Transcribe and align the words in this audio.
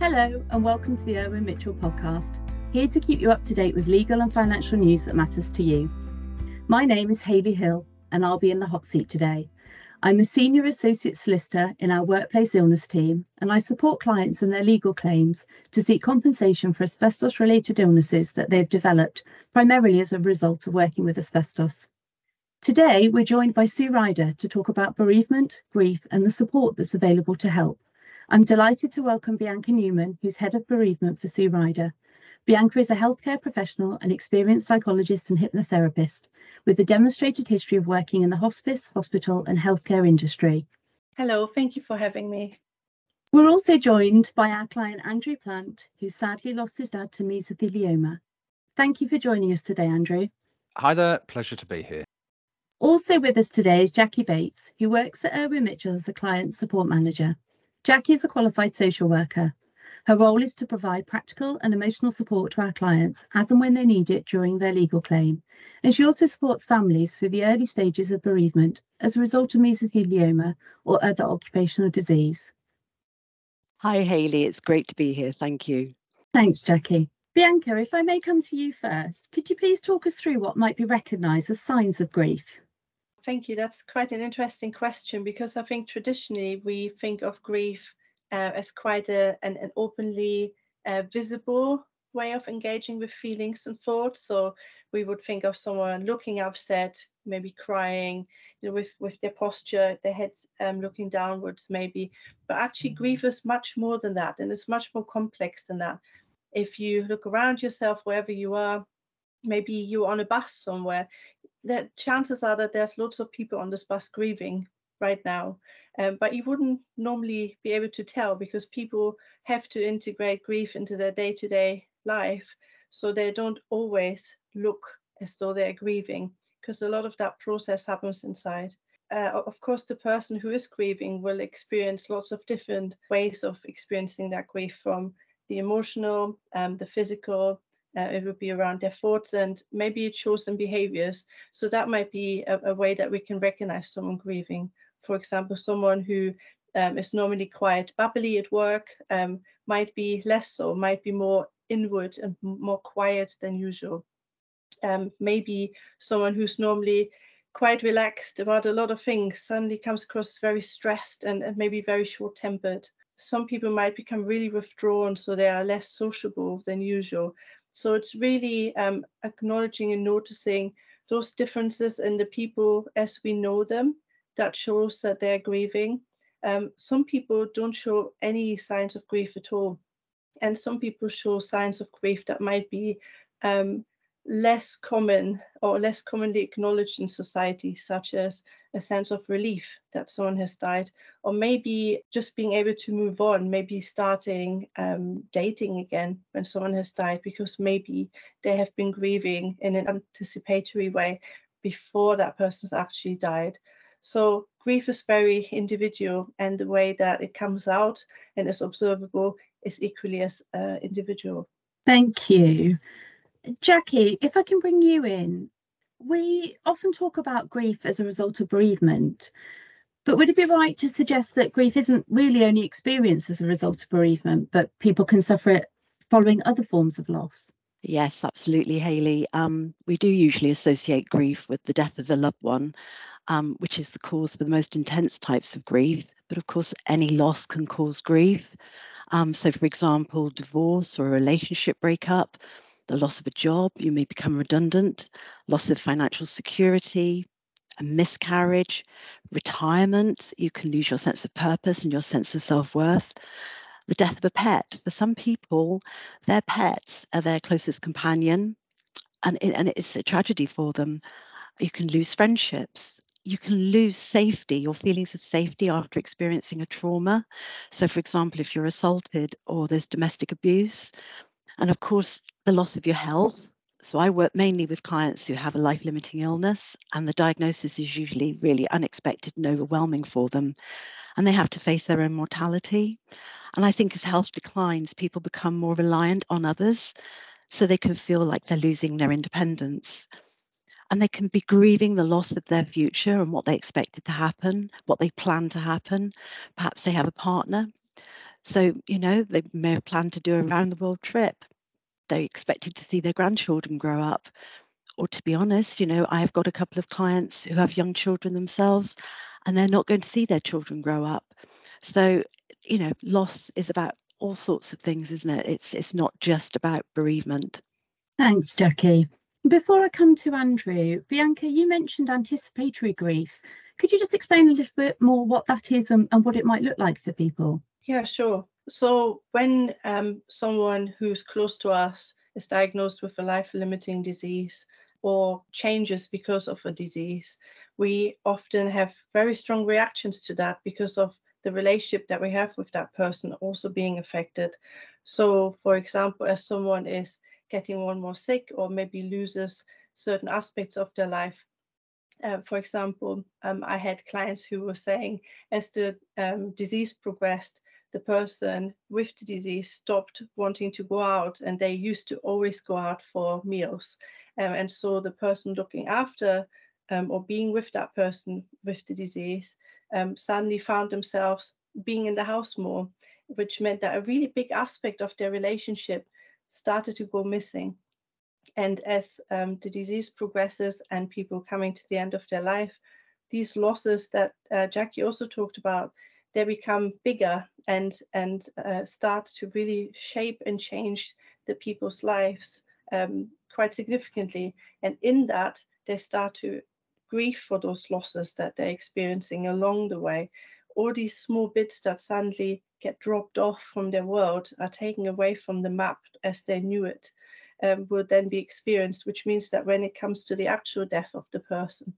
Hello, 0.00 0.42
and 0.48 0.64
welcome 0.64 0.96
to 0.96 1.04
the 1.04 1.18
Irwin 1.18 1.44
Mitchell 1.44 1.74
podcast, 1.74 2.38
here 2.72 2.88
to 2.88 3.00
keep 3.00 3.20
you 3.20 3.30
up 3.30 3.42
to 3.42 3.52
date 3.52 3.74
with 3.74 3.86
legal 3.86 4.22
and 4.22 4.32
financial 4.32 4.78
news 4.78 5.04
that 5.04 5.14
matters 5.14 5.50
to 5.50 5.62
you. 5.62 5.90
My 6.68 6.86
name 6.86 7.10
is 7.10 7.22
Hayley 7.22 7.52
Hill, 7.52 7.84
and 8.10 8.24
I'll 8.24 8.38
be 8.38 8.50
in 8.50 8.60
the 8.60 8.66
hot 8.66 8.86
seat 8.86 9.10
today. 9.10 9.50
I'm 10.02 10.18
a 10.18 10.24
senior 10.24 10.64
associate 10.64 11.18
solicitor 11.18 11.74
in 11.80 11.90
our 11.90 12.02
workplace 12.02 12.54
illness 12.54 12.86
team, 12.86 13.24
and 13.42 13.52
I 13.52 13.58
support 13.58 14.00
clients 14.00 14.42
in 14.42 14.48
their 14.48 14.64
legal 14.64 14.94
claims 14.94 15.46
to 15.70 15.82
seek 15.82 16.00
compensation 16.00 16.72
for 16.72 16.84
asbestos 16.84 17.38
related 17.38 17.78
illnesses 17.78 18.32
that 18.32 18.48
they've 18.48 18.66
developed, 18.66 19.22
primarily 19.52 20.00
as 20.00 20.14
a 20.14 20.18
result 20.18 20.66
of 20.66 20.72
working 20.72 21.04
with 21.04 21.18
asbestos. 21.18 21.90
Today, 22.62 23.10
we're 23.10 23.22
joined 23.22 23.52
by 23.52 23.66
Sue 23.66 23.90
Ryder 23.90 24.32
to 24.32 24.48
talk 24.48 24.70
about 24.70 24.96
bereavement, 24.96 25.60
grief, 25.70 26.06
and 26.10 26.24
the 26.24 26.30
support 26.30 26.78
that's 26.78 26.94
available 26.94 27.34
to 27.34 27.50
help. 27.50 27.78
I'm 28.32 28.44
delighted 28.44 28.92
to 28.92 29.02
welcome 29.02 29.36
Bianca 29.36 29.72
Neumann, 29.72 30.16
who's 30.22 30.36
Head 30.36 30.54
of 30.54 30.64
Bereavement 30.68 31.18
for 31.18 31.26
Sue 31.26 31.48
Ryder. 31.48 31.92
Bianca 32.46 32.78
is 32.78 32.88
a 32.88 32.94
healthcare 32.94 33.42
professional 33.42 33.98
and 34.02 34.12
experienced 34.12 34.68
psychologist 34.68 35.30
and 35.30 35.38
hypnotherapist 35.40 36.28
with 36.64 36.78
a 36.78 36.84
demonstrated 36.84 37.48
history 37.48 37.76
of 37.76 37.88
working 37.88 38.22
in 38.22 38.30
the 38.30 38.36
hospice, 38.36 38.88
hospital, 38.94 39.44
and 39.48 39.58
healthcare 39.58 40.06
industry. 40.06 40.64
Hello, 41.16 41.48
thank 41.48 41.74
you 41.74 41.82
for 41.82 41.96
having 41.96 42.30
me. 42.30 42.56
We're 43.32 43.48
also 43.48 43.76
joined 43.76 44.30
by 44.36 44.50
our 44.50 44.68
client 44.68 45.00
Andrew 45.04 45.34
Plant, 45.34 45.88
who 45.98 46.08
sadly 46.08 46.54
lost 46.54 46.78
his 46.78 46.90
dad 46.90 47.10
to 47.12 47.24
mesothelioma. 47.24 48.20
Thank 48.76 49.00
you 49.00 49.08
for 49.08 49.18
joining 49.18 49.50
us 49.50 49.62
today, 49.62 49.86
Andrew. 49.86 50.28
Hi 50.78 50.94
there, 50.94 51.18
pleasure 51.26 51.56
to 51.56 51.66
be 51.66 51.82
here. 51.82 52.04
Also 52.78 53.18
with 53.18 53.36
us 53.36 53.48
today 53.48 53.82
is 53.82 53.90
Jacquie 53.90 54.24
Bates, 54.24 54.72
who 54.78 54.88
works 54.88 55.24
at 55.24 55.36
Irwin 55.36 55.64
Mitchell 55.64 55.94
as 55.94 56.06
a 56.06 56.12
client 56.12 56.54
support 56.54 56.86
manager. 56.86 57.34
Jacquie 57.82 58.12
is 58.12 58.24
a 58.24 58.28
qualified 58.28 58.76
social 58.76 59.08
worker. 59.08 59.54
Her 60.04 60.16
role 60.16 60.42
is 60.42 60.54
to 60.56 60.66
provide 60.66 61.06
practical 61.06 61.58
and 61.62 61.72
emotional 61.72 62.12
support 62.12 62.52
to 62.52 62.60
our 62.60 62.72
clients 62.72 63.26
as 63.34 63.50
and 63.50 63.58
when 63.58 63.72
they 63.72 63.86
need 63.86 64.10
it 64.10 64.26
during 64.26 64.58
their 64.58 64.72
legal 64.72 65.00
claim. 65.00 65.42
And 65.82 65.94
she 65.94 66.04
also 66.04 66.26
supports 66.26 66.66
families 66.66 67.16
through 67.16 67.30
the 67.30 67.44
early 67.44 67.64
stages 67.64 68.10
of 68.10 68.20
bereavement 68.20 68.82
as 69.00 69.16
a 69.16 69.20
result 69.20 69.54
of 69.54 69.62
mesothelioma 69.62 70.56
or 70.84 71.02
other 71.02 71.24
occupational 71.24 71.90
disease. 71.90 72.52
Hi, 73.78 74.02
Hayley. 74.02 74.44
It's 74.44 74.60
great 74.60 74.86
to 74.88 74.94
be 74.94 75.14
here. 75.14 75.32
Thank 75.32 75.66
you. 75.66 75.94
Thanks, 76.34 76.62
Jacquie. 76.62 77.08
Bianca, 77.34 77.78
if 77.78 77.94
I 77.94 78.02
may 78.02 78.20
come 78.20 78.42
to 78.42 78.56
you 78.56 78.74
first, 78.74 79.32
could 79.32 79.48
you 79.48 79.56
please 79.56 79.80
talk 79.80 80.06
us 80.06 80.16
through 80.16 80.38
what 80.38 80.56
might 80.56 80.76
be 80.76 80.84
recognised 80.84 81.48
as 81.48 81.62
signs 81.62 82.00
of 82.00 82.12
grief? 82.12 82.60
Thank 83.24 83.48
you. 83.48 83.56
That's 83.56 83.82
quite 83.82 84.12
an 84.12 84.20
interesting 84.20 84.72
question 84.72 85.24
because 85.24 85.56
I 85.56 85.62
think 85.62 85.88
traditionally 85.88 86.62
we 86.64 86.88
think 87.00 87.22
of 87.22 87.42
grief 87.42 87.94
uh, 88.32 88.52
as 88.54 88.70
quite 88.70 89.08
a, 89.08 89.36
an, 89.42 89.56
an 89.58 89.70
openly 89.76 90.54
uh, 90.86 91.02
visible 91.12 91.84
way 92.12 92.32
of 92.32 92.48
engaging 92.48 92.98
with 92.98 93.12
feelings 93.12 93.66
and 93.66 93.78
thoughts. 93.80 94.22
So 94.26 94.54
we 94.92 95.04
would 95.04 95.20
think 95.22 95.44
of 95.44 95.56
someone 95.56 96.06
looking 96.06 96.40
upset, 96.40 96.96
maybe 97.26 97.54
crying, 97.64 98.26
you 98.62 98.68
know, 98.68 98.74
with 98.74 98.90
with 98.98 99.20
their 99.20 99.32
posture, 99.32 99.98
their 100.02 100.14
head 100.14 100.32
um, 100.60 100.80
looking 100.80 101.08
downwards, 101.08 101.66
maybe. 101.68 102.10
But 102.48 102.56
actually, 102.56 102.90
grief 102.90 103.24
is 103.24 103.44
much 103.44 103.76
more 103.76 103.98
than 103.98 104.14
that, 104.14 104.40
and 104.40 104.50
it's 104.50 104.68
much 104.68 104.90
more 104.94 105.04
complex 105.04 105.64
than 105.64 105.78
that. 105.78 105.98
If 106.52 106.80
you 106.80 107.04
look 107.04 107.26
around 107.26 107.62
yourself, 107.62 108.00
wherever 108.04 108.32
you 108.32 108.54
are, 108.54 108.84
maybe 109.44 109.74
you're 109.74 110.10
on 110.10 110.20
a 110.20 110.24
bus 110.24 110.52
somewhere, 110.52 111.08
that 111.64 111.94
chances 111.96 112.42
are 112.42 112.56
that 112.56 112.72
there's 112.72 112.98
lots 112.98 113.20
of 113.20 113.32
people 113.32 113.58
on 113.58 113.70
this 113.70 113.84
bus 113.84 114.08
grieving 114.08 114.66
right 115.00 115.22
now. 115.24 115.58
Um, 115.98 116.16
but 116.20 116.34
you 116.34 116.44
wouldn't 116.44 116.80
normally 116.96 117.58
be 117.62 117.72
able 117.72 117.88
to 117.90 118.04
tell 118.04 118.34
because 118.34 118.66
people 118.66 119.16
have 119.44 119.68
to 119.70 119.86
integrate 119.86 120.42
grief 120.42 120.76
into 120.76 120.96
their 120.96 121.12
day 121.12 121.32
to 121.34 121.48
day 121.48 121.86
life. 122.04 122.54
So 122.90 123.12
they 123.12 123.30
don't 123.32 123.58
always 123.70 124.36
look 124.54 124.86
as 125.20 125.36
though 125.36 125.52
they're 125.52 125.72
grieving 125.72 126.30
because 126.60 126.82
a 126.82 126.88
lot 126.88 127.06
of 127.06 127.16
that 127.18 127.38
process 127.38 127.86
happens 127.86 128.24
inside. 128.24 128.74
Uh, 129.12 129.42
of 129.46 129.60
course, 129.60 129.84
the 129.84 129.96
person 129.96 130.38
who 130.38 130.50
is 130.50 130.68
grieving 130.68 131.20
will 131.20 131.40
experience 131.40 132.10
lots 132.10 132.30
of 132.30 132.44
different 132.46 132.96
ways 133.10 133.42
of 133.42 133.60
experiencing 133.64 134.30
that 134.30 134.46
grief 134.46 134.78
from 134.82 135.12
the 135.48 135.58
emotional, 135.58 136.38
um, 136.54 136.76
the 136.76 136.86
physical, 136.86 137.60
uh, 137.96 138.02
it 138.02 138.24
would 138.24 138.38
be 138.38 138.50
around 138.50 138.80
their 138.80 138.90
thoughts 138.90 139.34
and 139.34 139.62
maybe 139.72 140.06
it 140.06 140.14
shows 140.14 140.44
some 140.44 140.56
behaviors. 140.56 141.26
So 141.52 141.68
that 141.68 141.88
might 141.88 142.12
be 142.12 142.44
a, 142.46 142.70
a 142.70 142.74
way 142.74 142.94
that 142.94 143.10
we 143.10 143.18
can 143.18 143.40
recognize 143.40 143.90
someone 143.90 144.16
grieving. 144.16 144.70
For 145.04 145.16
example, 145.16 145.56
someone 145.56 146.02
who 146.02 146.34
um, 146.74 146.98
is 146.98 147.14
normally 147.14 147.46
quite 147.46 147.92
bubbly 147.96 148.38
at 148.38 148.52
work 148.52 148.88
um, 149.10 149.40
might 149.66 149.94
be 149.94 150.22
less 150.24 150.52
so, 150.52 150.74
might 150.74 151.02
be 151.02 151.12
more 151.12 151.48
inward 151.68 152.16
and 152.18 152.36
more 152.42 152.78
quiet 152.78 153.36
than 153.40 153.58
usual. 153.58 154.04
Um, 154.82 155.10
maybe 155.20 155.72
someone 155.98 156.34
who's 156.34 156.58
normally 156.58 157.10
quite 157.52 157.82
relaxed 157.82 158.40
about 158.40 158.66
a 158.66 158.72
lot 158.72 158.90
of 158.90 159.02
things 159.02 159.42
suddenly 159.42 159.78
comes 159.78 160.04
across 160.04 160.38
very 160.38 160.60
stressed 160.60 161.24
and, 161.24 161.42
and 161.42 161.56
maybe 161.56 161.80
very 161.80 162.04
short 162.04 162.36
tempered. 162.36 162.88
Some 163.18 163.46
people 163.46 163.70
might 163.70 163.96
become 163.96 164.24
really 164.24 164.48
withdrawn, 164.48 165.14
so 165.16 165.34
they 165.34 165.48
are 165.48 165.64
less 165.64 165.90
sociable 165.90 166.62
than 166.64 166.80
usual. 166.80 167.34
So 167.72 167.94
it's 167.94 168.14
really 168.14 168.74
um, 168.76 169.04
acknowledging 169.24 169.92
and 169.92 170.04
noticing 170.04 170.72
those 171.08 171.32
differences 171.32 171.98
in 171.98 172.16
the 172.16 172.26
people 172.26 172.86
as 172.96 173.20
we 173.24 173.32
know 173.32 173.64
them 173.64 173.96
that 174.36 174.56
shows 174.56 175.00
that 175.00 175.20
they're 175.20 175.38
grieving. 175.38 176.00
Um, 176.44 176.72
some 176.76 177.04
people 177.04 177.46
don't 177.54 177.72
show 177.72 178.12
any 178.22 178.56
signs 178.56 178.96
of 178.96 179.06
grief 179.08 179.36
at 179.36 179.52
all. 179.52 179.78
And 180.40 180.58
some 180.58 180.78
people 180.78 181.08
show 181.08 181.38
signs 181.38 181.80
of 181.80 181.92
grief 181.92 182.24
that 182.26 182.40
might 182.40 182.70
be 182.70 182.98
um, 183.42 183.84
less 184.26 184.76
common 184.76 185.40
or 185.60 185.78
less 185.78 186.00
commonly 186.00 186.40
acknowledged 186.40 187.00
in 187.00 187.08
society, 187.08 187.74
such 187.74 188.14
as 188.14 188.42
a 188.74 188.80
sense 188.80 189.10
of 189.10 189.28
relief 189.28 189.78
that 189.92 190.08
someone 190.08 190.36
has 190.36 190.56
died, 190.56 190.90
or 191.22 191.32
maybe 191.32 192.02
just 192.12 192.36
being 192.36 192.52
able 192.52 192.74
to 192.74 192.92
move 192.92 193.20
on, 193.20 193.50
maybe 193.50 193.80
starting 193.80 194.68
um, 194.76 195.24
dating 195.32 195.78
again 195.78 196.20
when 196.32 196.44
someone 196.44 196.74
has 196.74 196.92
died, 196.92 197.20
because 197.22 197.58
maybe 197.58 198.08
they 198.44 198.56
have 198.56 198.74
been 198.76 198.90
grieving 198.90 199.56
in 199.60 199.76
an 199.76 199.88
anticipatory 199.88 200.88
way 200.88 201.20
before 201.62 202.16
that 202.16 202.38
person's 202.38 202.72
actually 202.72 203.16
died. 203.16 203.58
So 204.02 204.46
grief 204.60 204.88
is 204.88 205.02
very 205.02 205.46
individual, 205.52 206.32
and 206.38 206.58
the 206.58 206.66
way 206.66 206.96
that 206.98 207.22
it 207.22 207.34
comes 207.34 207.68
out 207.68 208.04
and 208.36 208.48
is 208.48 208.62
observable 208.62 209.36
is 209.62 209.82
equally 209.82 210.22
as 210.22 210.42
uh, 210.54 210.76
individual. 210.82 211.48
Thank 211.84 212.30
you. 212.30 212.78
Jacquie, 213.62 214.16
if 214.20 214.36
I 214.36 214.42
can 214.42 214.60
bring 214.60 214.80
you 214.82 215.04
in, 215.04 215.50
we 216.00 216.56
often 216.66 216.92
talk 216.92 217.18
about 217.18 217.50
grief 217.50 217.84
as 217.84 218.00
a 218.00 218.04
result 218.04 218.40
of 218.40 218.48
bereavement, 218.48 219.32
but 220.04 220.16
would 220.16 220.28
it 220.28 220.36
be 220.36 220.46
right 220.46 220.76
to 220.78 220.88
suggest 220.88 221.34
that 221.34 221.52
grief 221.52 221.76
isn't 221.76 222.06
really 222.08 222.44
only 222.44 222.64
experienced 222.64 223.30
as 223.30 223.40
a 223.40 223.46
result 223.46 223.82
of 223.82 223.88
bereavement, 223.88 224.48
but 224.50 224.70
people 224.78 225.04
can 225.04 225.22
suffer 225.22 225.50
it 225.50 225.66
following 226.10 226.40
other 226.44 226.62
forms 226.62 226.98
of 226.98 227.08
loss? 227.08 227.52
Yes, 227.82 228.24
absolutely, 228.24 228.78
Hayley. 228.78 229.26
Um, 229.32 229.74
we 229.86 229.96
do 229.96 230.08
usually 230.08 230.50
associate 230.50 231.08
grief 231.08 231.48
with 231.48 231.62
the 231.64 231.72
death 231.72 231.98
of 231.98 232.10
a 232.10 232.16
loved 232.16 232.36
one, 232.40 232.74
um, 233.28 233.56
which 233.58 233.78
is 233.78 233.90
the 233.90 233.98
cause 233.98 234.36
for 234.36 234.44
the 234.44 234.50
most 234.50 234.76
intense 234.76 235.18
types 235.18 235.56
of 235.56 235.64
grief. 235.64 236.06
But 236.28 236.38
of 236.38 236.46
course, 236.46 236.74
any 236.88 237.10
loss 237.10 237.46
can 237.46 237.66
cause 237.66 238.00
grief. 238.00 238.54
Um, 239.12 239.34
so, 239.34 239.50
for 239.50 239.66
example, 239.66 240.30
divorce 240.30 240.98
or 240.98 241.08
a 241.08 241.10
relationship 241.10 241.78
breakup 241.80 242.38
the 242.90 242.98
loss 242.98 243.20
of 243.20 243.26
a 243.28 243.30
job, 243.30 243.70
you 243.78 243.92
may 243.92 244.04
become 244.04 244.36
redundant, 244.36 245.10
loss 245.46 245.70
of 245.70 245.78
financial 245.78 246.26
security, 246.26 247.24
a 247.78 247.84
miscarriage, 247.84 248.84
retirement, 249.30 250.34
you 250.36 250.50
can 250.50 250.72
lose 250.72 250.90
your 250.90 250.98
sense 250.98 251.24
of 251.24 251.32
purpose 251.34 251.84
and 251.84 251.92
your 251.92 252.02
sense 252.02 252.34
of 252.34 252.42
self 252.42 252.74
worth. 252.74 253.14
The 253.86 253.94
death 253.94 254.18
of 254.18 254.24
a 254.24 254.30
pet. 254.32 254.76
For 254.82 254.90
some 254.90 255.14
people, 255.14 255.80
their 256.26 256.42
pets 256.42 257.06
are 257.12 257.20
their 257.20 257.38
closest 257.38 257.80
companion, 257.80 258.56
and, 259.24 259.38
it, 259.40 259.52
and 259.54 259.68
it's 259.68 259.94
a 259.94 260.02
tragedy 260.02 260.46
for 260.46 260.72
them. 260.72 261.00
You 261.60 261.70
can 261.70 261.86
lose 261.86 262.12
friendships. 262.12 263.00
You 263.22 263.38
can 263.38 263.54
lose 263.54 263.96
safety, 263.96 264.58
your 264.58 264.74
feelings 264.74 265.14
of 265.14 265.20
safety 265.20 265.68
after 265.68 266.00
experiencing 266.00 266.60
a 266.60 266.66
trauma. 266.66 267.24
So, 267.70 267.86
for 267.86 268.00
example, 268.00 268.40
if 268.40 268.56
you're 268.56 268.66
assaulted 268.66 269.36
or 269.46 269.68
there's 269.68 269.86
domestic 269.86 270.32
abuse, 270.32 270.90
and 271.58 271.70
of 271.70 271.78
course, 271.80 272.22
the 272.44 272.52
loss 272.52 272.76
of 272.76 272.86
your 272.86 272.96
health. 272.96 273.52
So 273.82 273.98
I 273.98 274.10
work 274.10 274.34
mainly 274.34 274.66
with 274.66 274.82
clients 274.82 275.26
who 275.26 275.34
have 275.34 275.54
a 275.54 275.58
life 275.58 275.84
limiting 275.84 276.20
illness, 276.20 276.76
and 276.94 277.08
the 277.08 277.12
diagnosis 277.14 277.78
is 277.78 277.96
usually 277.96 278.38
really 278.42 278.68
unexpected 278.70 279.34
and 279.36 279.46
overwhelming 279.46 280.04
for 280.04 280.28
them. 280.28 280.54
And 281.16 281.26
they 281.26 281.32
have 281.32 281.50
to 281.50 281.60
face 281.60 281.86
their 281.86 282.02
own 282.02 282.12
mortality. 282.14 282.98
And 283.56 283.64
I 283.64 283.72
think 283.72 283.94
as 283.96 284.04
health 284.04 284.32
declines, 284.32 284.94
people 284.94 285.20
become 285.20 285.56
more 285.56 285.74
reliant 285.74 286.24
on 286.30 286.44
others 286.44 286.94
so 287.48 287.66
they 287.66 287.78
can 287.78 287.94
feel 287.94 288.24
like 288.24 288.44
they're 288.44 288.58
losing 288.58 288.96
their 288.96 289.12
independence. 289.12 290.08
And 290.90 291.00
they 291.02 291.08
can 291.08 291.28
be 291.28 291.40
grieving 291.42 291.94
the 291.94 292.04
loss 292.04 292.32
of 292.36 292.44
their 292.46 292.64
future 292.64 293.20
and 293.20 293.32
what 293.32 293.44
they 293.44 293.54
expected 293.56 294.04
to 294.06 294.12
happen, 294.12 294.70
what 294.86 294.98
they 294.98 295.10
plan 295.10 295.48
to 295.50 295.58
happen. 295.60 296.12
Perhaps 296.56 296.84
they 296.84 296.92
have 296.92 297.08
a 297.08 297.12
partner 297.12 297.68
So, 298.44 298.74
you 298.86 298.98
know, 298.98 299.22
they 299.24 299.42
may 299.52 299.72
have 299.72 299.84
planned 299.84 300.12
to 300.14 300.20
do 300.20 300.36
a 300.36 300.42
round 300.44 300.72
the 300.72 300.84
world 300.84 301.02
trip. 301.02 301.44
They 302.10 302.24
expected 302.24 302.74
to 302.74 302.84
see 302.84 303.00
their 303.00 303.14
grandchildren 303.14 303.78
grow 303.78 304.02
up. 304.02 304.28
Or 304.98 305.08
to 305.08 305.22
be 305.22 305.34
honest, 305.34 305.80
you 305.80 305.86
know, 305.86 306.06
I 306.10 306.20
have 306.20 306.34
got 306.34 306.46
a 306.46 306.52
couple 306.52 306.78
of 306.78 306.88
clients 306.88 307.44
who 307.44 307.54
have 307.54 307.76
young 307.76 307.94
children 307.94 308.34
themselves 308.34 308.96
and 309.46 309.56
they're 309.56 309.68
not 309.68 309.86
going 309.86 310.02
to 310.02 310.08
see 310.08 310.26
their 310.26 310.40
children 310.40 310.82
grow 310.82 311.04
up. 311.04 311.24
So, 311.80 312.22
you 312.62 312.78
know, 312.78 312.92
loss 313.02 313.50
is 313.56 313.70
about 313.70 313.94
all 314.18 314.34
sorts 314.34 314.72
of 314.72 314.80
things, 314.80 315.10
isn't 315.10 315.30
it? 315.30 315.46
It's 315.46 315.72
it's 315.72 315.94
not 315.94 316.12
just 316.20 316.56
about 316.56 316.84
bereavement. 316.94 317.62
Thanks, 318.18 318.54
Jacquie. 318.54 319.08
Before 319.48 319.82
I 319.82 319.88
come 319.88 320.14
to 320.16 320.34
Andrew, 320.34 321.00
Bianca, 321.08 321.46
you 321.46 321.66
mentioned 321.66 322.10
anticipatory 322.10 322.92
grief. 322.92 323.40
Could 323.78 323.92
you 323.92 323.98
just 323.98 324.12
explain 324.12 324.50
a 324.50 324.52
little 324.52 324.74
bit 324.76 325.00
more 325.00 325.24
what 325.24 325.46
that 325.46 325.72
is 325.72 325.90
and, 325.90 326.06
and 326.12 326.22
what 326.22 326.36
it 326.36 326.44
might 326.44 326.62
look 326.62 326.78
like 326.78 326.98
for 326.98 327.14
people? 327.14 327.62
Yeah, 327.84 328.04
sure. 328.04 328.46
So 328.70 329.22
when 329.32 329.74
um, 329.84 330.22
someone 330.28 330.94
who's 330.98 331.24
close 331.24 331.58
to 331.58 331.70
us 331.70 332.14
is 332.36 332.46
diagnosed 332.46 333.02
with 333.02 333.18
a 333.18 333.22
life-limiting 333.22 334.02
disease 334.04 334.64
or 335.02 335.42
changes 335.50 336.06
because 336.06 336.46
of 336.46 336.64
a 336.64 336.70
disease, 336.70 337.36
we 337.78 338.16
often 338.24 338.70
have 338.70 338.94
very 339.12 339.34
strong 339.34 339.66
reactions 339.66 340.20
to 340.20 340.34
that 340.36 340.58
because 340.64 340.98
of 340.98 341.18
the 341.42 341.50
relationship 341.50 342.06
that 342.08 342.20
we 342.20 342.30
have 342.30 342.56
with 342.56 342.70
that 342.70 342.92
person 342.94 343.32
also 343.40 343.68
being 343.68 343.98
affected. 343.98 344.54
So, 345.02 345.58
for 345.64 345.76
example, 345.76 346.26
as 346.26 346.46
someone 346.46 346.86
is 346.86 347.18
getting 347.50 347.78
more 347.78 347.92
and 347.92 348.00
more 348.00 348.14
sick 348.14 348.52
or 348.54 348.70
maybe 348.70 349.02
loses 349.02 349.64
certain 349.94 350.28
aspects 350.28 350.76
of 350.76 350.94
their 350.94 351.08
life, 351.08 351.44
uh, 352.22 352.40
for 352.44 352.58
example, 352.58 353.24
um, 353.42 353.64
I 353.66 353.78
had 353.78 354.06
clients 354.06 354.44
who 354.44 354.60
were 354.60 354.74
saying 354.74 355.20
as 355.50 355.70
the 355.70 355.96
um, 356.18 356.50
disease 356.50 356.92
progressed, 356.92 357.62
the 357.92 358.00
person 358.00 358.74
with 358.88 359.16
the 359.18 359.24
disease 359.24 359.72
stopped 359.72 360.22
wanting 360.36 360.70
to 360.72 360.84
go 360.84 361.02
out 361.02 361.40
and 361.40 361.58
they 361.58 361.72
used 361.72 362.08
to 362.08 362.16
always 362.18 362.60
go 362.60 362.76
out 362.76 363.02
for 363.02 363.42
meals. 363.44 363.96
Um, 364.38 364.52
and 364.54 364.70
so 364.70 365.00
the 365.00 365.10
person 365.10 365.54
looking 365.54 365.88
after 365.88 366.46
um, 366.90 367.10
or 367.10 367.22
being 367.24 367.52
with 367.52 367.70
that 367.72 367.94
person 367.94 368.44
with 368.64 368.84
the 368.86 368.94
disease 368.94 369.56
um, 369.94 370.16
suddenly 370.16 370.58
found 370.58 370.90
themselves 370.90 371.54
being 371.84 372.06
in 372.06 372.14
the 372.14 372.24
house 372.24 372.58
more, 372.58 372.88
which 373.26 373.60
meant 373.60 373.80
that 373.80 373.96
a 373.96 374.02
really 374.02 374.26
big 374.28 374.50
aspect 374.50 375.00
of 375.00 375.16
their 375.16 375.30
relationship 375.30 376.06
started 376.48 376.96
to 376.96 377.04
go 377.04 377.24
missing. 377.24 377.74
And 378.56 378.80
as 378.80 379.20
um, 379.30 379.58
the 379.62 379.70
disease 379.70 380.10
progresses 380.10 380.82
and 380.90 381.08
people 381.08 381.40
coming 381.40 381.72
to 381.72 381.84
the 381.88 381.98
end 381.98 382.14
of 382.14 382.26
their 382.28 382.42
life, 382.42 382.78
these 383.30 383.56
losses 383.56 384.08
that 384.08 384.32
uh, 384.50 384.66
Jacquie 384.66 385.04
also 385.04 385.26
talked 385.26 385.58
about, 385.58 385.92
they 386.34 386.44
become 386.44 386.92
bigger 387.04 387.48
and 387.66 387.98
and 388.12 388.46
uh, 388.64 388.84
start 388.84 389.26
to 389.26 389.50
really 389.54 389.90
shape 389.94 390.42
and 390.46 390.58
change 390.58 391.14
the 391.46 391.54
people's 391.54 392.02
lives 392.02 392.62
um, 392.92 393.28
quite 393.54 393.74
significantly. 393.74 394.54
And 394.82 394.96
in 395.02 395.26
that, 395.26 395.62
they 395.86 395.96
start 395.96 396.34
to 396.36 396.62
grief 397.10 397.44
for 397.48 397.58
those 397.58 397.90
losses 397.90 398.34
that 398.34 398.56
they're 398.56 398.68
experiencing 398.68 399.46
along 399.46 399.88
the 399.88 399.98
way. 399.98 400.30
All 400.76 400.92
these 400.92 401.18
small 401.18 401.48
bits 401.48 401.80
that 401.80 402.00
suddenly 402.00 402.62
get 402.80 402.98
dropped 403.00 403.38
off 403.38 403.62
from 403.62 403.90
their 403.90 404.06
world 404.06 404.50
are 404.60 404.68
taken 404.68 405.06
away 405.06 405.34
from 405.34 405.62
the 405.62 405.70
map 405.70 405.98
as 406.24 406.42
they 406.44 406.60
knew 406.60 406.84
it, 406.84 407.10
um, 407.62 407.86
will 407.90 408.04
then 408.04 408.28
be 408.28 408.38
experienced, 408.38 409.04
which 409.06 409.26
means 409.26 409.50
that 409.50 409.66
when 409.66 409.82
it 409.82 409.98
comes 409.98 410.24
to 410.24 410.36
the 410.36 410.46
actual 410.46 410.86
death 410.86 411.10
of 411.14 411.26
the 411.32 411.40
person, 411.40 411.92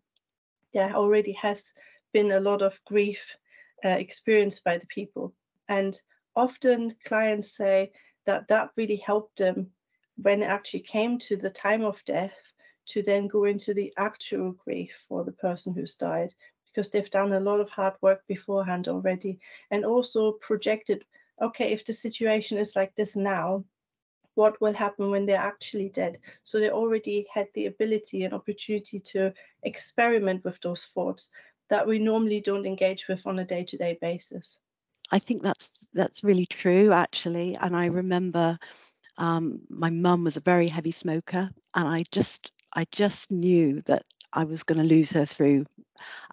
there 0.72 0.94
already 0.94 1.32
has 1.32 1.72
been 2.12 2.32
a 2.32 2.40
lot 2.40 2.62
of 2.62 2.82
grief 2.84 3.36
uh, 3.84 3.88
experienced 3.88 4.64
by 4.64 4.78
the 4.78 4.86
people. 4.86 5.34
And 5.68 6.00
often 6.36 6.94
clients 7.04 7.56
say 7.56 7.92
that 8.26 8.48
that 8.48 8.70
really 8.76 8.96
helped 8.96 9.38
them 9.38 9.70
when 10.16 10.42
it 10.42 10.46
actually 10.46 10.80
came 10.80 11.18
to 11.18 11.36
the 11.36 11.50
time 11.50 11.82
of 11.82 12.04
death 12.04 12.36
to 12.86 13.02
then 13.02 13.28
go 13.28 13.44
into 13.44 13.74
the 13.74 13.92
actual 13.96 14.52
grief 14.52 15.04
for 15.08 15.24
the 15.24 15.32
person 15.32 15.72
who's 15.74 15.96
died 15.96 16.32
because 16.66 16.90
they've 16.90 17.10
done 17.10 17.32
a 17.32 17.40
lot 17.40 17.60
of 17.60 17.68
hard 17.68 17.94
work 18.00 18.22
beforehand 18.26 18.88
already 18.88 19.38
and 19.70 19.84
also 19.84 20.32
projected 20.32 21.04
okay 21.40 21.72
if 21.72 21.84
the 21.84 21.92
situation 21.92 22.58
is 22.58 22.74
like 22.76 22.94
this 22.94 23.16
now 23.16 23.64
what 24.34 24.60
will 24.60 24.72
happen 24.72 25.10
when 25.10 25.26
they're 25.26 25.36
actually 25.36 25.90
dead 25.90 26.18
so 26.42 26.58
they 26.58 26.70
already 26.70 27.26
had 27.32 27.46
the 27.54 27.66
ability 27.66 28.24
and 28.24 28.32
opportunity 28.34 28.98
to 28.98 29.32
experiment 29.62 30.42
with 30.44 30.60
those 30.60 30.84
thoughts 30.86 31.30
that 31.72 31.86
we 31.86 31.98
normally 31.98 32.40
don't 32.40 32.66
engage 32.66 33.08
with 33.08 33.26
on 33.26 33.40
a 33.40 33.44
day-to-day 33.44 33.98
basis 34.00 34.58
i 35.10 35.18
think 35.18 35.42
that's 35.42 35.88
that's 35.94 36.22
really 36.22 36.46
true 36.46 36.92
actually 36.92 37.56
and 37.60 37.74
i 37.76 37.86
remember 37.86 38.58
um, 39.18 39.58
my 39.68 39.90
mum 39.90 40.24
was 40.24 40.38
a 40.38 40.40
very 40.40 40.68
heavy 40.68 40.90
smoker 40.90 41.50
and 41.74 41.88
i 41.88 42.02
just 42.12 42.52
I 42.74 42.86
just 42.90 43.30
knew 43.30 43.80
that 43.82 44.02
I 44.32 44.44
was 44.44 44.62
going 44.62 44.78
to 44.78 44.94
lose 44.94 45.12
her 45.12 45.26
through, 45.26 45.66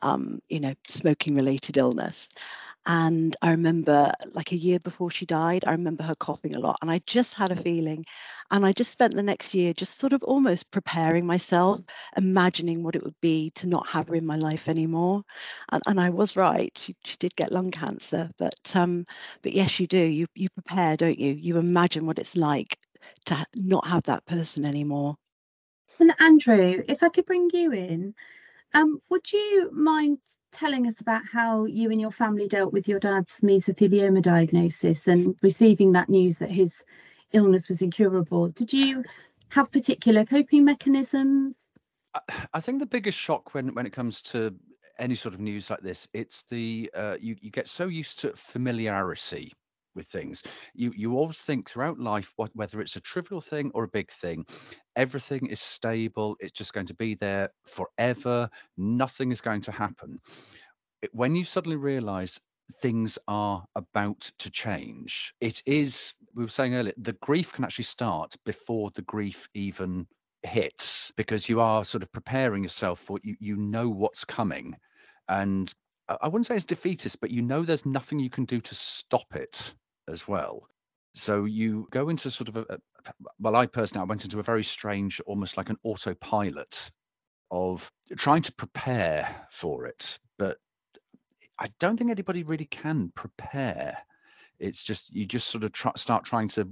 um, 0.02 0.40
you 0.48 0.60
know, 0.60 0.74
smoking 0.88 1.36
related 1.36 1.78
illness. 1.78 2.30
And 2.86 3.36
I 3.42 3.52
remember, 3.52 4.12
like 4.34 4.52
a 4.52 4.58
year 4.58 4.80
before 4.80 5.12
she 5.12 5.26
died, 5.26 5.64
I 5.68 5.72
remember 5.72 6.04
her 6.04 6.16
coughing 6.16 6.56
a 6.56 6.60
lot. 6.60 6.78
And 6.82 6.90
I 6.90 7.02
just 7.06 7.36
had 7.36 7.52
a 7.52 7.56
feeling. 7.56 8.06
And 8.52 8.66
I 8.66 8.72
just 8.72 8.92
spent 8.92 9.14
the 9.14 9.22
next 9.22 9.54
year 9.54 9.74
just 9.74 10.00
sort 10.00 10.14
of 10.14 10.24
almost 10.24 10.72
preparing 10.72 11.26
myself, 11.26 11.82
imagining 12.18 12.84
what 12.84 12.96
it 12.96 13.04
would 13.04 13.20
be 13.22 13.52
to 13.56 13.68
not 13.68 13.88
have 13.88 14.08
her 14.08 14.16
in 14.16 14.26
my 14.26 14.38
life 14.38 14.68
anymore. 14.68 15.24
And, 15.72 15.84
and 15.86 16.00
I 16.00 16.10
was 16.10 16.36
right. 16.36 16.72
She, 16.78 16.96
she 17.04 17.18
did 17.18 17.36
get 17.36 17.52
lung 17.52 17.70
cancer. 17.70 18.32
But 18.38 18.76
um, 18.76 19.06
but 19.42 19.54
yes, 19.54 19.80
you 19.80 19.86
do. 19.86 20.04
You, 20.04 20.26
you 20.34 20.50
prepare, 20.50 20.98
don't 20.98 21.20
you? 21.20 21.34
You 21.34 21.58
imagine 21.58 22.08
what 22.08 22.20
it's 22.20 22.36
like 22.36 22.78
to 23.26 23.46
not 23.56 23.86
have 23.88 24.04
that 24.04 24.26
person 24.26 24.66
anymore. 24.66 25.16
And 26.00 26.14
Andrew, 26.20 26.82
if 26.88 27.04
I 27.04 27.10
could 27.10 27.26
bring 27.26 27.50
you 27.54 27.72
in, 27.72 28.16
um, 28.74 29.02
would 29.10 29.32
you 29.32 29.70
mind 29.74 30.20
telling 30.52 30.88
us 30.88 31.02
about 31.02 31.24
how 31.32 31.66
you 31.66 31.90
and 31.92 32.00
your 32.00 32.12
family 32.12 32.48
dealt 32.48 32.72
with 32.72 32.88
your 32.88 33.00
dad's 33.00 33.40
mesothelioma 33.42 34.22
diagnosis 34.22 35.08
and 35.08 35.36
receiving 35.42 35.92
that 35.94 36.10
news 36.10 36.38
that 36.38 36.52
his 36.52 36.86
illness 37.34 37.68
was 37.68 37.82
incurable? 37.82 38.50
Did 38.50 38.72
you 38.72 39.04
have 39.50 39.72
particular 39.72 40.26
coping 40.26 40.66
mechanisms? 40.66 41.70
I 42.54 42.60
think 42.62 42.80
the 42.80 42.86
biggest 42.86 43.18
shock 43.18 43.54
when 43.54 43.74
when 43.74 43.86
it 43.86 43.94
comes 43.94 44.22
to 44.24 44.54
any 45.00 45.16
sort 45.16 45.34
of 45.34 45.40
news 45.40 45.70
like 45.70 45.82
this, 45.82 46.08
it's 46.14 46.44
the 46.44 46.90
uh, 46.94 47.18
you 47.20 47.36
you 47.42 47.50
get 47.50 47.68
so 47.68 47.88
used 47.88 48.20
to 48.20 48.34
familiarity 48.36 49.54
with 49.96 50.08
things. 50.08 50.44
You 50.74 50.92
you 50.96 51.18
always 51.18 51.42
think 51.42 51.70
throughout 51.70 52.00
life, 52.00 52.34
what, 52.36 52.52
whether 52.54 52.82
it's 52.82 52.96
a 52.96 53.02
trivial 53.02 53.42
thing 53.42 53.72
or 53.74 53.84
a 53.84 53.90
big 53.90 54.12
thing, 54.12 54.46
everything 54.96 55.48
is 55.48 55.60
stable. 55.60 56.36
It's 56.40 56.52
just 56.52 56.74
going 56.74 56.88
to 56.88 56.96
be 56.96 57.16
there 57.16 57.50
forever. 57.66 58.50
Nothing 58.78 59.32
is 59.32 59.42
going 59.42 59.62
to 59.62 59.72
happen. 59.72 60.20
It, 61.02 61.10
when 61.14 61.36
you 61.36 61.44
suddenly 61.44 61.78
realize 61.78 62.40
things 62.82 63.18
are 63.28 63.64
about 63.76 64.32
to 64.40 64.50
change, 64.50 65.34
it 65.42 65.62
is. 65.66 66.14
We 66.36 66.44
were 66.44 66.50
saying 66.50 66.76
earlier, 66.76 66.94
the 66.98 67.18
grief 67.22 67.52
can 67.54 67.64
actually 67.64 67.86
start 67.86 68.36
before 68.46 68.92
the 68.94 69.02
grief 69.04 69.48
even 69.54 70.08
hits 70.44 71.12
because 71.18 71.50
you 71.50 71.60
are 71.60 71.84
sort 71.84 72.04
of 72.04 72.12
preparing 72.12 72.64
yourself 72.64 73.00
for 73.00 73.20
you. 73.24 73.36
You 73.40 73.58
know 73.58 73.90
what's 73.90 74.24
coming, 74.24 74.76
and 75.28 75.74
uh, 76.08 76.18
I 76.22 76.28
wouldn't 76.28 76.46
say 76.46 76.56
it's 76.56 76.66
defeatist, 76.66 77.20
but 77.22 77.32
you 77.32 77.42
know 77.42 77.64
there's 77.64 77.86
nothing 77.86 78.20
you 78.20 78.30
can 78.30 78.46
do 78.46 78.60
to 78.60 78.76
stop 78.76 79.36
it 79.36 79.74
as 80.10 80.28
well. 80.28 80.68
So 81.14 81.46
you 81.46 81.88
go 81.92 82.10
into 82.10 82.30
sort 82.30 82.50
of 82.50 82.58
a, 82.58 82.66
a 82.70 82.80
well, 83.40 83.56
I 83.56 83.66
personally 83.66 84.04
I 84.04 84.08
went 84.08 84.24
into 84.24 84.40
a 84.40 84.44
very 84.44 84.64
strange, 84.64 85.20
almost 85.22 85.58
like 85.58 85.70
an 85.70 85.78
autopilot 85.84 86.92
of 87.52 87.92
trying 88.18 88.42
to 88.44 88.52
prepare 88.54 89.28
for 89.52 89.86
it, 89.86 90.20
but 90.38 90.58
I 91.58 91.68
don't 91.80 91.98
think 91.98 92.12
anybody 92.12 92.44
really 92.44 92.66
can 92.66 93.12
prepare. 93.16 93.98
It's 94.60 94.84
just 94.84 95.14
you 95.14 95.26
just 95.26 95.48
sort 95.48 95.64
of 95.64 95.72
try, 95.72 95.92
start 95.96 96.26
trying 96.26 96.48
to 96.50 96.70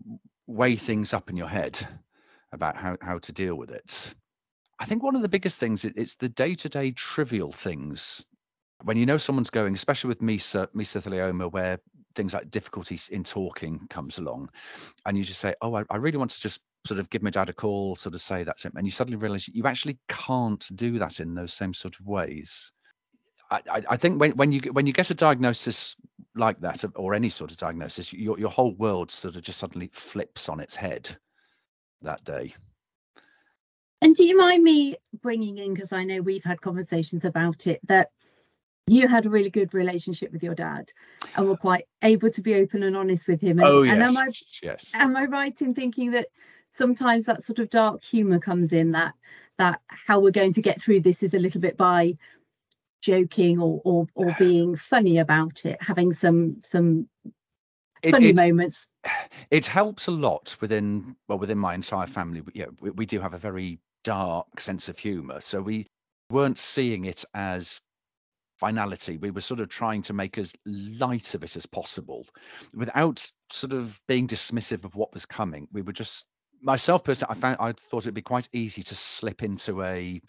weigh 0.47 0.75
things 0.75 1.13
up 1.13 1.29
in 1.29 1.37
your 1.37 1.47
head 1.47 1.85
about 2.53 2.77
how 2.77 2.97
how 3.01 3.17
to 3.19 3.31
deal 3.31 3.55
with 3.55 3.71
it. 3.71 4.13
I 4.79 4.85
think 4.85 5.01
one 5.01 5.15
of 5.15 5.23
the 5.23 5.29
biggest 5.29 5.59
things 5.59 5.83
it's 5.83 6.15
the 6.15 6.29
day 6.29 6.53
to 6.55 6.69
day 6.69 6.91
trivial 6.91 7.51
things 7.51 8.25
when 8.83 8.97
you 8.97 9.05
know 9.05 9.17
someone's 9.17 9.49
going, 9.49 9.73
especially 9.73 10.09
with 10.09 10.19
mesothelioma, 10.19 11.51
where 11.51 11.79
things 12.17 12.33
like 12.33 12.51
difficulties 12.51 13.07
in 13.09 13.23
talking 13.23 13.87
comes 13.89 14.17
along, 14.17 14.49
and 15.05 15.17
you 15.17 15.23
just 15.23 15.39
say, 15.39 15.55
"Oh, 15.61 15.75
I, 15.75 15.83
I 15.89 15.95
really 15.95 16.17
want 16.17 16.31
to 16.31 16.41
just 16.41 16.59
sort 16.85 16.99
of 16.99 17.09
give 17.09 17.23
my 17.23 17.29
dad 17.29 17.49
a 17.49 17.53
call, 17.53 17.95
sort 17.95 18.15
of 18.15 18.21
say 18.21 18.43
that's 18.43 18.65
it," 18.65 18.73
and 18.75 18.85
you 18.85 18.91
suddenly 18.91 19.17
realize 19.17 19.47
you 19.47 19.65
actually 19.65 19.97
can't 20.09 20.67
do 20.75 20.99
that 20.99 21.21
in 21.21 21.35
those 21.35 21.53
same 21.53 21.73
sort 21.73 21.97
of 21.97 22.05
ways. 22.05 22.73
I, 23.49 23.81
I, 23.89 23.95
think 23.95 24.19
when, 24.19 24.31
when 24.31 24.51
you 24.51 24.59
when 24.73 24.85
you 24.85 24.91
get 24.91 25.09
a 25.09 25.13
diagnosis 25.13 25.95
like 26.35 26.59
that, 26.59 26.83
or 26.95 27.13
any 27.13 27.29
sort 27.29 27.51
of 27.51 27.57
diagnosis, 27.57 28.11
your 28.11 28.37
your 28.37 28.49
whole 28.49 28.75
world 28.75 29.09
sort 29.09 29.37
of 29.37 29.41
just 29.41 29.59
suddenly 29.59 29.89
flips 29.93 30.49
on 30.49 30.59
its 30.59 30.75
head 30.75 31.17
that 32.01 32.23
day. 32.25 32.53
And 34.01 34.15
do 34.15 34.25
you 34.25 34.37
mind 34.37 34.63
me 34.63 34.93
bringing 35.21 35.57
in, 35.57 35.73
because 35.73 35.93
I 35.93 36.03
know 36.03 36.21
we've 36.21 36.43
had 36.43 36.61
conversations 36.61 37.25
about 37.25 37.65
it, 37.67 37.79
that 37.87 38.09
you 38.87 39.07
had 39.07 39.25
a 39.25 39.29
really 39.29 39.49
good 39.49 39.73
relationship 39.73 40.31
with 40.31 40.41
your 40.41 40.55
dad 40.55 40.91
and 41.35 41.47
were 41.47 41.57
quite 41.57 41.85
able 42.01 42.29
to 42.29 42.41
be 42.41 42.55
open 42.55 42.83
and 42.83 42.95
honest 42.95 43.27
with 43.27 43.41
him. 43.41 43.59
And, 43.59 43.67
oh 43.67 43.83
yes, 43.83 43.93
and 43.93 44.03
am 44.03 44.17
I 44.17 44.29
yes. 44.63 44.91
am 44.93 45.17
I 45.17 45.25
right 45.25 45.61
in 45.61 45.73
thinking 45.73 46.11
that 46.11 46.27
sometimes 46.73 47.25
that 47.25 47.43
sort 47.43 47.59
of 47.59 47.69
dark 47.69 48.03
humour 48.03 48.39
comes 48.39 48.71
in 48.71 48.91
that 48.91 49.13
that 49.57 49.81
how 49.89 50.19
we're 50.19 50.31
going 50.31 50.53
to 50.53 50.61
get 50.61 50.81
through 50.81 51.01
this 51.01 51.21
is 51.21 51.33
a 51.33 51.39
little 51.39 51.59
bit 51.59 51.75
by 51.75 52.13
joking 53.01 53.59
or 53.59 53.81
or, 53.83 54.07
or 54.15 54.35
being 54.39 54.75
funny 54.75 55.17
about 55.17 55.65
it, 55.65 55.77
having 55.81 56.13
some 56.13 56.57
some 56.61 57.09
funny 58.09 58.29
it, 58.29 58.35
moments. 58.35 58.89
It 59.51 59.65
helps 59.65 60.07
a 60.07 60.11
lot 60.11 60.55
within 60.61 61.15
well 61.27 61.39
within 61.39 61.57
my 61.57 61.73
entire 61.73 62.07
family. 62.07 62.41
Yeah, 62.53 62.67
we, 62.79 62.91
we 62.91 63.05
do 63.05 63.19
have 63.19 63.33
a 63.33 63.37
very 63.37 63.79
dark 64.03 64.59
sense 64.59 64.87
of 64.87 64.97
humour, 64.97 65.41
so 65.41 65.61
we 65.61 65.87
weren't 66.29 66.57
seeing 66.57 67.05
it 67.05 67.23
as 67.33 67.79
finality. 68.57 69.17
We 69.17 69.31
were 69.31 69.41
sort 69.41 69.59
of 69.59 69.69
trying 69.69 70.01
to 70.03 70.13
make 70.13 70.37
as 70.37 70.53
light 70.65 71.33
of 71.33 71.43
it 71.43 71.55
as 71.55 71.65
possible 71.65 72.25
without 72.73 73.25
sort 73.51 73.73
of 73.73 74.01
being 74.07 74.27
dismissive 74.27 74.85
of 74.85 74.95
what 74.95 75.13
was 75.13 75.25
coming. 75.25 75.67
We 75.71 75.81
were 75.81 75.93
just 75.93 76.25
myself 76.63 77.03
personally, 77.03 77.35
I 77.35 77.39
found 77.39 77.57
I 77.59 77.71
thought 77.73 78.03
it'd 78.03 78.13
be 78.13 78.21
quite 78.21 78.49
easy 78.53 78.83
to 78.83 78.95
slip 78.95 79.43
into 79.43 79.83
a 79.83 80.21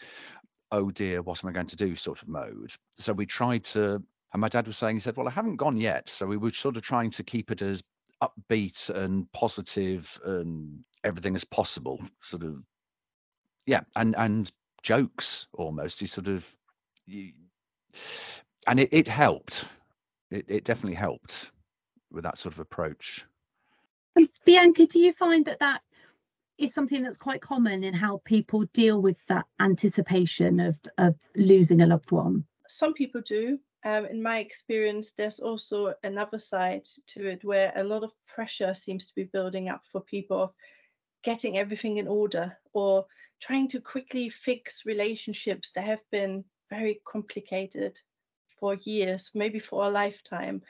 oh 0.71 0.91
dear, 0.91 1.23
what 1.23 1.43
am 1.43 1.49
I 1.49 1.53
going 1.53 1.67
to 1.67 1.77
do 1.77 1.95
sort 1.95 2.23
of 2.23 2.29
mode. 2.29 2.73
So 2.99 3.13
we 3.13 3.27
tried 3.27 3.65
to 3.65 4.03
and 4.33 4.41
my 4.41 4.49
dad 4.49 4.67
was 4.67 4.77
saying, 4.77 4.97
he 4.97 5.01
said, 5.01 5.17
Well, 5.17 5.29
I 5.29 5.33
haven't 5.33 5.57
gone 5.57 5.77
yet. 5.77 6.09
So 6.09 6.27
we 6.27 6.37
were 6.37 6.51
sort 6.51 6.77
of 6.77 6.83
trying 6.83 7.11
to 7.11 7.23
keep 7.23 7.51
it 7.51 7.63
as 7.63 7.83
upbeat 8.23 8.91
and 8.91 9.31
positive 9.33 10.21
and 10.25 10.85
everything 11.05 11.35
as 11.35 11.45
possible. 11.45 12.01
Sort 12.21 12.43
of 12.43 12.63
yeah, 13.67 13.81
and 13.97 14.15
and 14.17 14.51
jokes 14.83 15.47
almost. 15.55 16.01
He 16.01 16.07
sort 16.07 16.29
of 16.29 16.55
you, 17.07 17.33
and 18.67 18.81
it, 18.81 18.89
it 18.93 19.09
helped. 19.09 19.65
It, 20.31 20.45
it 20.49 20.65
definitely 20.65 20.97
helped 20.97 21.51
with 22.11 22.25
that 22.25 22.39
sort 22.39 22.55
of 22.55 22.61
approach. 22.61 23.27
And 24.17 24.29
Bianca, 24.45 24.87
do 24.87 24.99
you 24.99 25.13
find 25.13 25.45
that 25.47 25.61
that 25.61 25.83
is 26.59 26.75
something 26.75 27.03
that's 27.03 27.19
quite 27.19 27.41
common 27.41 27.85
in 27.85 27.95
how 27.95 28.21
people 28.25 28.65
deal 28.73 29.01
with 29.01 29.25
that 29.27 29.47
anticipation 29.61 30.61
of 30.61 30.79
of 30.99 31.15
losing 31.37 31.81
a 31.81 31.87
loved 31.87 32.11
one? 32.11 32.45
Some 32.69 32.95
people 32.95 33.23
do. 33.23 33.59
Um, 33.85 34.07
in 34.07 34.21
my 34.21 34.41
experience, 34.41 35.13
there's 35.13 35.39
also 35.39 35.95
another 36.03 36.39
side 36.39 36.87
to 37.09 37.27
it 37.27 37.45
where 37.45 37.73
a 37.77 37.85
lot 37.85 38.03
of 38.03 38.13
pressure 38.27 38.75
seems 38.75 39.07
to 39.07 39.15
be 39.15 39.25
building 39.25 39.69
up 39.69 39.83
for 39.91 40.01
people 40.01 40.43
of 40.43 40.53
getting 41.23 41.59
everything 41.59 41.99
in 41.99 42.09
order 42.09 42.59
or 42.73 43.07
trying 43.41 43.69
to 43.69 43.81
quickly 43.81 44.29
fix 44.29 44.85
relationships 44.85 45.71
that 45.73 45.85
have 45.85 46.03
been 46.11 46.45
very 46.71 47.01
complicated 47.05 47.99
for 48.59 48.75
years, 48.85 49.31
maybe 49.35 49.59
for 49.59 49.85
a 49.85 49.91
lifetime, 49.91 50.63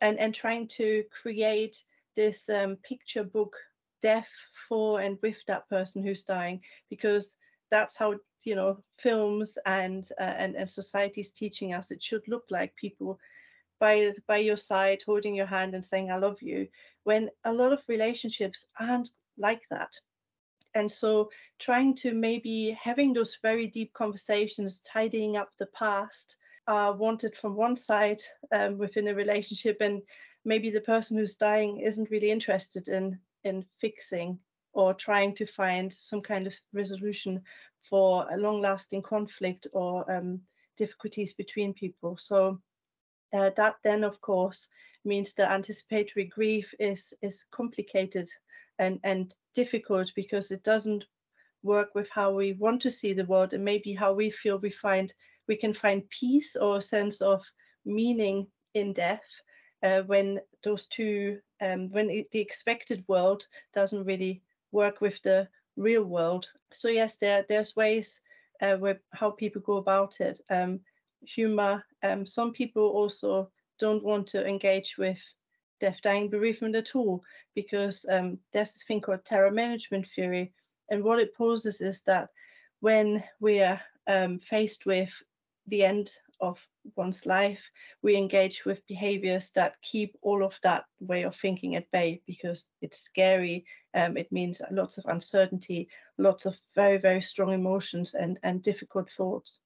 and, 0.00 0.18
and 0.18 0.34
trying 0.34 0.68
to 0.68 1.04
create 1.10 1.82
this 2.14 2.48
um, 2.48 2.76
picture 2.76 3.24
book 3.24 3.56
death 4.00 4.30
for 4.68 5.00
and 5.00 5.18
with 5.22 5.44
that 5.46 5.68
person 5.68 6.02
who's 6.02 6.24
dying, 6.24 6.60
because 6.90 7.36
that's 7.70 7.96
how 7.96 8.14
you 8.44 8.54
know 8.54 8.82
films 8.98 9.56
and 9.66 10.08
uh, 10.20 10.24
and 10.24 10.56
and 10.56 10.68
society's 10.68 11.30
teaching 11.30 11.72
us 11.72 11.90
it 11.90 12.02
should 12.02 12.26
look 12.28 12.44
like. 12.50 12.74
People 12.76 13.18
by 13.82 14.12
by 14.28 14.36
your 14.36 14.56
side 14.56 15.02
holding 15.04 15.34
your 15.34 15.46
hand 15.46 15.74
and 15.74 15.84
saying 15.84 16.08
i 16.08 16.16
love 16.16 16.40
you 16.40 16.68
when 17.02 17.28
a 17.44 17.52
lot 17.52 17.72
of 17.72 17.82
relationships 17.88 18.64
aren't 18.78 19.10
like 19.36 19.62
that 19.70 19.92
and 20.74 20.90
so 20.90 21.30
trying 21.58 21.94
to 21.94 22.12
maybe 22.12 22.76
having 22.80 23.12
those 23.12 23.38
very 23.42 23.66
deep 23.66 23.92
conversations 23.92 24.80
tidying 24.80 25.36
up 25.36 25.50
the 25.58 25.66
past 25.66 26.36
are 26.66 26.92
wanted 26.92 27.36
from 27.36 27.56
one 27.56 27.76
side 27.76 28.22
um, 28.52 28.78
within 28.78 29.08
a 29.08 29.14
relationship 29.14 29.78
and 29.80 30.02
maybe 30.44 30.70
the 30.70 30.80
person 30.80 31.16
who's 31.16 31.36
dying 31.36 31.80
isn't 31.80 32.10
really 32.10 32.30
interested 32.30 32.88
in 32.88 33.18
in 33.44 33.64
fixing 33.80 34.38
or 34.72 34.94
trying 34.94 35.34
to 35.34 35.46
find 35.46 35.92
some 35.92 36.22
kind 36.22 36.46
of 36.46 36.54
resolution 36.72 37.42
for 37.82 38.26
a 38.30 38.36
long 38.36 38.60
lasting 38.60 39.02
conflict 39.02 39.66
or 39.72 40.10
um, 40.10 40.40
difficulties 40.78 41.32
between 41.32 41.74
people. 41.74 42.16
So 42.16 42.60
uh, 43.34 43.50
that 43.56 43.76
then 43.82 44.04
of 44.04 44.20
course 44.20 44.68
means 45.04 45.34
that 45.34 45.50
anticipatory 45.50 46.26
grief 46.26 46.74
is 46.78 47.12
is 47.22 47.44
complicated 47.50 48.30
and 48.82 48.98
and 49.04 49.34
difficult 49.54 50.12
because 50.16 50.50
it 50.50 50.62
doesn't 50.64 51.04
work 51.62 51.94
with 51.94 52.10
how 52.10 52.32
we 52.32 52.52
want 52.54 52.82
to 52.82 52.90
see 52.90 53.12
the 53.14 53.24
world 53.24 53.54
and 53.54 53.64
maybe 53.64 53.94
how 53.94 54.12
we 54.12 54.30
feel 54.30 54.58
we 54.58 54.70
find 54.70 55.14
we 55.48 55.56
can 55.56 55.74
find 55.74 56.08
peace 56.10 56.56
or 56.56 56.76
a 56.76 56.82
sense 56.82 57.20
of 57.20 57.40
meaning 57.84 58.46
in 58.74 58.92
death 58.92 59.28
uh, 59.82 60.02
when 60.02 60.40
those 60.64 60.86
two 60.86 61.38
um, 61.60 61.90
when 61.90 62.10
it, 62.10 62.30
the 62.32 62.40
expected 62.40 63.04
world 63.08 63.46
doesn't 63.72 64.04
really 64.04 64.42
work 64.72 65.00
with 65.00 65.22
the 65.22 65.48
real 65.76 66.04
world. 66.04 66.50
So 66.72 66.88
yes 66.88 67.16
there 67.16 67.44
there's 67.48 67.76
ways 67.76 68.20
uh, 68.60 68.76
where 68.76 69.00
how 69.12 69.30
people 69.30 69.62
go 69.62 69.76
about 69.76 70.20
it. 70.20 70.40
Um, 70.50 70.80
humor 71.24 71.84
um, 72.02 72.26
some 72.26 72.52
people 72.52 72.88
also 72.88 73.48
don't 73.78 74.02
want 74.02 74.26
to 74.28 74.46
engage 74.46 74.98
with 74.98 75.20
death 75.82 76.00
dying 76.00 76.30
bereavement 76.30 76.76
at 76.76 76.94
all 76.94 77.22
because 77.54 78.06
um, 78.08 78.38
there's 78.52 78.72
this 78.72 78.84
thing 78.84 79.00
called 79.00 79.24
terror 79.24 79.50
management 79.50 80.06
theory 80.06 80.52
and 80.92 81.02
what 81.02 81.18
it 81.18 81.34
poses 81.34 81.80
is 81.80 82.02
that 82.02 82.28
when 82.80 83.24
we 83.40 83.62
are 83.62 83.80
um, 84.06 84.38
faced 84.38 84.84
with 84.84 85.10
the 85.66 85.84
end 85.84 86.14
of 86.40 86.60
one's 86.96 87.24
life, 87.24 87.70
we 88.02 88.16
engage 88.16 88.64
with 88.66 88.86
behaviors 88.86 89.50
that 89.52 89.80
keep 89.80 90.16
all 90.20 90.44
of 90.44 90.58
that 90.62 90.84
way 91.00 91.22
of 91.22 91.34
thinking 91.34 91.76
at 91.76 91.90
bay 91.92 92.20
because 92.26 92.68
it's 92.82 92.98
scary. 92.98 93.64
Um, 93.94 94.16
it 94.16 94.30
means 94.30 94.60
lots 94.70 94.98
of 94.98 95.06
uncertainty, 95.06 95.88
lots 96.18 96.44
of 96.44 96.58
very, 96.74 96.98
very 96.98 97.22
strong 97.22 97.52
emotions 97.52 98.14
and, 98.14 98.38
and 98.42 98.62
difficult 98.62 99.10
thoughts. 99.10 99.60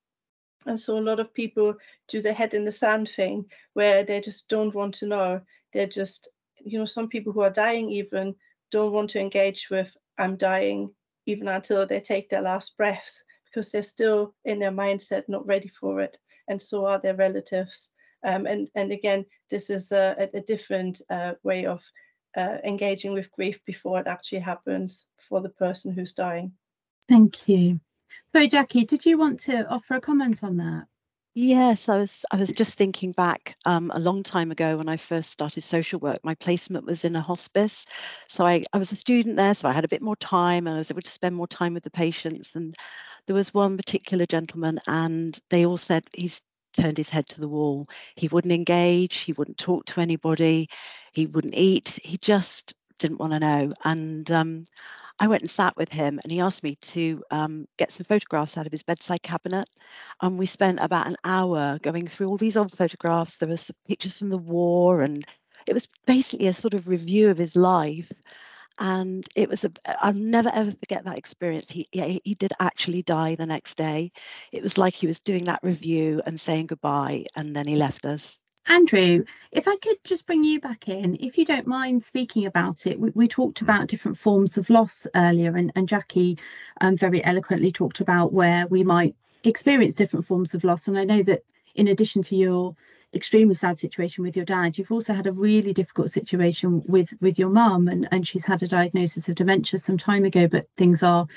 And 0.66 0.78
so 0.78 0.98
a 0.98 1.08
lot 1.08 1.18
of 1.18 1.34
people 1.34 1.74
do 2.08 2.22
the 2.22 2.32
head 2.32 2.54
in 2.54 2.64
the 2.64 2.72
sand 2.72 3.08
thing 3.08 3.46
where 3.72 4.04
they 4.04 4.20
just 4.20 4.48
don't 4.48 4.74
want 4.74 4.94
to 4.96 5.06
know. 5.06 5.40
They're 5.76 5.86
just, 5.86 6.30
you 6.58 6.78
know, 6.78 6.86
some 6.86 7.06
people 7.06 7.34
who 7.34 7.42
are 7.42 7.50
dying 7.50 7.90
even 7.90 8.34
don't 8.70 8.92
want 8.92 9.10
to 9.10 9.20
engage 9.20 9.68
with, 9.70 9.94
I'm 10.16 10.36
dying, 10.36 10.94
even 11.26 11.48
until 11.48 11.86
they 11.86 12.00
take 12.00 12.30
their 12.30 12.40
last 12.40 12.78
breaths 12.78 13.22
because 13.44 13.70
they're 13.70 13.82
still 13.82 14.34
in 14.46 14.58
their 14.58 14.70
mindset 14.70 15.24
not 15.28 15.46
ready 15.46 15.68
for 15.68 16.00
it 16.00 16.18
and 16.48 16.62
so 16.62 16.86
are 16.86 16.98
their 16.98 17.14
relatives. 17.14 17.90
Um, 18.24 18.46
and 18.46 18.70
and 18.74 18.90
again 18.90 19.26
this 19.50 19.68
is 19.68 19.92
a, 19.92 20.30
a 20.32 20.40
different 20.40 21.02
uh, 21.10 21.34
way 21.42 21.66
of 21.66 21.84
uh, 22.38 22.56
engaging 22.64 23.12
with 23.12 23.30
grief 23.32 23.62
before 23.66 24.00
it 24.00 24.06
actually 24.06 24.40
happens 24.40 25.08
for 25.18 25.42
the 25.42 25.50
person 25.50 25.92
who's 25.92 26.14
dying. 26.14 26.52
Thank 27.06 27.48
you. 27.50 27.80
Sorry, 28.32 28.48
jacquie 28.48 28.86
did 28.86 29.04
you 29.04 29.18
want 29.18 29.40
to 29.40 29.68
offer 29.68 29.96
a 29.96 30.00
comment 30.00 30.42
on 30.42 30.56
that 30.56 30.86
Yes, 31.38 31.90
I 31.90 31.98
was 31.98 32.24
I 32.32 32.36
was 32.36 32.50
just 32.50 32.78
thinking 32.78 33.12
back 33.12 33.56
um, 33.66 33.90
a 33.94 33.98
long 33.98 34.22
time 34.22 34.50
ago 34.50 34.78
when 34.78 34.88
I 34.88 34.96
first 34.96 35.30
started 35.30 35.60
social 35.60 36.00
work. 36.00 36.18
My 36.24 36.34
placement 36.34 36.86
was 36.86 37.04
in 37.04 37.14
a 37.14 37.20
hospice. 37.20 37.84
So 38.26 38.46
I, 38.46 38.64
I 38.72 38.78
was 38.78 38.90
a 38.90 38.96
student 38.96 39.36
there, 39.36 39.52
so 39.54 39.68
I 39.68 39.72
had 39.72 39.84
a 39.84 39.88
bit 39.88 40.00
more 40.00 40.16
time 40.16 40.66
and 40.66 40.74
I 40.74 40.78
was 40.78 40.90
able 40.90 41.02
to 41.02 41.10
spend 41.10 41.36
more 41.36 41.46
time 41.46 41.74
with 41.74 41.82
the 41.82 41.90
patients. 41.90 42.56
And 42.56 42.74
there 43.26 43.36
was 43.36 43.52
one 43.52 43.76
particular 43.76 44.24
gentleman 44.24 44.78
and 44.86 45.38
they 45.50 45.66
all 45.66 45.76
said 45.76 46.04
he's 46.14 46.40
turned 46.72 46.96
his 46.96 47.10
head 47.10 47.28
to 47.28 47.40
the 47.42 47.48
wall. 47.48 47.86
He 48.16 48.28
wouldn't 48.28 48.54
engage, 48.54 49.18
he 49.18 49.34
wouldn't 49.34 49.58
talk 49.58 49.84
to 49.86 50.00
anybody, 50.00 50.68
he 51.12 51.26
wouldn't 51.26 51.54
eat, 51.54 51.98
he 52.02 52.16
just 52.16 52.72
didn't 52.98 53.20
want 53.20 53.34
to 53.34 53.40
know. 53.40 53.70
And 53.84 54.30
um, 54.30 54.64
I 55.18 55.28
went 55.28 55.42
and 55.42 55.50
sat 55.50 55.76
with 55.76 55.90
him 55.90 56.20
and 56.22 56.30
he 56.30 56.40
asked 56.40 56.62
me 56.62 56.76
to 56.76 57.22
um, 57.30 57.66
get 57.78 57.90
some 57.90 58.04
photographs 58.04 58.58
out 58.58 58.66
of 58.66 58.72
his 58.72 58.82
bedside 58.82 59.22
cabinet. 59.22 59.68
And 60.20 60.38
we 60.38 60.46
spent 60.46 60.78
about 60.82 61.06
an 61.06 61.16
hour 61.24 61.78
going 61.82 62.06
through 62.06 62.28
all 62.28 62.36
these 62.36 62.56
old 62.56 62.72
photographs. 62.72 63.38
There 63.38 63.48
were 63.48 63.56
some 63.56 63.76
pictures 63.88 64.18
from 64.18 64.28
the 64.28 64.38
war 64.38 65.02
and 65.02 65.24
it 65.66 65.72
was 65.72 65.88
basically 66.06 66.46
a 66.48 66.54
sort 66.54 66.74
of 66.74 66.88
review 66.88 67.30
of 67.30 67.38
his 67.38 67.56
life. 67.56 68.12
And 68.78 69.26
it 69.34 69.48
was 69.48 69.64
a, 69.64 69.70
I'll 70.04 70.12
never 70.12 70.50
ever 70.52 70.70
forget 70.70 71.04
that 71.04 71.16
experience. 71.16 71.70
He, 71.70 71.88
he 71.92 72.36
did 72.38 72.52
actually 72.60 73.02
die 73.02 73.34
the 73.34 73.46
next 73.46 73.76
day. 73.78 74.12
It 74.52 74.62
was 74.62 74.76
like 74.76 74.92
he 74.94 75.06
was 75.06 75.18
doing 75.18 75.46
that 75.46 75.60
review 75.62 76.20
and 76.26 76.38
saying 76.38 76.66
goodbye, 76.66 77.24
and 77.36 77.56
then 77.56 77.66
he 77.66 77.76
left 77.76 78.04
us. 78.04 78.38
Andrew, 78.68 79.24
if 79.52 79.68
I 79.68 79.76
could 79.76 79.98
just 80.02 80.26
bring 80.26 80.42
you 80.42 80.60
back 80.60 80.88
in, 80.88 81.16
if 81.20 81.38
you 81.38 81.44
don't 81.44 81.68
mind 81.68 82.04
speaking 82.04 82.46
about 82.46 82.86
it, 82.86 82.98
we, 82.98 83.10
we 83.14 83.28
talked 83.28 83.60
about 83.60 83.86
different 83.86 84.18
forms 84.18 84.58
of 84.58 84.70
loss 84.70 85.06
earlier, 85.14 85.56
and, 85.56 85.70
and 85.76 85.88
Jacquie 85.88 86.38
um, 86.80 86.96
very 86.96 87.24
eloquently 87.24 87.70
talked 87.70 88.00
about 88.00 88.32
where 88.32 88.66
we 88.66 88.82
might 88.82 89.14
experience 89.44 89.94
different 89.94 90.26
forms 90.26 90.52
of 90.54 90.64
loss. 90.64 90.88
And 90.88 90.98
I 90.98 91.04
know 91.04 91.22
that 91.22 91.42
in 91.76 91.86
addition 91.88 92.22
to 92.24 92.36
your 92.36 92.74
extremely 93.14 93.54
sad 93.54 93.78
situation 93.78 94.24
with 94.24 94.34
your 94.34 94.44
dad, 94.44 94.76
you've 94.76 94.90
also 94.90 95.14
had 95.14 95.28
a 95.28 95.32
really 95.32 95.72
difficult 95.72 96.10
situation 96.10 96.82
with 96.86 97.14
with 97.20 97.38
your 97.38 97.50
mum, 97.50 97.86
and, 97.86 98.08
and 98.10 98.26
she's 98.26 98.46
had 98.46 98.64
a 98.64 98.68
diagnosis 98.68 99.28
of 99.28 99.36
dementia 99.36 99.78
some 99.78 99.98
time 99.98 100.24
ago, 100.24 100.48
but 100.48 100.66
things 100.76 101.04
are 101.04 101.28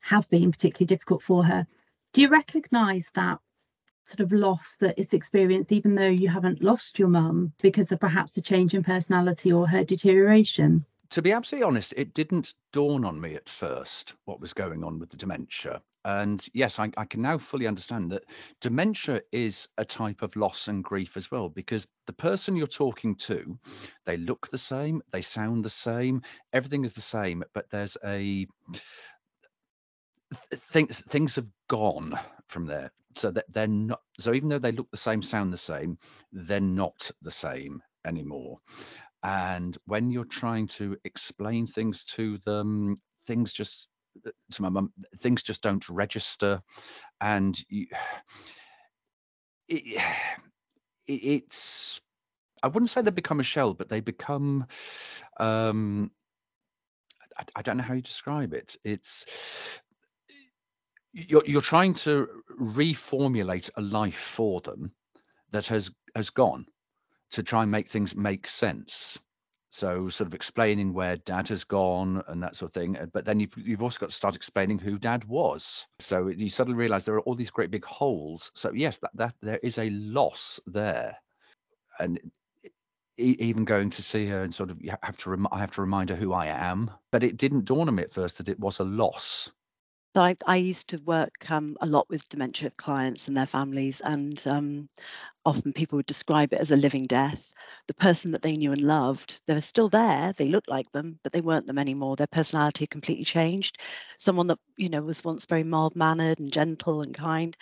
have 0.00 0.28
been 0.30 0.50
particularly 0.50 0.86
difficult 0.86 1.22
for 1.22 1.44
her. 1.44 1.66
Do 2.14 2.22
you 2.22 2.28
recognise 2.28 3.10
that 3.14 3.38
sort 4.08 4.20
of 4.20 4.32
loss 4.32 4.76
that 4.76 4.98
it's 4.98 5.14
experienced 5.14 5.72
even 5.72 5.94
though 5.94 6.06
you 6.06 6.28
haven't 6.28 6.62
lost 6.62 6.98
your 6.98 7.08
mum 7.08 7.52
because 7.60 7.92
of 7.92 8.00
perhaps 8.00 8.36
a 8.36 8.42
change 8.42 8.74
in 8.74 8.82
personality 8.82 9.52
or 9.52 9.68
her 9.68 9.84
deterioration? 9.84 10.84
To 11.10 11.22
be 11.22 11.32
absolutely 11.32 11.66
honest, 11.66 11.94
it 11.96 12.12
didn't 12.14 12.54
dawn 12.72 13.04
on 13.04 13.20
me 13.20 13.34
at 13.34 13.48
first 13.48 14.14
what 14.26 14.40
was 14.40 14.52
going 14.52 14.84
on 14.84 14.98
with 14.98 15.10
the 15.10 15.16
dementia. 15.16 15.80
And 16.04 16.46
yes, 16.54 16.78
I, 16.78 16.90
I, 16.96 17.04
can 17.04 17.22
now 17.22 17.38
fully 17.38 17.66
understand 17.66 18.10
that 18.12 18.24
dementia 18.60 19.20
is 19.32 19.68
a 19.78 19.84
type 19.84 20.22
of 20.22 20.36
loss 20.36 20.68
and 20.68 20.84
grief 20.84 21.16
as 21.16 21.30
well, 21.30 21.48
because 21.48 21.88
the 22.06 22.12
person 22.12 22.56
you're 22.56 22.66
talking 22.66 23.14
to, 23.16 23.58
they 24.04 24.16
look 24.16 24.48
the 24.48 24.58
same, 24.58 25.02
they 25.12 25.20
sound 25.20 25.64
the 25.64 25.70
same, 25.70 26.22
everything 26.52 26.84
is 26.84 26.92
the 26.92 27.00
same, 27.00 27.42
but 27.52 27.68
there's 27.70 27.96
a 28.04 28.46
things 30.34 31.00
things 31.00 31.34
have 31.34 31.50
gone 31.68 32.18
from 32.48 32.66
there 32.66 32.90
so 33.18 33.30
that 33.30 33.44
they're 33.52 33.66
not 33.66 34.00
so 34.18 34.32
even 34.32 34.48
though 34.48 34.58
they 34.58 34.72
look 34.72 34.90
the 34.90 34.96
same 34.96 35.22
sound 35.22 35.52
the 35.52 35.58
same 35.58 35.98
they're 36.32 36.60
not 36.60 37.10
the 37.22 37.30
same 37.30 37.82
anymore. 38.06 38.58
And 39.24 39.76
when 39.86 40.10
you're 40.10 40.24
trying 40.24 40.68
to 40.68 40.96
explain 41.04 41.66
things 41.66 42.04
to 42.04 42.38
them 42.38 43.00
things 43.26 43.52
just 43.52 43.88
uh, 44.26 44.30
to 44.52 44.62
my 44.62 44.68
mum 44.68 44.92
things 45.16 45.42
just 45.42 45.62
don't 45.62 45.88
register. 45.88 46.62
And 47.20 47.58
you 47.68 47.86
it, 49.68 50.02
it, 51.06 51.12
it's 51.12 52.00
i 52.62 52.66
wouldn't 52.66 52.90
say 52.90 53.00
they 53.00 53.10
become 53.10 53.38
a 53.38 53.44
shell 53.44 53.72
but 53.72 53.88
they 53.88 54.00
become 54.00 54.66
um 55.38 56.10
I, 57.38 57.44
I 57.56 57.62
don't 57.62 57.76
know 57.76 57.84
how 57.84 57.94
you 57.94 58.02
describe 58.02 58.52
it. 58.52 58.76
It's 58.84 59.24
you're, 61.26 61.44
you're 61.46 61.60
trying 61.60 61.94
to 61.94 62.28
reformulate 62.60 63.70
a 63.76 63.80
life 63.80 64.18
for 64.18 64.60
them 64.60 64.92
that 65.50 65.66
has 65.66 65.90
has 66.14 66.30
gone 66.30 66.66
to 67.30 67.42
try 67.42 67.62
and 67.62 67.70
make 67.70 67.88
things 67.88 68.14
make 68.14 68.46
sense. 68.46 69.18
So 69.70 70.08
sort 70.08 70.26
of 70.26 70.34
explaining 70.34 70.94
where 70.94 71.16
dad 71.18 71.48
has 71.48 71.62
gone 71.62 72.22
and 72.28 72.42
that 72.42 72.56
sort 72.56 72.70
of 72.70 72.74
thing 72.74 72.96
but 73.12 73.26
then 73.26 73.38
you've, 73.38 73.54
you've 73.58 73.82
also 73.82 74.00
got 74.00 74.08
to 74.08 74.14
start 74.14 74.34
explaining 74.34 74.78
who 74.78 74.98
dad 74.98 75.24
was. 75.24 75.86
So 75.98 76.28
you 76.28 76.48
suddenly 76.48 76.78
realize 76.78 77.04
there 77.04 77.16
are 77.16 77.22
all 77.22 77.34
these 77.34 77.50
great 77.50 77.70
big 77.70 77.84
holes. 77.84 78.50
So 78.54 78.72
yes 78.72 78.98
that, 78.98 79.10
that 79.14 79.34
there 79.42 79.60
is 79.62 79.78
a 79.78 79.90
loss 79.90 80.58
there. 80.66 81.16
And 81.98 82.18
even 83.18 83.64
going 83.64 83.90
to 83.90 84.02
see 84.02 84.26
her 84.26 84.42
and 84.42 84.54
sort 84.54 84.70
of 84.70 84.80
have 85.02 85.16
to 85.18 85.30
rem- 85.30 85.48
I 85.50 85.58
have 85.58 85.72
to 85.72 85.80
remind 85.80 86.08
her 86.10 86.16
who 86.16 86.32
I 86.32 86.46
am. 86.46 86.90
But 87.10 87.24
it 87.24 87.36
didn't 87.36 87.64
dawn 87.66 87.88
on 87.88 87.96
me 87.96 88.04
at 88.04 88.14
first 88.14 88.38
that 88.38 88.48
it 88.48 88.60
was 88.60 88.78
a 88.78 88.84
loss 88.84 89.50
so 90.14 90.22
I, 90.22 90.34
I 90.46 90.56
used 90.56 90.88
to 90.88 90.98
work 91.04 91.50
um, 91.50 91.76
a 91.80 91.86
lot 91.86 92.06
with 92.08 92.28
dementia 92.28 92.70
clients 92.76 93.28
and 93.28 93.36
their 93.36 93.46
families, 93.46 94.00
and 94.00 94.44
um, 94.46 94.88
often 95.44 95.72
people 95.72 95.96
would 95.96 96.06
describe 96.06 96.52
it 96.52 96.60
as 96.60 96.70
a 96.72 96.76
living 96.76 97.04
death. 97.06 97.52
The 97.88 97.94
person 97.94 98.32
that 98.32 98.42
they 98.42 98.56
knew 98.56 98.72
and 98.72 98.82
loved, 98.82 99.42
they 99.46 99.54
were 99.54 99.60
still 99.62 99.88
there. 99.88 100.32
They 100.34 100.48
looked 100.48 100.68
like 100.70 100.90
them, 100.92 101.18
but 101.24 101.32
they 101.32 101.40
weren't 101.42 101.66
them 101.66 101.78
anymore. 101.78 102.16
Their 102.16 102.28
personality 102.28 102.86
completely 102.86 103.24
changed. 103.24 103.78
Someone 104.18 104.48
that 104.48 104.58
you 104.76 104.88
know 104.90 105.02
was 105.02 105.24
once 105.24 105.46
very 105.46 105.64
mild 105.64 105.96
mannered 105.96 106.40
and 106.40 106.52
gentle 106.52 107.02
and 107.02 107.14
kind 107.14 107.56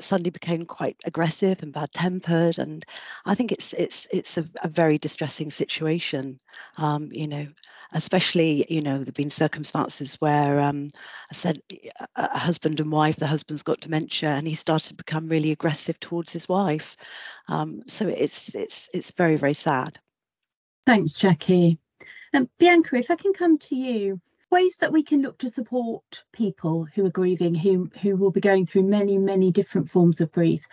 suddenly 0.00 0.30
became 0.30 0.64
quite 0.64 0.96
aggressive 1.04 1.62
and 1.62 1.72
bad 1.72 1.90
tempered 1.92 2.58
and 2.58 2.84
i 3.26 3.34
think 3.34 3.52
it's 3.52 3.72
it's 3.74 4.06
it's 4.12 4.38
a, 4.38 4.44
a 4.62 4.68
very 4.68 4.98
distressing 4.98 5.50
situation 5.50 6.38
um, 6.76 7.08
you 7.12 7.26
know 7.26 7.46
especially 7.92 8.66
you 8.68 8.82
know 8.82 8.98
there've 8.98 9.14
been 9.14 9.30
circumstances 9.30 10.16
where 10.16 10.60
um, 10.60 10.90
i 11.30 11.34
said 11.34 11.60
a 12.16 12.38
husband 12.38 12.80
and 12.80 12.92
wife 12.92 13.16
the 13.16 13.26
husband's 13.26 13.62
got 13.62 13.80
dementia 13.80 14.30
and 14.30 14.46
he 14.46 14.54
started 14.54 14.88
to 14.88 14.94
become 14.94 15.28
really 15.28 15.50
aggressive 15.52 15.98
towards 16.00 16.32
his 16.32 16.48
wife. 16.48 16.96
Um, 17.48 17.82
so 17.86 18.08
it's 18.08 18.54
it's 18.54 18.90
it's 18.92 19.12
very 19.12 19.36
very 19.36 19.54
sad. 19.54 19.98
Thanks 20.86 21.16
jacquie. 21.16 21.78
Um, 22.34 22.48
bianca 22.58 22.96
if 22.96 23.10
i 23.10 23.16
can 23.16 23.32
come 23.32 23.56
to 23.58 23.74
you 23.74 24.20
ways 24.50 24.76
that 24.78 24.92
we 24.92 25.02
can 25.02 25.22
look 25.22 25.38
to 25.38 25.48
support 25.48 26.24
people 26.32 26.86
who 26.94 27.04
are 27.06 27.10
grieving, 27.10 27.54
who 27.54 27.90
who 28.02 28.16
will 28.16 28.30
be 28.30 28.40
going 28.40 28.66
through 28.66 28.84
many, 28.84 29.18
many 29.18 29.50
different 29.50 29.88
forms 29.88 30.20
of 30.20 30.32
grief. 30.32 30.66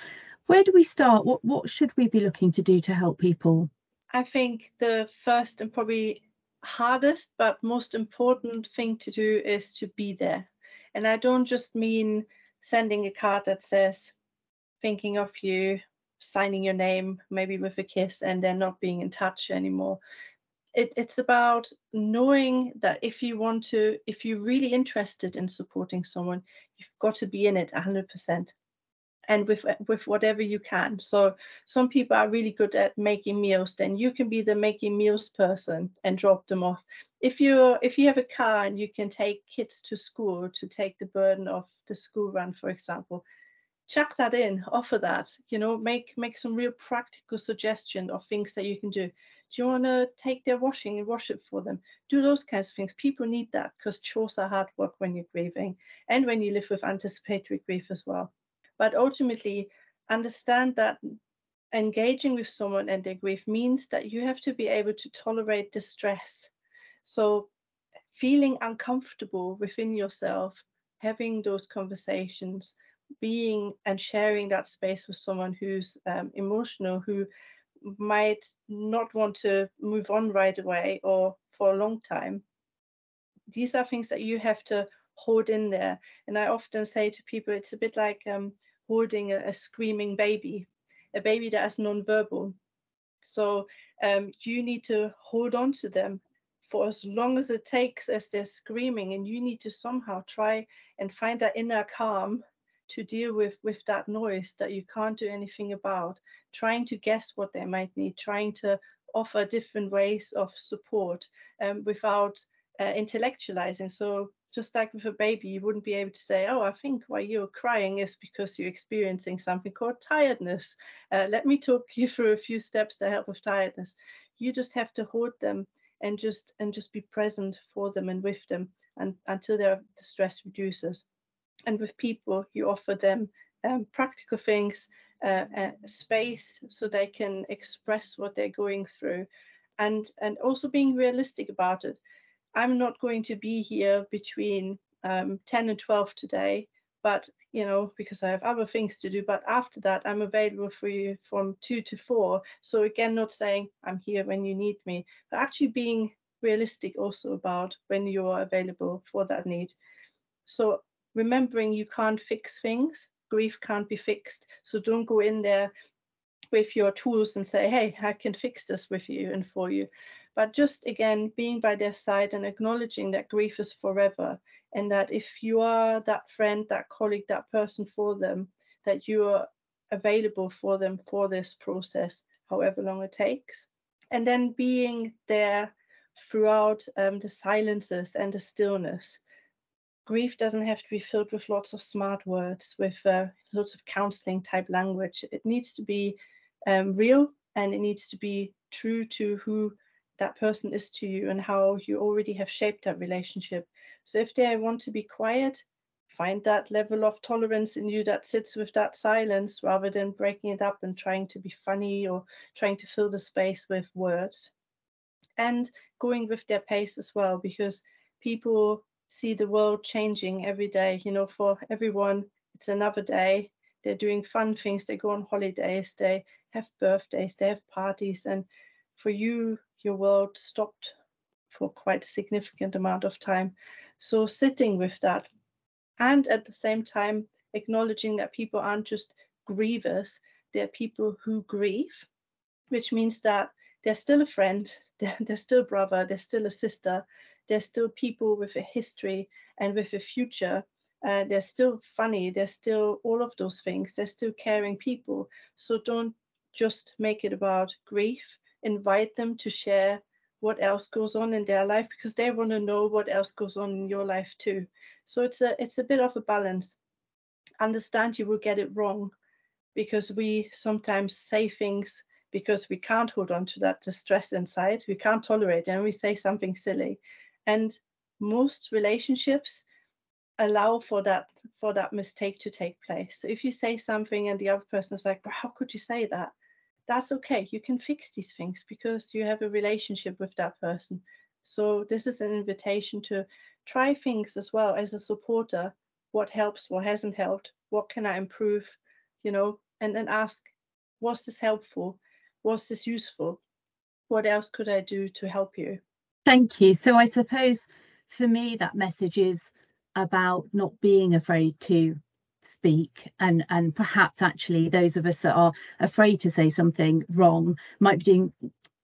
Where 0.47 0.63
do 0.63 0.71
we 0.73 0.83
start? 0.83 1.25
What 1.25 1.43
what 1.43 1.69
should 1.69 1.95
we 1.97 2.07
be 2.07 2.19
looking 2.19 2.51
to 2.53 2.61
do 2.61 2.79
to 2.81 2.93
help 2.93 3.19
people? 3.19 3.69
I 4.13 4.23
think 4.23 4.71
the 4.79 5.09
first 5.23 5.61
and 5.61 5.73
probably 5.73 6.21
hardest 6.63 7.33
but 7.37 7.61
most 7.61 7.95
important 7.95 8.67
thing 8.67 8.97
to 8.97 9.11
do 9.11 9.41
is 9.45 9.73
to 9.73 9.87
be 9.95 10.13
there. 10.13 10.47
And 10.93 11.07
I 11.07 11.17
don't 11.17 11.45
just 11.45 11.75
mean 11.75 12.25
sending 12.61 13.05
a 13.05 13.11
card 13.11 13.43
that 13.45 13.61
says 13.61 14.13
thinking 14.81 15.17
of 15.17 15.31
you, 15.41 15.79
signing 16.19 16.63
your 16.63 16.73
name, 16.73 17.21
maybe 17.29 17.57
with 17.57 17.77
a 17.77 17.83
kiss, 17.83 18.21
and 18.21 18.43
then 18.43 18.57
not 18.57 18.79
being 18.79 19.01
in 19.01 19.09
touch 19.09 19.51
anymore 19.51 19.99
it, 20.75 20.93
it's 20.97 21.17
about 21.17 21.67
knowing 21.93 22.73
that 22.81 22.99
if 23.01 23.23
you 23.23 23.37
want 23.37 23.63
to, 23.65 23.97
if 24.05 24.25
you're 24.25 24.41
really 24.41 24.67
interested 24.67 25.35
in 25.35 25.47
supporting 25.47 26.03
someone, 26.03 26.43
you've 26.77 26.89
got 26.99 27.15
to 27.15 27.27
be 27.27 27.45
in 27.45 27.57
it 27.57 27.71
100% 27.73 28.53
and 29.27 29.47
with 29.47 29.65
with 29.87 30.05
whatever 30.07 30.41
you 30.41 30.59
can. 30.59 30.99
So 30.99 31.35
some 31.65 31.89
people 31.89 32.15
are 32.15 32.29
really 32.29 32.51
good 32.51 32.75
at 32.75 32.97
making 32.97 33.41
meals. 33.41 33.75
Then 33.75 33.97
you 33.97 34.11
can 34.11 34.29
be 34.29 34.41
the 34.41 34.55
making 34.55 34.97
meals 34.97 35.29
person 35.29 35.89
and 36.03 36.17
drop 36.17 36.47
them 36.47 36.63
off. 36.63 36.83
If 37.21 37.39
you 37.39 37.77
if 37.81 37.97
you 37.97 38.07
have 38.07 38.17
a 38.17 38.23
car 38.23 38.65
and 38.65 38.79
you 38.79 38.87
can 38.87 39.09
take 39.09 39.47
kids 39.47 39.81
to 39.83 39.97
school 39.97 40.49
to 40.49 40.67
take 40.67 40.97
the 40.99 41.07
burden 41.07 41.47
of 41.47 41.65
the 41.87 41.95
school 41.95 42.31
run, 42.31 42.53
for 42.53 42.69
example, 42.69 43.23
chuck 43.87 44.15
that 44.17 44.33
in, 44.33 44.63
offer 44.71 44.97
that. 44.99 45.29
You 45.49 45.59
know, 45.59 45.77
make 45.77 46.13
make 46.17 46.37
some 46.37 46.55
real 46.55 46.71
practical 46.71 47.37
suggestion 47.37 48.09
of 48.09 48.25
things 48.25 48.53
that 48.53 48.65
you 48.65 48.79
can 48.79 48.89
do. 48.89 49.09
Do 49.53 49.61
you 49.61 49.67
want 49.67 49.83
to 49.85 50.09
take 50.17 50.43
their 50.43 50.57
washing 50.57 50.99
and 50.99 51.07
wash 51.07 51.29
it 51.29 51.41
for 51.49 51.61
them? 51.61 51.81
Do 52.09 52.21
those 52.21 52.43
kinds 52.43 52.69
of 52.69 52.75
things. 52.75 52.93
People 52.93 53.25
need 53.25 53.51
that 53.53 53.71
because 53.77 53.99
chores 53.99 54.37
are 54.37 54.49
hard 54.49 54.67
work 54.77 54.93
when 54.97 55.15
you're 55.15 55.25
grieving 55.31 55.77
and 56.09 56.25
when 56.25 56.41
you 56.41 56.51
live 56.51 56.69
with 56.69 56.83
anticipatory 56.83 57.61
grief 57.65 57.87
as 57.91 58.03
well. 58.05 58.33
But 58.77 58.95
ultimately, 58.95 59.69
understand 60.09 60.75
that 60.75 60.97
engaging 61.73 62.35
with 62.35 62.47
someone 62.47 62.89
and 62.89 63.03
their 63.03 63.15
grief 63.15 63.47
means 63.47 63.87
that 63.87 64.11
you 64.11 64.21
have 64.21 64.39
to 64.41 64.53
be 64.53 64.67
able 64.67 64.93
to 64.93 65.09
tolerate 65.09 65.71
distress. 65.71 66.49
So, 67.03 67.49
feeling 68.11 68.57
uncomfortable 68.61 69.55
within 69.55 69.95
yourself, 69.95 70.61
having 70.99 71.41
those 71.41 71.67
conversations, 71.67 72.75
being 73.21 73.73
and 73.85 73.99
sharing 73.99 74.49
that 74.49 74.67
space 74.67 75.07
with 75.07 75.17
someone 75.17 75.53
who's 75.53 75.97
um, 76.05 76.31
emotional, 76.33 76.99
who 76.99 77.25
might 77.97 78.45
not 78.67 79.13
want 79.13 79.35
to 79.35 79.69
move 79.79 80.09
on 80.09 80.31
right 80.31 80.57
away 80.57 80.99
or 81.03 81.35
for 81.51 81.73
a 81.73 81.77
long 81.77 82.01
time. 82.01 82.43
These 83.47 83.75
are 83.75 83.85
things 83.85 84.09
that 84.09 84.21
you 84.21 84.39
have 84.39 84.63
to 84.65 84.87
hold 85.13 85.49
in 85.49 85.69
there. 85.69 85.99
And 86.27 86.37
I 86.37 86.47
often 86.47 86.85
say 86.85 87.09
to 87.09 87.23
people, 87.23 87.53
it's 87.53 87.73
a 87.73 87.77
bit 87.77 87.95
like 87.95 88.21
um, 88.27 88.53
holding 88.87 89.31
a, 89.31 89.37
a, 89.37 89.53
screaming 89.53 90.15
baby, 90.15 90.67
a 91.15 91.21
baby 91.21 91.49
that 91.49 91.65
is 91.65 91.79
non-verbal. 91.79 92.53
So 93.23 93.67
um, 94.03 94.31
you 94.41 94.63
need 94.63 94.83
to 94.85 95.13
hold 95.19 95.55
on 95.55 95.71
to 95.73 95.89
them 95.89 96.21
for 96.69 96.87
as 96.87 97.05
long 97.05 97.37
as 97.37 97.49
it 97.49 97.65
takes 97.65 98.09
as 98.09 98.29
they're 98.29 98.45
screaming, 98.45 99.13
and 99.13 99.27
you 99.27 99.39
need 99.39 99.61
to 99.61 99.71
somehow 99.71 100.23
try 100.27 100.65
and 100.99 101.13
find 101.13 101.39
that 101.39 101.55
inner 101.55 101.85
calm 101.95 102.43
to 102.87 103.03
deal 103.03 103.33
with 103.33 103.57
with 103.63 103.83
that 103.85 104.07
noise 104.07 104.55
that 104.59 104.71
you 104.71 104.83
can't 104.93 105.17
do 105.17 105.27
anything 105.27 105.73
about 105.73 106.19
trying 106.55 106.85
to 106.87 106.97
guess 106.97 107.33
what 107.35 107.53
they 107.53 107.65
might 107.65 107.91
need 107.97 108.17
trying 108.17 108.53
to 108.53 108.79
offer 109.13 109.45
different 109.45 109.91
ways 109.91 110.33
of 110.35 110.51
support 110.55 111.27
um, 111.61 111.83
without 111.85 112.37
uh, 112.79 112.93
intellectualizing. 112.93 113.91
So 113.91 114.29
just 114.55 114.73
like 114.73 114.93
with 114.93 115.05
a 115.05 115.11
baby 115.11 115.49
you 115.49 115.61
wouldn't 115.61 115.83
be 115.83 115.93
able 115.93 116.11
to 116.11 116.27
say 116.31 116.47
oh 116.47 116.61
i 116.61 116.71
think 116.71 117.03
why 117.09 117.19
you're 117.19 117.47
crying 117.47 117.99
is 117.99 118.15
because 118.21 118.57
you're 118.57 118.69
experiencing 118.69 119.37
something 119.37 119.73
called 119.73 119.95
tiredness. 120.01 120.75
Uh, 121.11 121.27
let 121.29 121.45
me 121.45 121.57
talk 121.57 121.83
you 121.95 122.07
through 122.07 122.31
a 122.31 122.37
few 122.37 122.57
steps 122.57 122.97
to 122.97 123.09
help 123.09 123.27
with 123.27 123.43
tiredness. 123.43 123.95
You 124.37 124.53
just 124.53 124.73
have 124.73 124.93
to 124.93 125.03
hold 125.05 125.33
them 125.41 125.67
and 126.01 126.17
just 126.17 126.53
and 126.59 126.73
just 126.73 126.93
be 126.93 127.01
present 127.11 127.59
for 127.73 127.91
them 127.91 128.09
and 128.09 128.23
with 128.23 128.47
them 128.47 128.69
and 128.97 129.15
until 129.27 129.57
their 129.57 129.81
distress 129.97 130.41
reduces. 130.45 131.05
And 131.65 131.79
with 131.79 131.97
people, 131.97 132.45
you 132.53 132.69
offer 132.69 132.95
them 132.95 133.29
um, 133.65 133.87
practical 133.91 134.37
things, 134.37 134.87
uh, 135.23 135.45
uh, 135.57 135.71
space 135.85 136.59
so 136.67 136.87
they 136.87 137.07
can 137.07 137.45
express 137.49 138.17
what 138.17 138.35
they're 138.35 138.49
going 138.49 138.85
through, 138.85 139.25
and 139.79 140.05
and 140.21 140.37
also 140.39 140.67
being 140.67 140.95
realistic 140.95 141.49
about 141.49 141.85
it. 141.85 141.99
I'm 142.55 142.77
not 142.77 142.99
going 142.99 143.23
to 143.23 143.35
be 143.35 143.61
here 143.61 144.05
between 144.11 144.79
um, 145.03 145.39
10 145.45 145.69
and 145.69 145.77
12 145.77 146.15
today, 146.15 146.67
but 147.03 147.29
you 147.51 147.65
know 147.65 147.91
because 147.97 148.23
I 148.23 148.29
have 148.29 148.43
other 148.43 148.65
things 148.65 148.97
to 148.99 149.09
do. 149.09 149.23
But 149.25 149.43
after 149.47 149.79
that, 149.81 150.01
I'm 150.05 150.21
available 150.21 150.69
for 150.69 150.87
you 150.87 151.17
from 151.21 151.57
two 151.61 151.81
to 151.83 151.97
four. 151.97 152.41
So 152.61 152.83
again, 152.83 153.15
not 153.15 153.31
saying 153.31 153.69
I'm 153.83 153.99
here 153.99 154.25
when 154.25 154.43
you 154.45 154.55
need 154.55 154.77
me, 154.85 155.05
but 155.29 155.39
actually 155.39 155.67
being 155.67 156.11
realistic 156.41 156.95
also 156.97 157.33
about 157.33 157.75
when 157.87 158.07
you 158.07 158.27
are 158.27 158.41
available 158.41 159.03
for 159.05 159.25
that 159.25 159.45
need. 159.45 159.73
So 160.45 160.81
remembering 161.13 161.73
you 161.73 161.85
can't 161.85 162.21
fix 162.21 162.61
things, 162.61 163.07
grief 163.29 163.59
can't 163.61 163.89
be 163.89 163.95
fixed. 163.95 164.47
So 164.63 164.79
don't 164.79 165.05
go 165.05 165.19
in 165.19 165.41
there 165.41 165.71
with 166.51 166.75
your 166.75 166.91
tools 166.91 167.35
and 167.35 167.45
say, 167.45 167.69
hey, 167.69 167.95
I 168.01 168.13
can 168.13 168.33
fix 168.33 168.65
this 168.65 168.89
with 168.89 169.09
you 169.09 169.33
and 169.33 169.45
for 169.45 169.69
you. 169.69 169.87
But 170.35 170.53
just 170.53 170.85
again, 170.85 171.31
being 171.35 171.59
by 171.59 171.75
their 171.75 171.93
side 171.93 172.33
and 172.33 172.45
acknowledging 172.45 173.11
that 173.11 173.29
grief 173.29 173.59
is 173.59 173.73
forever 173.73 174.39
and 174.73 174.91
that 174.91 175.11
if 175.11 175.41
you 175.41 175.61
are 175.61 176.01
that 176.01 176.29
friend, 176.29 176.65
that 176.69 176.89
colleague, 176.89 177.23
that 177.29 177.49
person 177.51 177.85
for 177.85 178.15
them, 178.15 178.49
that 178.85 179.07
you 179.07 179.27
are 179.29 179.47
available 179.91 180.49
for 180.49 180.77
them 180.77 180.99
for 181.09 181.29
this 181.29 181.55
process, 181.55 182.23
however 182.49 182.81
long 182.81 183.01
it 183.01 183.13
takes. 183.13 183.67
And 184.11 184.27
then 184.27 184.51
being 184.51 185.13
there 185.27 185.73
throughout 186.29 186.83
um, 186.97 187.19
the 187.19 187.29
silences 187.29 188.15
and 188.15 188.33
the 188.33 188.39
stillness. 188.39 189.19
Grief 190.05 190.37
doesn't 190.37 190.67
have 190.67 190.79
to 190.79 190.89
be 190.89 190.99
filled 190.99 191.31
with 191.31 191.49
lots 191.49 191.73
of 191.73 191.81
smart 191.81 192.25
words, 192.27 192.75
with 192.77 192.99
uh, 193.05 193.25
lots 193.53 193.73
of 193.73 193.85
counseling 193.85 194.41
type 194.41 194.67
language. 194.69 195.25
It 195.31 195.43
needs 195.45 195.73
to 195.73 195.81
be 195.81 196.17
um, 196.67 196.93
real 196.93 197.29
and 197.55 197.73
it 197.73 197.79
needs 197.79 198.07
to 198.09 198.17
be 198.17 198.53
true 198.69 199.05
to 199.05 199.37
who 199.37 199.73
that 200.19 200.39
person 200.39 200.73
is 200.73 200.89
to 200.91 201.07
you 201.07 201.29
and 201.31 201.41
how 201.41 201.77
you 201.87 201.99
already 201.99 202.33
have 202.33 202.49
shaped 202.49 202.85
that 202.85 202.99
relationship. 202.99 203.67
So 204.03 204.19
if 204.19 204.33
they 204.35 204.55
want 204.57 204.81
to 204.81 204.91
be 204.91 205.03
quiet, 205.03 205.63
find 206.07 206.43
that 206.43 206.69
level 206.69 207.03
of 207.03 207.21
tolerance 207.21 207.75
in 207.75 207.89
you 207.89 208.03
that 208.03 208.25
sits 208.25 208.55
with 208.55 208.71
that 208.73 208.95
silence 208.95 209.63
rather 209.63 209.89
than 209.89 210.11
breaking 210.11 210.51
it 210.51 210.61
up 210.61 210.77
and 210.83 210.95
trying 210.95 211.27
to 211.27 211.39
be 211.39 211.53
funny 211.65 212.07
or 212.07 212.23
trying 212.55 212.77
to 212.77 212.87
fill 212.87 213.09
the 213.09 213.19
space 213.19 213.65
with 213.69 213.87
words. 213.95 214.51
And 215.37 215.69
going 215.99 216.27
with 216.27 216.45
their 216.47 216.61
pace 216.61 216.97
as 216.97 217.13
well, 217.15 217.37
because 217.39 217.83
people 218.21 218.85
see 219.09 219.33
the 219.33 219.47
world 219.47 219.83
changing 219.83 220.45
every 220.45 220.67
day. 220.67 221.01
You 221.03 221.11
know, 221.11 221.27
for 221.27 221.57
everyone, 221.69 222.25
it's 222.55 222.67
another 222.67 223.01
day. 223.01 223.51
They're 223.83 223.95
doing 223.95 224.23
fun 224.23 224.55
things, 224.55 224.85
they 224.85 224.97
go 224.97 225.11
on 225.11 225.27
holidays, 225.29 225.93
they 225.97 226.25
have 226.49 226.67
birthdays, 226.79 227.35
they 227.35 227.49
have 227.49 227.67
parties. 227.67 228.25
And 228.25 228.45
for 228.95 229.11
you, 229.11 229.59
your 229.83 229.95
world 229.95 230.37
stopped 230.37 230.93
for 231.49 231.69
quite 231.69 232.03
a 232.03 232.07
significant 232.07 232.75
amount 232.75 233.03
of 233.03 233.19
time. 233.19 233.55
So 233.99 234.25
sitting 234.25 234.77
with 234.77 234.99
that 235.01 235.27
and 235.99 236.27
at 236.27 236.45
the 236.45 236.51
same 236.51 236.83
time 236.83 237.27
acknowledging 237.53 238.17
that 238.17 238.33
people 238.33 238.59
aren't 238.59 238.87
just 238.87 239.13
grievers, 239.49 240.19
they're 240.53 240.67
people 240.67 241.15
who 241.23 241.43
grieve, 241.43 242.07
which 242.69 242.91
means 242.91 243.21
that 243.21 243.51
they're 243.83 243.95
still 243.95 244.21
a 244.21 244.25
friend, 244.25 244.73
they're, 244.99 245.17
they're 245.19 245.35
still 245.35 245.63
brother, 245.63 246.05
they're 246.05 246.17
still 246.17 246.45
a 246.45 246.51
sister, 246.51 247.05
they're 247.47 247.59
still 247.59 247.89
people 247.89 248.35
with 248.35 248.55
a 248.55 248.61
history 248.61 249.29
and 249.59 249.75
with 249.75 249.93
a 249.93 249.99
future. 249.99 250.63
Uh, 251.07 251.23
they're 251.25 251.41
still 251.41 251.79
funny, 251.95 252.31
they're 252.31 252.47
still 252.47 252.99
all 253.03 253.21
of 253.21 253.33
those 253.37 253.61
things, 253.61 253.93
they're 253.93 254.05
still 254.05 254.31
caring 254.33 254.77
people. 254.77 255.29
So 255.55 255.79
don't 255.85 256.15
just 256.53 256.93
make 256.97 257.23
it 257.23 257.33
about 257.33 257.75
grief, 257.85 258.23
invite 258.63 259.15
them 259.15 259.37
to 259.37 259.49
share 259.49 260.01
what 260.39 260.61
else 260.61 260.87
goes 260.87 261.15
on 261.15 261.33
in 261.33 261.45
their 261.45 261.65
life 261.65 261.87
because 261.89 262.15
they 262.15 262.31
want 262.31 262.51
to 262.51 262.59
know 262.59 262.87
what 262.87 263.09
else 263.09 263.31
goes 263.31 263.57
on 263.57 263.71
in 263.71 263.89
your 263.89 264.05
life 264.05 264.33
too. 264.37 264.65
So 265.05 265.23
it's 265.23 265.41
a 265.41 265.55
it's 265.61 265.77
a 265.77 265.83
bit 265.83 265.99
of 265.99 266.15
a 266.15 266.21
balance. 266.21 266.77
Understand 267.59 268.17
you 268.17 268.25
will 268.25 268.37
get 268.37 268.59
it 268.59 268.75
wrong 268.75 269.11
because 269.75 270.11
we 270.11 270.49
sometimes 270.53 271.17
say 271.17 271.49
things 271.49 272.03
because 272.31 272.69
we 272.69 272.77
can't 272.77 273.11
hold 273.11 273.31
on 273.31 273.45
to 273.45 273.59
that 273.61 273.81
distress 273.81 274.33
inside. 274.33 274.83
We 274.87 274.95
can't 274.95 275.23
tolerate 275.23 275.67
and 275.67 275.83
we 275.83 275.91
say 275.91 276.15
something 276.15 276.55
silly. 276.55 276.99
And 277.47 277.77
most 278.19 278.71
relationships 278.71 279.63
allow 280.39 280.79
for 280.79 281.01
that 281.03 281.27
for 281.61 281.73
that 281.73 281.93
mistake 281.93 282.37
to 282.39 282.49
take 282.49 282.81
place. 282.81 283.21
So 283.21 283.27
if 283.27 283.43
you 283.43 283.51
say 283.51 283.77
something 283.77 284.29
and 284.29 284.39
the 284.39 284.49
other 284.49 284.65
person 284.71 284.95
is 284.95 285.05
like, 285.05 285.21
how 285.25 285.49
could 285.49 285.73
you 285.73 285.79
say 285.79 286.07
that? 286.07 286.31
That's 286.87 287.11
okay. 287.11 287.47
You 287.51 287.61
can 287.61 287.79
fix 287.79 288.11
these 288.11 288.33
things 288.33 288.65
because 288.67 289.13
you 289.13 289.25
have 289.25 289.41
a 289.41 289.49
relationship 289.49 290.19
with 290.19 290.35
that 290.35 290.59
person. 290.59 291.01
So 291.43 291.85
this 291.89 292.07
is 292.07 292.21
an 292.21 292.31
invitation 292.31 293.01
to 293.03 293.25
try 293.65 293.93
things 293.93 294.37
as 294.37 294.51
well 294.51 294.75
as 294.75 294.93
a 294.93 294.99
supporter. 294.99 295.73
What 296.11 296.29
helps, 296.29 296.69
what 296.69 296.83
hasn't 296.83 297.15
helped, 297.15 297.51
what 297.69 297.89
can 297.89 298.05
I 298.05 298.17
improve, 298.17 298.69
you 299.23 299.31
know, 299.31 299.59
and 299.81 299.95
then 299.95 300.07
ask, 300.07 300.41
was 301.01 301.25
this 301.25 301.39
helpful? 301.39 301.99
Was 302.43 302.67
this 302.67 302.87
useful? 302.87 303.41
What 304.07 304.25
else 304.25 304.49
could 304.49 304.69
I 304.69 304.81
do 304.81 305.09
to 305.09 305.27
help 305.27 305.57
you? 305.57 305.79
Thank 306.25 306.59
you. 306.59 306.73
So 306.73 306.95
I 306.95 307.05
suppose 307.05 307.67
for 308.07 308.27
me 308.27 308.55
that 308.57 308.75
message 308.75 309.17
is 309.17 309.51
about 309.95 310.47
not 310.53 310.79
being 310.81 311.15
afraid 311.15 311.59
to 311.61 311.95
speak 312.41 313.11
and 313.19 313.45
and 313.49 313.75
perhaps 313.75 314.21
actually 314.21 314.69
those 314.69 314.97
of 314.97 315.05
us 315.05 315.21
that 315.21 315.35
are 315.35 315.51
afraid 315.79 316.19
to 316.21 316.31
say 316.31 316.49
something 316.49 317.03
wrong 317.09 317.57
might 317.79 317.99
be 317.99 318.03
doing 318.03 318.33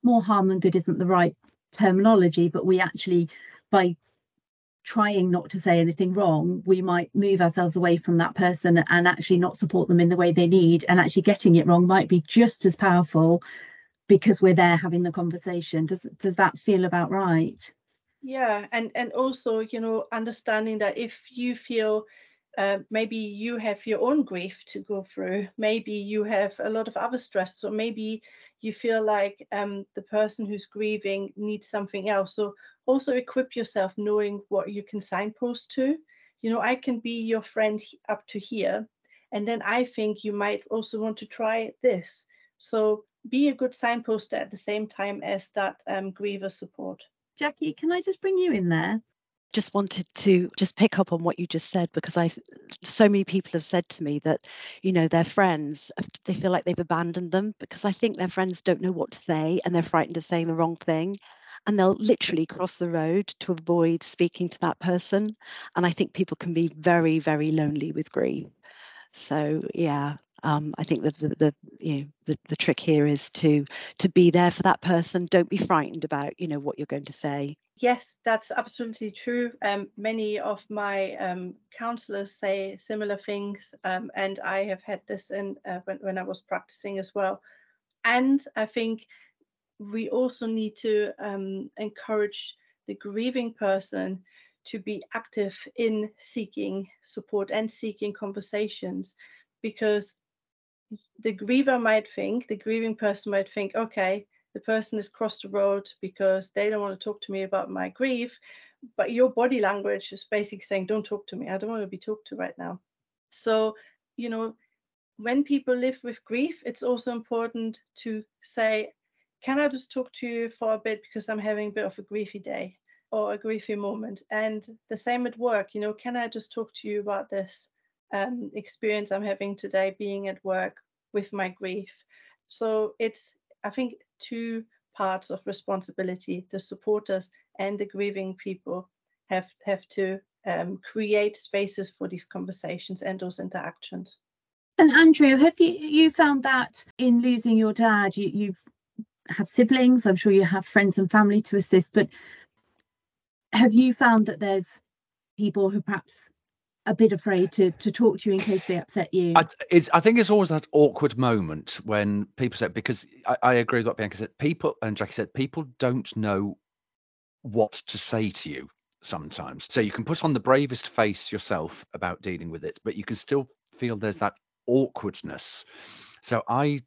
more 0.04 0.22
harm 0.22 0.48
than 0.48 0.60
good 0.60 0.76
isn't 0.76 0.98
the 0.98 1.06
right 1.06 1.36
terminology 1.72 2.50
but 2.50 2.66
we 2.66 2.80
actually 2.80 3.30
by 3.70 3.96
trying 4.84 5.30
not 5.30 5.50
to 5.50 5.60
say 5.60 5.80
anything 5.80 6.14
wrong, 6.14 6.62
we 6.66 6.82
might 6.82 7.14
move 7.14 7.42
ourselves 7.42 7.76
away 7.76 7.98
from 7.98 8.18
that 8.18 8.36
person 8.36 8.84
and 8.90 9.08
actually 9.08 9.38
not 9.40 9.58
support 9.58 9.88
them 9.88 10.00
in 10.00 10.10
the 10.10 10.16
way 10.16 10.32
they 10.32 10.48
need. 10.48 10.84
And 10.90 11.00
actually 11.00 11.22
getting 11.24 11.56
it 11.56 11.68
wrong 11.68 11.86
might 11.86 12.08
be 12.08 12.22
just 12.28 12.66
as 12.66 12.76
powerful 12.76 13.42
because 14.12 14.42
we're 14.42 14.54
there 14.54 14.76
having 14.76 15.04
the 15.04 15.12
conversation. 15.12 15.86
Does 15.86 16.06
does 16.20 16.36
that 16.36 16.58
feel 16.60 16.84
about 16.84 17.12
right? 17.12 17.74
Yeah, 18.22 18.68
and 18.74 18.92
and 18.94 19.14
also, 19.14 19.60
you 19.60 19.80
know, 19.80 20.08
understanding 20.12 20.80
that 20.80 20.98
if 20.98 21.18
you 21.30 21.56
feel 21.56 22.04
uh, 22.58 22.80
maybe 22.90 23.16
you 23.16 23.58
have 23.58 23.88
your 23.88 24.02
own 24.02 24.24
grief 24.24 24.66
to 24.66 24.82
go 24.82 25.06
through, 25.14 25.48
maybe 25.58 25.94
you 25.94 26.26
have 26.26 26.54
a 26.60 26.70
lot 26.70 26.90
of 26.90 26.98
other 26.98 27.18
stress, 27.18 27.64
or 27.64 27.72
maybe 27.72 28.22
you 28.60 28.74
feel 28.74 29.02
like 29.02 29.48
um, 29.54 29.86
the 29.96 30.02
person 30.02 30.46
who's 30.46 30.66
grieving 30.66 31.32
needs 31.38 31.70
something 31.70 32.10
else. 32.10 32.36
So 32.36 32.54
also 32.86 33.14
equip 33.14 33.56
yourself 33.56 33.94
knowing 33.98 34.42
what 34.50 34.70
you 34.70 34.84
can 34.84 35.00
signpost 35.00 35.72
to. 35.76 35.96
You 36.42 36.52
know, 36.52 36.60
I 36.60 36.76
can 36.76 37.00
be 37.00 37.22
your 37.22 37.44
friend 37.44 37.80
up 38.10 38.28
to 38.28 38.40
here. 38.40 38.90
And 39.32 39.48
then 39.48 39.62
I 39.62 39.86
think 39.86 40.26
you 40.26 40.34
might 40.34 40.64
also 40.70 41.00
want 41.00 41.16
to 41.20 41.26
try 41.26 41.72
this. 41.82 42.26
So 42.58 43.06
be 43.30 43.50
a 43.50 43.56
good 43.56 43.76
signpost 43.76 44.34
at 44.34 44.52
the 44.52 44.58
same 44.58 44.88
time 44.88 45.22
as 45.24 45.50
that 45.52 45.82
um, 45.88 46.12
griever 46.12 46.52
support. 46.52 47.04
Jacquie, 47.40 47.76
can 47.76 47.92
I 47.92 48.02
just 48.02 48.22
bring 48.22 48.38
you 48.38 48.52
in 48.52 48.70
there? 48.70 49.02
just 49.54 49.74
wanted 49.74 50.08
to 50.14 50.50
just 50.58 50.76
pick 50.76 50.98
up 50.98 51.12
on 51.12 51.24
what 51.24 51.40
you 51.40 51.46
just 51.46 51.70
said 51.70 51.90
because 51.92 52.18
I 52.18 52.30
so 52.84 53.10
many 53.10 53.24
people 53.24 53.52
have 53.54 53.64
said 53.64 53.88
to 53.90 54.04
me 54.04 54.20
that 54.20 54.48
you 54.82 54.92
know 54.92 55.08
their 55.08 55.24
friends 55.24 55.92
they 56.26 56.34
feel 56.34 56.52
like 56.52 56.64
they've 56.64 56.80
abandoned 56.80 57.32
them 57.32 57.54
because 57.60 57.86
I 57.86 57.92
think 57.92 58.18
their 58.18 58.28
friends 58.28 58.62
don't 58.62 58.82
know 58.82 58.92
what 58.92 59.12
to 59.12 59.20
say 59.20 59.60
and 59.66 59.76
they're 59.76 59.82
frightened 59.82 60.18
of 60.18 60.24
saying 60.24 60.48
the 60.48 60.56
wrong 60.56 60.78
thing 60.78 61.18
and 61.68 61.78
they'll 61.78 61.96
literally 61.96 62.46
cross 62.46 62.78
the 62.78 62.90
road 62.90 63.28
to 63.40 63.52
avoid 63.52 64.04
speaking 64.04 64.50
to 64.50 64.60
that 64.60 64.80
person 64.80 65.36
and 65.76 65.86
I 65.86 65.92
think 65.92 66.14
people 66.14 66.38
can 66.38 66.54
be 66.54 66.72
very 66.78 67.20
very 67.20 67.52
lonely 67.52 67.92
with 67.92 68.12
grief 68.12 68.48
so 69.12 69.62
yeah 69.74 70.16
um, 70.44 70.74
I 70.78 70.84
think 70.84 71.04
that 71.04 71.18
the, 71.18 71.30
the 71.30 71.56
you 71.80 71.96
know 71.96 72.06
the, 72.26 72.38
the 72.50 72.56
trick 72.56 72.80
here 72.80 73.06
is 73.06 73.30
to 73.32 73.66
to 74.00 74.10
be 74.10 74.32
there 74.32 74.52
for 74.52 74.64
that 74.64 74.82
person 74.82 75.28
don't 75.30 75.50
be 75.50 75.58
frightened 75.58 76.04
about 76.04 76.40
you 76.40 76.48
know 76.48 76.60
what 76.60 76.78
you're 76.78 76.86
going 76.86 77.06
to 77.06 77.14
say 77.14 77.56
yes, 77.82 78.18
that's 78.24 78.52
absolutely 78.52 79.12
true. 79.12 79.52
Um, 79.64 79.90
many 79.98 80.40
of 80.40 80.64
my 80.70 81.16
um, 81.16 81.56
counselors 81.78 82.32
say 82.34 82.78
similar 82.78 83.18
things, 83.18 83.74
um, 83.84 84.12
and 84.16 84.40
I 84.40 84.66
have 84.66 84.84
had 84.84 85.02
this 85.08 85.32
in 85.32 85.56
uh, 85.68 85.80
when, 85.86 85.98
when 85.98 86.18
I 86.18 86.24
was 86.24 86.42
practicing 86.42 87.00
as 87.00 87.14
well. 87.14 87.42
And 88.06 88.44
I 88.56 88.66
think 88.66 89.08
we 89.80 90.10
also 90.10 90.46
need 90.46 90.76
to 90.78 91.12
um, 91.20 91.70
encourage 91.78 92.56
the 92.88 92.96
grieving 92.96 93.54
person 93.54 94.22
to 94.64 94.80
be 94.80 95.04
active 95.16 95.58
in 95.76 96.12
seeking 96.20 96.88
support 97.04 97.50
and 97.52 97.70
seeking 97.70 98.14
conversations 98.14 99.16
because 99.64 100.14
the 101.24 101.36
griever 101.36 101.82
might 101.82 102.10
think, 102.12 102.48
the 102.48 102.58
grieving 102.58 102.96
person 102.96 103.32
might 103.32 103.52
think, 103.52 103.76
okay, 103.76 104.26
the 104.54 104.60
person 104.60 104.98
has 104.98 105.10
crossed 105.10 105.44
the 105.44 105.50
road 105.50 105.90
because 106.02 106.52
they 106.52 106.70
don't 106.70 106.82
want 106.82 107.00
to 107.00 107.04
talk 107.04 107.22
to 107.22 107.32
me 107.32 107.44
about 107.44 107.70
my 107.70 107.90
grief 107.90 108.40
but 108.98 109.12
your 109.12 109.30
body 109.30 109.60
language 109.60 110.12
is 110.12 110.26
basically 110.30 110.64
saying 110.64 110.86
don't 110.86 111.06
talk 111.06 111.28
to 111.28 111.36
me. 111.36 111.50
I 111.50 111.58
don't 111.58 111.70
want 111.70 111.84
to 111.84 111.88
be 111.88 111.98
talked 111.98 112.28
to 112.28 112.36
right 112.36 112.58
now. 112.58 112.80
So 113.30 113.76
you 114.18 114.30
know 114.30 114.56
when 115.18 115.44
people 115.44 115.76
live 115.76 116.00
with 116.04 116.24
grief 116.26 116.62
it's 116.66 116.84
also 116.84 117.12
important 117.12 117.80
to 117.96 118.24
say 118.42 118.92
can 119.44 119.60
i 119.60 119.68
just 119.68 119.92
talk 119.92 120.12
to 120.14 120.28
you 120.28 120.50
for 120.50 120.74
a 120.74 120.80
bit 120.80 121.02
because 121.02 121.30
i'm 121.30 121.40
having 121.40 121.70
a 121.70 121.72
bit 121.72 121.86
of 121.86 121.98
a 121.98 122.04
griefy 122.04 122.44
day 122.44 122.76
or 123.12 123.34
a 123.34 123.38
griefy 123.38 123.78
moment? 123.78 124.24
And 124.32 124.68
the 124.90 124.98
same 124.98 125.26
at 125.28 125.38
work 125.38 125.74
you 125.74 125.82
know 125.82 125.94
can 125.94 126.18
i 126.18 126.28
just 126.28 126.52
talk 126.52 126.74
to 126.76 126.88
you 126.88 127.00
about 127.00 127.30
this 127.30 127.70
um, 128.14 128.52
experience 128.56 129.12
i'm 129.12 129.24
having 129.24 129.56
today 129.56 129.96
being 129.98 130.28
at 130.28 130.44
work 130.44 130.78
with 131.14 131.32
my 131.34 131.50
grief 131.50 131.92
so 132.48 132.94
it's 133.00 133.36
i 133.64 133.70
think 133.70 133.94
two 134.20 134.64
parts 134.96 135.30
of 135.30 135.40
responsibility. 135.46 136.46
The 136.52 136.60
supporters 136.60 137.30
and 137.60 137.80
the 137.80 137.86
grieving 137.86 138.36
people 138.36 138.90
have 139.30 139.48
have 139.66 139.88
to 139.90 140.20
um, 140.46 140.80
create 140.84 141.38
spaces 141.38 141.90
for 141.90 142.08
these 142.08 142.26
conversations 142.26 143.02
and 143.02 143.20
those 143.20 143.40
interactions. 143.40 144.20
And 144.78 144.92
Andrew, 144.92 145.36
have 145.38 145.60
you 145.60 145.72
you 145.72 146.10
found 146.10 146.44
that 146.44 146.86
in 146.98 147.22
losing 147.22 147.58
your 147.58 147.74
dad, 147.74 148.18
you, 148.18 148.30
you've 148.34 148.60
have 149.30 149.48
siblings, 149.48 150.06
I'm 150.06 150.18
sure 150.18 150.32
you 150.32 150.44
have 150.44 150.66
friends 150.66 150.98
and 150.98 151.10
family 151.10 151.42
to 151.44 151.58
assist, 151.58 151.94
but 151.94 152.10
have 153.54 153.74
you 153.74 153.94
found 153.94 154.26
that 154.26 154.40
there's 154.40 154.82
people 155.38 155.70
who 155.70 155.82
perhaps 155.82 156.30
a 156.92 156.96
bit 156.96 157.14
afraid 157.14 157.52
to 157.54 157.72
to 157.72 157.92
talk 157.92 158.20
to 158.20 158.30
you 158.30 158.36
in 158.36 158.42
case 158.42 158.66
they 158.66 158.78
upset 158.78 159.12
you? 159.14 159.34
I, 159.36 159.46
I 159.94 160.00
think 160.00 160.20
it's 160.20 160.30
always 160.30 160.50
that 160.50 160.68
awkward 160.74 161.18
moment 161.18 161.80
when 161.86 162.28
people 162.36 162.58
say 162.58 162.68
because 162.68 163.08
I, 163.26 163.38
I 163.42 163.54
agree 163.56 163.80
with 163.80 163.88
what 163.88 163.98
Bianca 163.98 164.18
said. 164.18 164.38
People 164.38 164.76
and 164.82 164.96
Jacquie 164.96 165.14
said 165.14 165.34
people 165.34 165.66
don't 165.80 166.16
know 166.16 166.58
what 167.42 167.72
to 167.72 167.98
say 167.98 168.30
to 168.30 168.50
you 168.50 168.70
sometimes. 169.02 169.68
So 169.70 169.82
you 169.82 169.92
can 169.92 170.04
put 170.04 170.24
on 170.24 170.34
the 170.34 170.40
bravest 170.40 170.90
face 170.90 171.32
yourself 171.32 171.86
about 171.94 172.22
dealing 172.22 172.52
with 172.52 172.64
it, 172.64 172.78
but 172.84 172.96
you 172.96 173.04
can 173.04 173.16
still 173.16 173.48
feel 173.76 173.96
there's 173.96 174.18
that 174.18 174.34
awkwardness. 174.68 175.66
So 176.22 176.44
I 176.50 176.82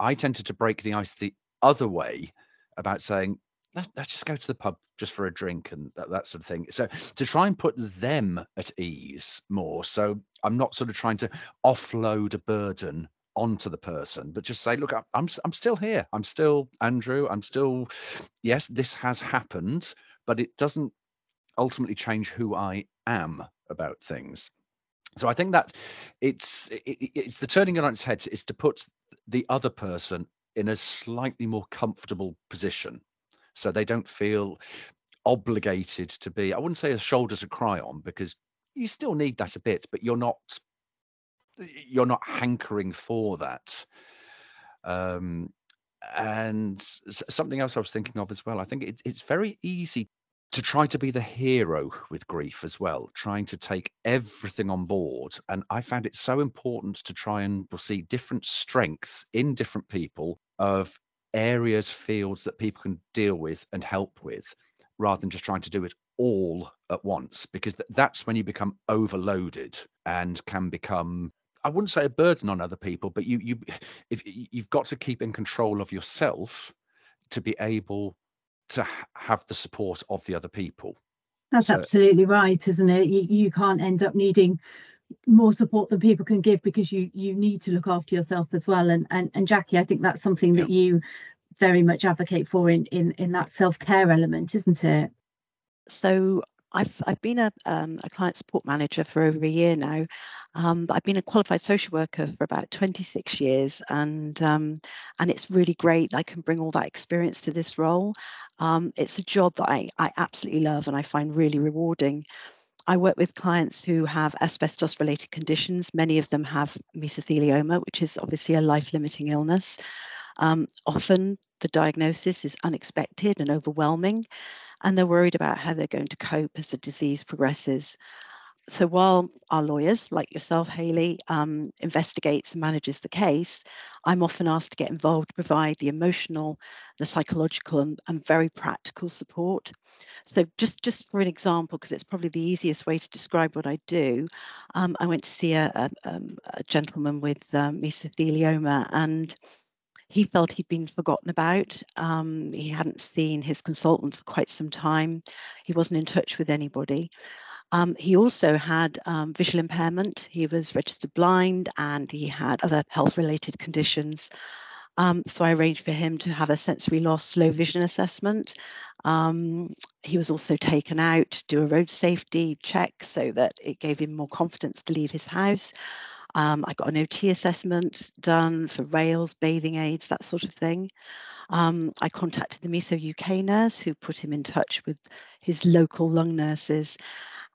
I 0.00 0.14
tended 0.14 0.46
to 0.46 0.54
break 0.54 0.82
the 0.82 0.94
ice 0.94 1.14
the 1.14 1.34
other 1.62 1.88
way 1.88 2.32
about 2.78 3.02
saying, 3.02 3.38
let's, 3.74 3.88
let's 3.96 4.10
just 4.10 4.26
go 4.26 4.36
to 4.36 4.46
the 4.46 4.54
pub 4.54 4.76
just 4.98 5.12
for 5.12 5.26
a 5.26 5.34
drink 5.34 5.72
and 5.72 5.90
that, 5.96 6.10
that 6.10 6.26
sort 6.26 6.42
of 6.42 6.46
thing. 6.46 6.66
So 6.70 6.86
to 6.86 7.26
try 7.26 7.46
and 7.46 7.58
put 7.58 7.74
them 7.76 8.44
at 8.56 8.70
ease 8.78 9.42
more. 9.48 9.84
So 9.84 10.20
I'm 10.42 10.56
not 10.56 10.74
sort 10.74 10.90
of 10.90 10.96
trying 10.96 11.16
to 11.18 11.30
offload 11.64 12.34
a 12.34 12.38
burden 12.38 13.08
onto 13.34 13.70
the 13.70 13.78
person 13.78 14.30
but 14.30 14.44
just 14.44 14.60
say 14.60 14.76
look 14.76 14.92
I'm 14.92 15.26
I'm 15.42 15.52
still 15.52 15.74
here 15.74 16.06
I'm 16.12 16.22
still 16.22 16.68
Andrew 16.82 17.26
I'm 17.30 17.40
still 17.40 17.88
yes 18.42 18.66
this 18.66 18.92
has 18.92 19.22
happened 19.22 19.94
but 20.26 20.38
it 20.38 20.54
doesn't 20.58 20.92
ultimately 21.56 21.94
change 21.94 22.28
who 22.28 22.54
I 22.54 22.84
am 23.06 23.42
about 23.70 23.98
things 24.02 24.50
so 25.16 25.28
I 25.28 25.32
think 25.32 25.52
that 25.52 25.72
it's 26.20 26.68
it, 26.70 26.82
it's 27.14 27.38
the 27.38 27.46
turning 27.46 27.76
it 27.76 27.84
on 27.84 27.92
its 27.92 28.04
head 28.04 28.22
is 28.30 28.44
to 28.44 28.52
put 28.52 28.84
the 29.26 29.46
other 29.48 29.70
person 29.70 30.26
in 30.56 30.68
a 30.68 30.76
slightly 30.76 31.46
more 31.46 31.64
comfortable 31.70 32.36
position 32.50 33.00
so 33.54 33.70
they 33.70 33.84
don't 33.84 34.08
feel 34.08 34.58
obligated 35.24 36.08
to 36.08 36.30
be 36.30 36.52
i 36.52 36.58
wouldn't 36.58 36.76
say 36.76 36.92
a 36.92 36.98
shoulder 36.98 37.36
to 37.36 37.46
cry 37.46 37.78
on 37.80 38.00
because 38.00 38.34
you 38.74 38.86
still 38.86 39.14
need 39.14 39.36
that 39.36 39.56
a 39.56 39.60
bit 39.60 39.86
but 39.90 40.02
you're 40.02 40.16
not 40.16 40.36
you're 41.86 42.06
not 42.06 42.22
hankering 42.24 42.90
for 42.92 43.36
that 43.36 43.84
um 44.84 45.48
and 46.16 46.84
something 47.10 47.60
else 47.60 47.76
i 47.76 47.80
was 47.80 47.92
thinking 47.92 48.20
of 48.20 48.30
as 48.30 48.44
well 48.44 48.58
i 48.58 48.64
think 48.64 48.82
it's, 48.82 49.00
it's 49.04 49.22
very 49.22 49.58
easy 49.62 50.08
to 50.52 50.60
try 50.60 50.84
to 50.84 50.98
be 50.98 51.10
the 51.10 51.20
hero 51.20 51.90
with 52.10 52.26
grief 52.26 52.62
as 52.62 52.78
well, 52.78 53.10
trying 53.14 53.46
to 53.46 53.56
take 53.56 53.90
everything 54.04 54.68
on 54.68 54.84
board. 54.84 55.34
And 55.48 55.64
I 55.70 55.80
found 55.80 56.04
it 56.04 56.14
so 56.14 56.40
important 56.40 56.96
to 57.04 57.14
try 57.14 57.42
and 57.42 57.66
see 57.78 58.02
different 58.02 58.44
strengths 58.44 59.24
in 59.32 59.54
different 59.54 59.88
people 59.88 60.38
of 60.58 60.94
areas, 61.34 61.90
fields 61.90 62.44
that 62.44 62.58
people 62.58 62.82
can 62.82 63.00
deal 63.14 63.36
with 63.36 63.66
and 63.72 63.82
help 63.82 64.22
with, 64.22 64.54
rather 64.98 65.20
than 65.20 65.30
just 65.30 65.44
trying 65.44 65.60
to 65.62 65.70
do 65.70 65.84
it 65.84 65.94
all 66.18 66.70
at 66.90 67.04
once, 67.04 67.46
because 67.46 67.74
th- 67.74 67.86
that's 67.90 68.26
when 68.26 68.36
you 68.36 68.44
become 68.44 68.76
overloaded 68.88 69.78
and 70.06 70.44
can 70.46 70.68
become 70.68 71.32
I 71.64 71.68
wouldn't 71.68 71.90
say 71.90 72.04
a 72.04 72.10
burden 72.10 72.48
on 72.48 72.60
other 72.60 72.76
people, 72.76 73.10
but 73.10 73.26
you 73.26 73.38
you 73.38 73.58
if 74.10 74.22
you've 74.24 74.70
got 74.70 74.86
to 74.86 74.96
keep 74.96 75.22
in 75.22 75.32
control 75.32 75.80
of 75.80 75.92
yourself 75.92 76.72
to 77.30 77.40
be 77.40 77.54
able 77.60 78.16
to 78.70 78.86
have 79.16 79.44
the 79.46 79.54
support 79.54 80.02
of 80.08 80.24
the 80.26 80.34
other 80.34 80.48
people. 80.48 80.96
That's 81.50 81.66
so, 81.68 81.74
absolutely 81.74 82.24
right, 82.24 82.66
isn't 82.66 82.88
it? 82.88 83.08
You, 83.08 83.20
you 83.44 83.50
can't 83.50 83.82
end 83.82 84.02
up 84.02 84.14
needing 84.14 84.58
more 85.26 85.52
support 85.52 85.88
than 85.88 86.00
people 86.00 86.24
can 86.24 86.40
give 86.40 86.62
because 86.62 86.92
you 86.92 87.10
you 87.14 87.34
need 87.34 87.62
to 87.62 87.72
look 87.72 87.86
after 87.86 88.14
yourself 88.14 88.48
as 88.52 88.66
well. 88.66 88.90
And 88.90 89.06
and, 89.10 89.30
and 89.34 89.46
Jacquie, 89.46 89.78
I 89.78 89.84
think 89.84 90.02
that's 90.02 90.22
something 90.22 90.54
that 90.54 90.68
yeah. 90.68 90.76
you 90.76 91.00
very 91.58 91.82
much 91.82 92.04
advocate 92.04 92.48
for 92.48 92.70
in 92.70 92.86
in 92.86 93.12
in 93.12 93.32
that 93.32 93.50
self-care 93.50 94.10
element, 94.10 94.54
isn't 94.54 94.84
it? 94.84 95.10
So 95.88 96.42
I've 96.72 97.02
I've 97.06 97.20
been 97.20 97.38
a 97.38 97.52
um, 97.66 98.00
a 98.04 98.10
client 98.10 98.36
support 98.36 98.64
manager 98.64 99.04
for 99.04 99.22
over 99.22 99.44
a 99.44 99.48
year 99.48 99.76
now. 99.76 100.06
Um, 100.54 100.86
I've 100.90 101.02
been 101.02 101.16
a 101.16 101.22
qualified 101.22 101.62
social 101.62 101.92
worker 101.92 102.26
for 102.26 102.44
about 102.44 102.70
26 102.70 103.40
years, 103.40 103.82
and 103.88 104.40
um, 104.42 104.80
and 105.18 105.30
it's 105.30 105.50
really 105.50 105.74
great. 105.74 106.14
I 106.14 106.22
can 106.22 106.40
bring 106.40 106.60
all 106.60 106.70
that 106.72 106.86
experience 106.86 107.40
to 107.42 107.52
this 107.52 107.78
role. 107.78 108.12
Um, 108.58 108.92
it's 108.96 109.18
a 109.18 109.24
job 109.24 109.54
that 109.56 109.70
I 109.70 109.88
I 109.98 110.10
absolutely 110.16 110.62
love 110.62 110.88
and 110.88 110.96
I 110.96 111.02
find 111.02 111.34
really 111.34 111.58
rewarding. 111.58 112.24
I 112.86 112.96
work 112.96 113.16
with 113.16 113.34
clients 113.34 113.84
who 113.84 114.04
have 114.06 114.34
asbestos 114.40 114.98
related 114.98 115.30
conditions. 115.30 115.90
Many 115.94 116.18
of 116.18 116.28
them 116.30 116.44
have 116.44 116.76
mesothelioma, 116.96 117.84
which 117.84 118.02
is 118.02 118.18
obviously 118.20 118.56
a 118.56 118.60
life 118.60 118.92
limiting 118.92 119.28
illness. 119.28 119.78
Um, 120.38 120.66
often 120.86 121.38
the 121.60 121.68
diagnosis 121.68 122.44
is 122.44 122.56
unexpected 122.64 123.38
and 123.38 123.50
overwhelming, 123.50 124.24
and 124.82 124.98
they're 124.98 125.06
worried 125.06 125.36
about 125.36 125.58
how 125.58 125.74
they're 125.74 125.86
going 125.86 126.08
to 126.08 126.16
cope 126.16 126.50
as 126.56 126.68
the 126.68 126.78
disease 126.78 127.22
progresses. 127.22 127.96
So 128.68 128.86
while 128.86 129.28
our 129.50 129.62
lawyers, 129.62 130.12
like 130.12 130.32
yourself, 130.32 130.68
Hayley, 130.68 131.18
um, 131.26 131.70
investigates 131.80 132.52
and 132.52 132.60
manages 132.60 133.00
the 133.00 133.08
case, 133.08 133.64
I'm 134.04 134.22
often 134.22 134.46
asked 134.46 134.70
to 134.70 134.76
get 134.76 134.90
involved 134.90 135.30
to 135.30 135.34
provide 135.34 135.76
the 135.78 135.88
emotional, 135.88 136.58
the 136.98 137.06
psychological, 137.06 137.80
and, 137.80 137.98
and 138.06 138.24
very 138.24 138.48
practical 138.48 139.08
support. 139.08 139.72
So 140.26 140.44
just 140.58 140.82
just 140.82 141.08
for 141.10 141.20
an 141.20 141.26
example, 141.26 141.76
because 141.76 141.90
it's 141.90 142.04
probably 142.04 142.28
the 142.28 142.40
easiest 142.40 142.86
way 142.86 142.98
to 142.98 143.08
describe 143.08 143.56
what 143.56 143.66
I 143.66 143.78
do, 143.88 144.28
um, 144.74 144.96
I 145.00 145.06
went 145.06 145.24
to 145.24 145.30
see 145.30 145.54
a, 145.54 145.70
a, 145.74 145.90
um, 146.04 146.36
a 146.54 146.62
gentleman 146.62 147.20
with 147.20 147.52
um, 147.54 147.80
mesothelioma 147.80 148.88
and 148.92 149.34
he 150.08 150.24
felt 150.24 150.52
he'd 150.52 150.68
been 150.68 150.86
forgotten 150.86 151.30
about. 151.30 151.82
Um, 151.96 152.52
he 152.52 152.68
hadn't 152.68 153.00
seen 153.00 153.40
his 153.40 153.62
consultant 153.62 154.14
for 154.14 154.24
quite 154.24 154.50
some 154.50 154.68
time. 154.68 155.22
He 155.64 155.72
wasn't 155.72 155.98
in 156.00 156.04
touch 156.04 156.36
with 156.36 156.50
anybody. 156.50 157.10
Um, 157.72 157.96
he 157.98 158.16
also 158.16 158.56
had 158.56 158.98
um, 159.06 159.32
visual 159.32 159.60
impairment. 159.60 160.28
He 160.30 160.46
was 160.46 160.74
registered 160.74 161.12
blind 161.14 161.70
and 161.78 162.10
he 162.10 162.28
had 162.28 162.62
other 162.62 162.84
health 162.88 163.16
related 163.16 163.58
conditions. 163.58 164.28
Um, 164.98 165.22
so 165.26 165.42
I 165.44 165.54
arranged 165.54 165.82
for 165.82 165.92
him 165.92 166.18
to 166.18 166.32
have 166.32 166.50
a 166.50 166.56
sensory 166.56 167.00
loss 167.00 167.34
low 167.36 167.50
vision 167.50 167.82
assessment. 167.82 168.54
Um, 169.04 169.72
he 170.02 170.18
was 170.18 170.28
also 170.28 170.54
taken 170.56 171.00
out 171.00 171.30
to 171.30 171.44
do 171.48 171.62
a 171.62 171.66
road 171.66 171.90
safety 171.90 172.56
check 172.62 172.92
so 173.02 173.32
that 173.32 173.54
it 173.60 173.78
gave 173.78 173.98
him 173.98 174.14
more 174.14 174.28
confidence 174.28 174.82
to 174.82 174.92
leave 174.92 175.10
his 175.10 175.26
house. 175.26 175.72
Um, 176.34 176.64
I 176.68 176.74
got 176.74 176.88
an 176.88 176.98
OT 176.98 177.30
assessment 177.30 178.12
done 178.20 178.68
for 178.68 178.84
rails, 178.84 179.34
bathing 179.34 179.76
aids, 179.76 180.08
that 180.08 180.24
sort 180.24 180.44
of 180.44 180.52
thing. 180.52 180.90
Um, 181.50 181.92
I 182.00 182.08
contacted 182.08 182.60
the 182.60 182.68
Meso 182.68 182.96
UK 182.96 183.44
nurse 183.44 183.78
who 183.78 183.94
put 183.94 184.22
him 184.22 184.32
in 184.32 184.42
touch 184.42 184.82
with 184.86 185.00
his 185.42 185.64
local 185.64 186.08
lung 186.08 186.36
nurses 186.36 186.96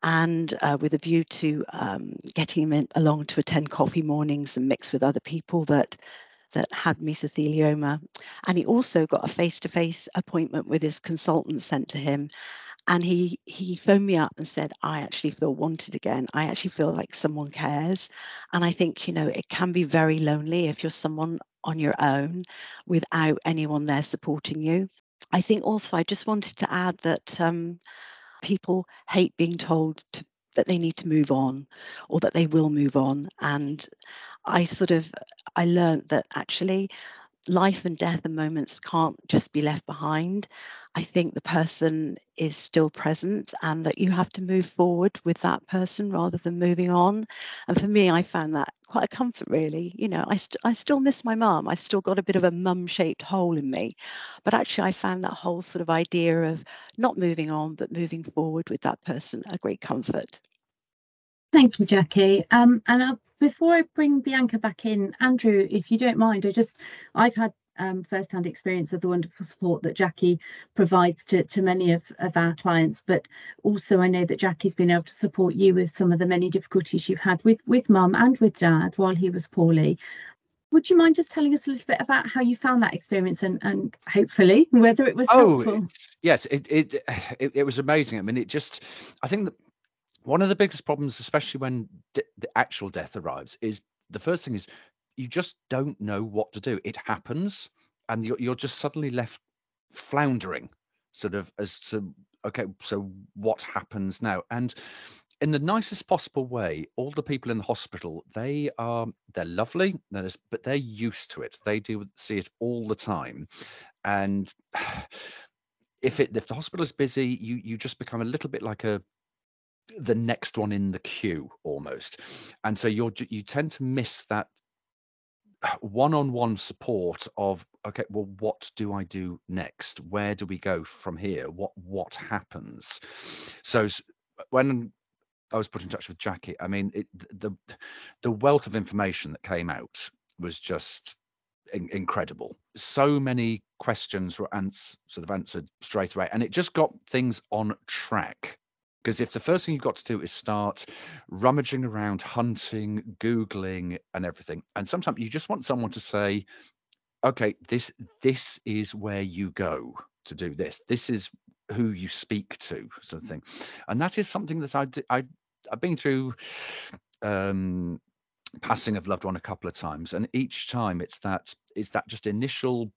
and 0.03 0.53
uh, 0.62 0.77
with 0.79 0.93
a 0.93 0.97
view 0.99 1.23
to 1.25 1.65
um, 1.73 2.13
getting 2.36 2.71
him 2.71 2.88
along 2.95 3.25
to 3.25 3.39
attend 3.39 3.69
coffee 3.69 4.01
mornings 4.01 4.57
and 4.57 4.67
mix 4.67 4.91
with 4.91 5.03
other 5.03 5.19
people 5.21 5.65
that 5.65 5.95
that 6.53 6.65
had 6.71 6.97
mesothelioma. 6.99 7.99
And 8.47 8.57
he 8.57 8.65
also 8.65 9.05
got 9.05 9.25
a 9.25 9.27
face-to-face 9.27 10.07
appointment 10.15 10.65
with 10.67 10.81
his 10.81 10.99
consultant 10.99 11.62
sent 11.62 11.89
to 11.89 11.97
him. 11.97 12.29
And 12.88 13.03
he 13.03 13.39
he 13.45 13.75
phoned 13.75 14.05
me 14.05 14.17
up 14.17 14.33
and 14.38 14.47
said 14.47 14.71
i 14.83 15.01
actually 15.01 15.31
feel 15.31 15.53
wanted 15.55 15.95
again. 15.95 16.27
I 16.33 16.45
actually 16.45 16.71
feel 16.71 16.93
like 16.93 17.13
someone 17.15 17.51
cares. 17.51 18.10
And 18.53 18.63
i 18.65 18.71
think 18.71 19.07
you 19.07 19.13
know 19.13 19.27
it 19.27 19.49
can 19.49 19.71
be 19.73 19.83
very 19.83 20.19
lonely 20.19 20.67
if 20.67 20.83
you're 20.83 20.89
someone 20.89 21.39
on 21.63 21.79
your 21.79 21.95
own 21.99 22.43
without 22.86 23.39
anyone 23.45 23.86
there 23.86 24.03
supporting 24.03 24.62
you. 24.62 24.89
I 25.31 25.41
think 25.41 25.63
also 25.65 25.97
i 25.97 26.03
just 26.03 26.27
wanted 26.27 26.55
to 26.57 26.71
add 26.73 26.97
that 26.99 27.41
um, 27.41 27.79
people 28.41 28.86
hate 29.10 29.36
being 29.38 29.58
told 29.58 30.04
to, 30.13 30.26
that 30.56 30.65
they 30.65 30.78
need 30.78 30.95
to 30.97 31.08
move 31.08 31.32
on 31.32 31.67
or 32.10 32.19
that 32.19 32.34
they 32.34 32.47
will 32.47 32.69
move 32.69 32.95
on 32.95 33.30
and 33.41 33.88
i 34.45 34.65
sort 34.65 34.91
of 34.91 35.12
i 35.56 35.65
learned 35.65 36.04
that 36.08 36.26
actually 36.36 36.89
life 37.47 37.86
and 37.86 37.97
death 37.97 38.26
and 38.26 38.36
moments 38.36 38.80
can't 38.80 39.15
just 39.28 39.54
be 39.54 39.62
left 39.62 39.86
behind. 39.86 40.47
I 40.97 41.03
think 41.03 41.36
the 41.36 41.41
person 41.41 42.17
is 42.38 42.57
still 42.57 42.89
present 42.89 43.53
and 43.62 43.86
that 43.86 43.99
you 43.99 44.10
have 44.10 44.31
to 44.31 44.41
move 44.41 44.65
forward 44.65 45.12
with 45.23 45.38
that 45.41 45.67
person 45.67 46.12
rather 46.12 46.39
than 46.39 46.57
moving 46.57 46.89
on. 46.89 47.25
And 47.67 47.79
for 47.79 47.88
me, 47.88 48.10
I 48.10 48.23
found 48.23 48.55
that 48.55 48.73
quite 48.88 49.03
a 49.03 49.15
comfort, 49.15 49.47
really. 49.47 49.93
You 49.95 50.07
know, 50.07 50.25
I, 50.27 50.38
st- 50.38 50.60
I 50.65 50.73
still 50.73 50.99
miss 50.99 51.23
my 51.23 51.36
mum. 51.36 51.67
I 51.67 51.75
still 51.75 52.01
got 52.01 52.17
a 52.17 52.23
bit 52.23 52.36
of 52.36 52.45
a 52.45 52.49
mum 52.49 52.88
shaped 52.88 53.21
hole 53.21 53.60
in 53.60 53.69
me. 53.69 53.91
But 54.43 54.55
actually, 54.55 54.88
I 54.88 54.91
found 54.91 55.23
that 55.23 55.33
whole 55.33 55.62
sort 55.62 55.83
of 55.83 55.91
idea 55.91 56.51
of 56.51 56.63
not 56.97 57.15
moving 57.15 57.51
on, 57.51 57.75
but 57.75 57.91
moving 57.91 58.23
forward 58.23 58.67
with 58.71 58.81
that 58.81 58.99
person 59.03 59.43
a 59.51 59.60
great 59.60 59.81
comfort. 59.81 60.41
Thank 61.53 61.77
you, 61.77 61.86
Jacquie. 61.86 62.43
Um, 62.49 62.81
and 62.88 63.03
I'll 63.03 63.19
before 63.39 63.75
I 63.75 63.83
bring 63.93 64.21
Bianca 64.21 64.57
back 64.57 64.83
in, 64.83 65.15
Andrew, 65.19 65.67
if 65.69 65.91
you 65.91 65.99
don't 65.99 66.17
mind, 66.17 66.47
I 66.47 66.51
just 66.51 66.79
I've 67.13 67.36
had 67.36 67.53
um, 67.79 68.03
first-hand 68.03 68.45
experience 68.45 68.93
of 68.93 69.01
the 69.01 69.07
wonderful 69.07 69.45
support 69.45 69.83
that 69.83 69.95
Jacquie 69.95 70.39
provides 70.75 71.23
to, 71.25 71.43
to 71.43 71.61
many 71.61 71.91
of, 71.91 72.11
of 72.19 72.35
our 72.37 72.53
clients, 72.55 73.03
but 73.05 73.27
also 73.63 73.99
I 73.99 74.07
know 74.07 74.25
that 74.25 74.39
Jacquie's 74.39 74.75
been 74.75 74.91
able 74.91 75.03
to 75.03 75.13
support 75.13 75.55
you 75.55 75.73
with 75.73 75.89
some 75.89 76.11
of 76.11 76.19
the 76.19 76.25
many 76.25 76.49
difficulties 76.49 77.07
you've 77.07 77.19
had 77.19 77.43
with, 77.43 77.61
with 77.67 77.89
mum 77.89 78.15
and 78.15 78.37
with 78.39 78.59
dad 78.59 78.93
while 78.97 79.15
he 79.15 79.29
was 79.29 79.47
poorly. 79.47 79.97
Would 80.71 80.89
you 80.89 80.97
mind 80.97 81.15
just 81.15 81.31
telling 81.31 81.53
us 81.53 81.65
a 81.65 81.71
little 81.71 81.85
bit 81.87 82.01
about 82.01 82.27
how 82.27 82.41
you 82.41 82.55
found 82.55 82.83
that 82.83 82.93
experience 82.93 83.41
and, 83.41 83.57
and 83.61 83.95
hopefully 84.09 84.67
whether 84.71 85.05
it 85.05 85.15
was 85.15 85.27
oh, 85.31 85.61
helpful? 85.61 85.87
yes, 86.21 86.45
it, 86.47 86.67
it, 86.69 86.93
it 87.39 87.51
it 87.55 87.63
was 87.63 87.79
amazing. 87.79 88.19
I 88.19 88.21
mean, 88.21 88.37
it 88.37 88.47
just 88.47 88.83
I 89.23 89.27
think 89.27 89.45
that 89.45 89.53
one 90.23 90.41
of 90.41 90.49
the 90.49 90.55
biggest 90.57 90.83
problems, 90.83 91.21
especially 91.21 91.59
when 91.59 91.87
the 92.13 92.49
actual 92.57 92.89
death 92.89 93.15
arrives, 93.15 93.57
is 93.61 93.81
the 94.09 94.19
first 94.19 94.43
thing 94.43 94.55
is 94.55 94.67
you 95.17 95.27
just 95.27 95.56
don't 95.69 95.99
know 95.99 96.23
what 96.23 96.53
to 96.53 96.62
do. 96.62 96.80
It 96.84 96.97
happens, 97.06 97.69
and 98.08 98.25
you're, 98.25 98.38
you're 98.39 98.56
just 98.56 98.77
suddenly 98.77 99.10
left 99.10 99.41
floundering, 99.91 100.69
sort 101.12 101.36
of 101.36 101.51
as 101.60 101.80
to 101.80 102.13
okay, 102.45 102.65
so 102.82 103.12
what 103.36 103.62
happens 103.63 104.21
now? 104.21 104.43
And 104.51 104.73
in 105.41 105.51
the 105.51 105.60
nicest 105.60 106.08
possible 106.08 106.45
way, 106.45 106.86
all 106.95 107.12
the 107.12 107.23
people 107.23 107.51
in 107.51 107.58
the 107.58 107.63
hospital 107.63 108.23
they 108.34 108.69
are 108.77 109.08
they're 109.34 109.45
lovely, 109.45 109.99
they're 110.12 110.30
but 110.51 110.63
they're 110.63 110.75
used 110.75 111.32
to 111.32 111.41
it. 111.41 111.58
They 111.65 111.80
do 111.80 112.06
see 112.15 112.38
it 112.38 112.49
all 112.60 112.88
the 112.88 112.95
time, 112.95 113.47
and 114.06 114.53
if 116.03 116.19
it 116.19 116.36
if 116.38 116.47
the 116.47 116.56
hospital 116.56 116.84
is 116.84 116.91
busy, 116.91 117.27
you 117.27 117.60
you 117.63 117.77
just 117.77 117.99
become 117.99 118.21
a 118.21 118.25
little 118.25 118.49
bit 118.49 118.62
like 118.62 118.84
a 118.84 119.01
the 119.99 120.15
next 120.15 120.58
one 120.58 120.73
in 120.73 120.91
the 120.91 120.99
queue 120.99 121.49
almost 121.63 122.19
and 122.65 122.77
so 122.77 122.89
you're 122.89 123.12
you 123.30 123.41
tend 123.41 123.71
to 123.71 123.84
miss 123.84 124.25
that 124.25 124.47
one-on-one 125.81 126.55
support 126.57 127.27
of 127.37 127.65
okay 127.85 128.03
well 128.09 128.29
what 128.39 128.69
do 128.75 128.93
i 128.93 129.03
do 129.03 129.39
next? 129.49 129.99
Where 130.01 130.35
do 130.35 130.45
we 130.45 130.57
go 130.57 130.83
from 130.83 131.17
here? 131.17 131.49
What 131.49 131.71
what 131.75 132.13
happens? 132.15 132.99
So 133.63 133.87
when 134.49 134.91
i 135.53 135.57
was 135.57 135.67
put 135.67 135.81
in 135.81 135.89
touch 135.89 136.09
with 136.09 136.17
jacquie 136.17 136.55
i 136.59 136.67
mean 136.67 136.91
it, 136.93 137.07
the 137.13 137.51
the 138.21 138.31
wealth 138.31 138.67
of 138.67 138.75
information 138.75 139.31
that 139.31 139.41
came 139.43 139.69
out 139.69 140.09
was 140.39 140.59
just 140.59 141.15
in, 141.73 141.89
incredible. 141.91 142.55
So 142.75 143.19
many 143.19 143.61
questions 143.79 144.39
were 144.39 144.53
ans- 144.53 144.97
sort 145.07 145.23
of 145.23 145.31
answered 145.31 145.67
straight 145.81 146.15
away 146.15 146.29
and 146.31 146.43
it 146.43 146.51
just 146.51 146.73
got 146.73 146.93
things 147.09 147.41
on 147.51 147.73
track 147.87 148.57
because 149.07 149.21
if 149.21 149.31
the 149.31 149.39
first 149.39 149.65
thing 149.65 149.73
you've 149.73 149.81
got 149.81 149.95
to 149.95 150.03
do 150.03 150.21
is 150.21 150.33
start 150.33 150.85
rummaging 151.29 151.85
around, 151.85 152.21
hunting, 152.21 153.01
Googling, 153.19 153.97
and 154.13 154.25
everything, 154.25 154.61
and 154.75 154.85
sometimes 154.85 155.17
you 155.17 155.29
just 155.29 155.47
want 155.47 155.63
someone 155.63 155.89
to 155.91 156.01
say, 156.01 156.45
okay, 157.23 157.55
this 157.69 157.89
this 158.21 158.59
is 158.65 158.93
where 158.93 159.21
you 159.21 159.51
go 159.51 159.93
to 160.25 160.35
do 160.35 160.53
this. 160.53 160.81
This 160.89 161.09
is 161.09 161.31
who 161.71 161.91
you 161.91 162.09
speak 162.09 162.57
to, 162.57 162.89
sort 163.01 163.23
of 163.23 163.29
thing. 163.29 163.41
And 163.87 164.01
that 164.01 164.17
is 164.17 164.27
something 164.27 164.59
that 164.59 164.75
I, 164.75 164.87
I 165.09 165.23
I've 165.71 165.79
been 165.79 165.95
through 165.95 166.33
um 167.21 168.01
passing 168.61 168.97
of 168.97 169.07
loved 169.07 169.23
one 169.23 169.37
a 169.37 169.39
couple 169.39 169.69
of 169.69 169.73
times 169.73 170.11
and 170.11 170.27
each 170.33 170.67
time 170.67 170.99
it's 170.99 171.19
that 171.19 171.55
it's 171.77 171.91
that 171.91 172.07
just 172.09 172.27
initial 172.27 172.91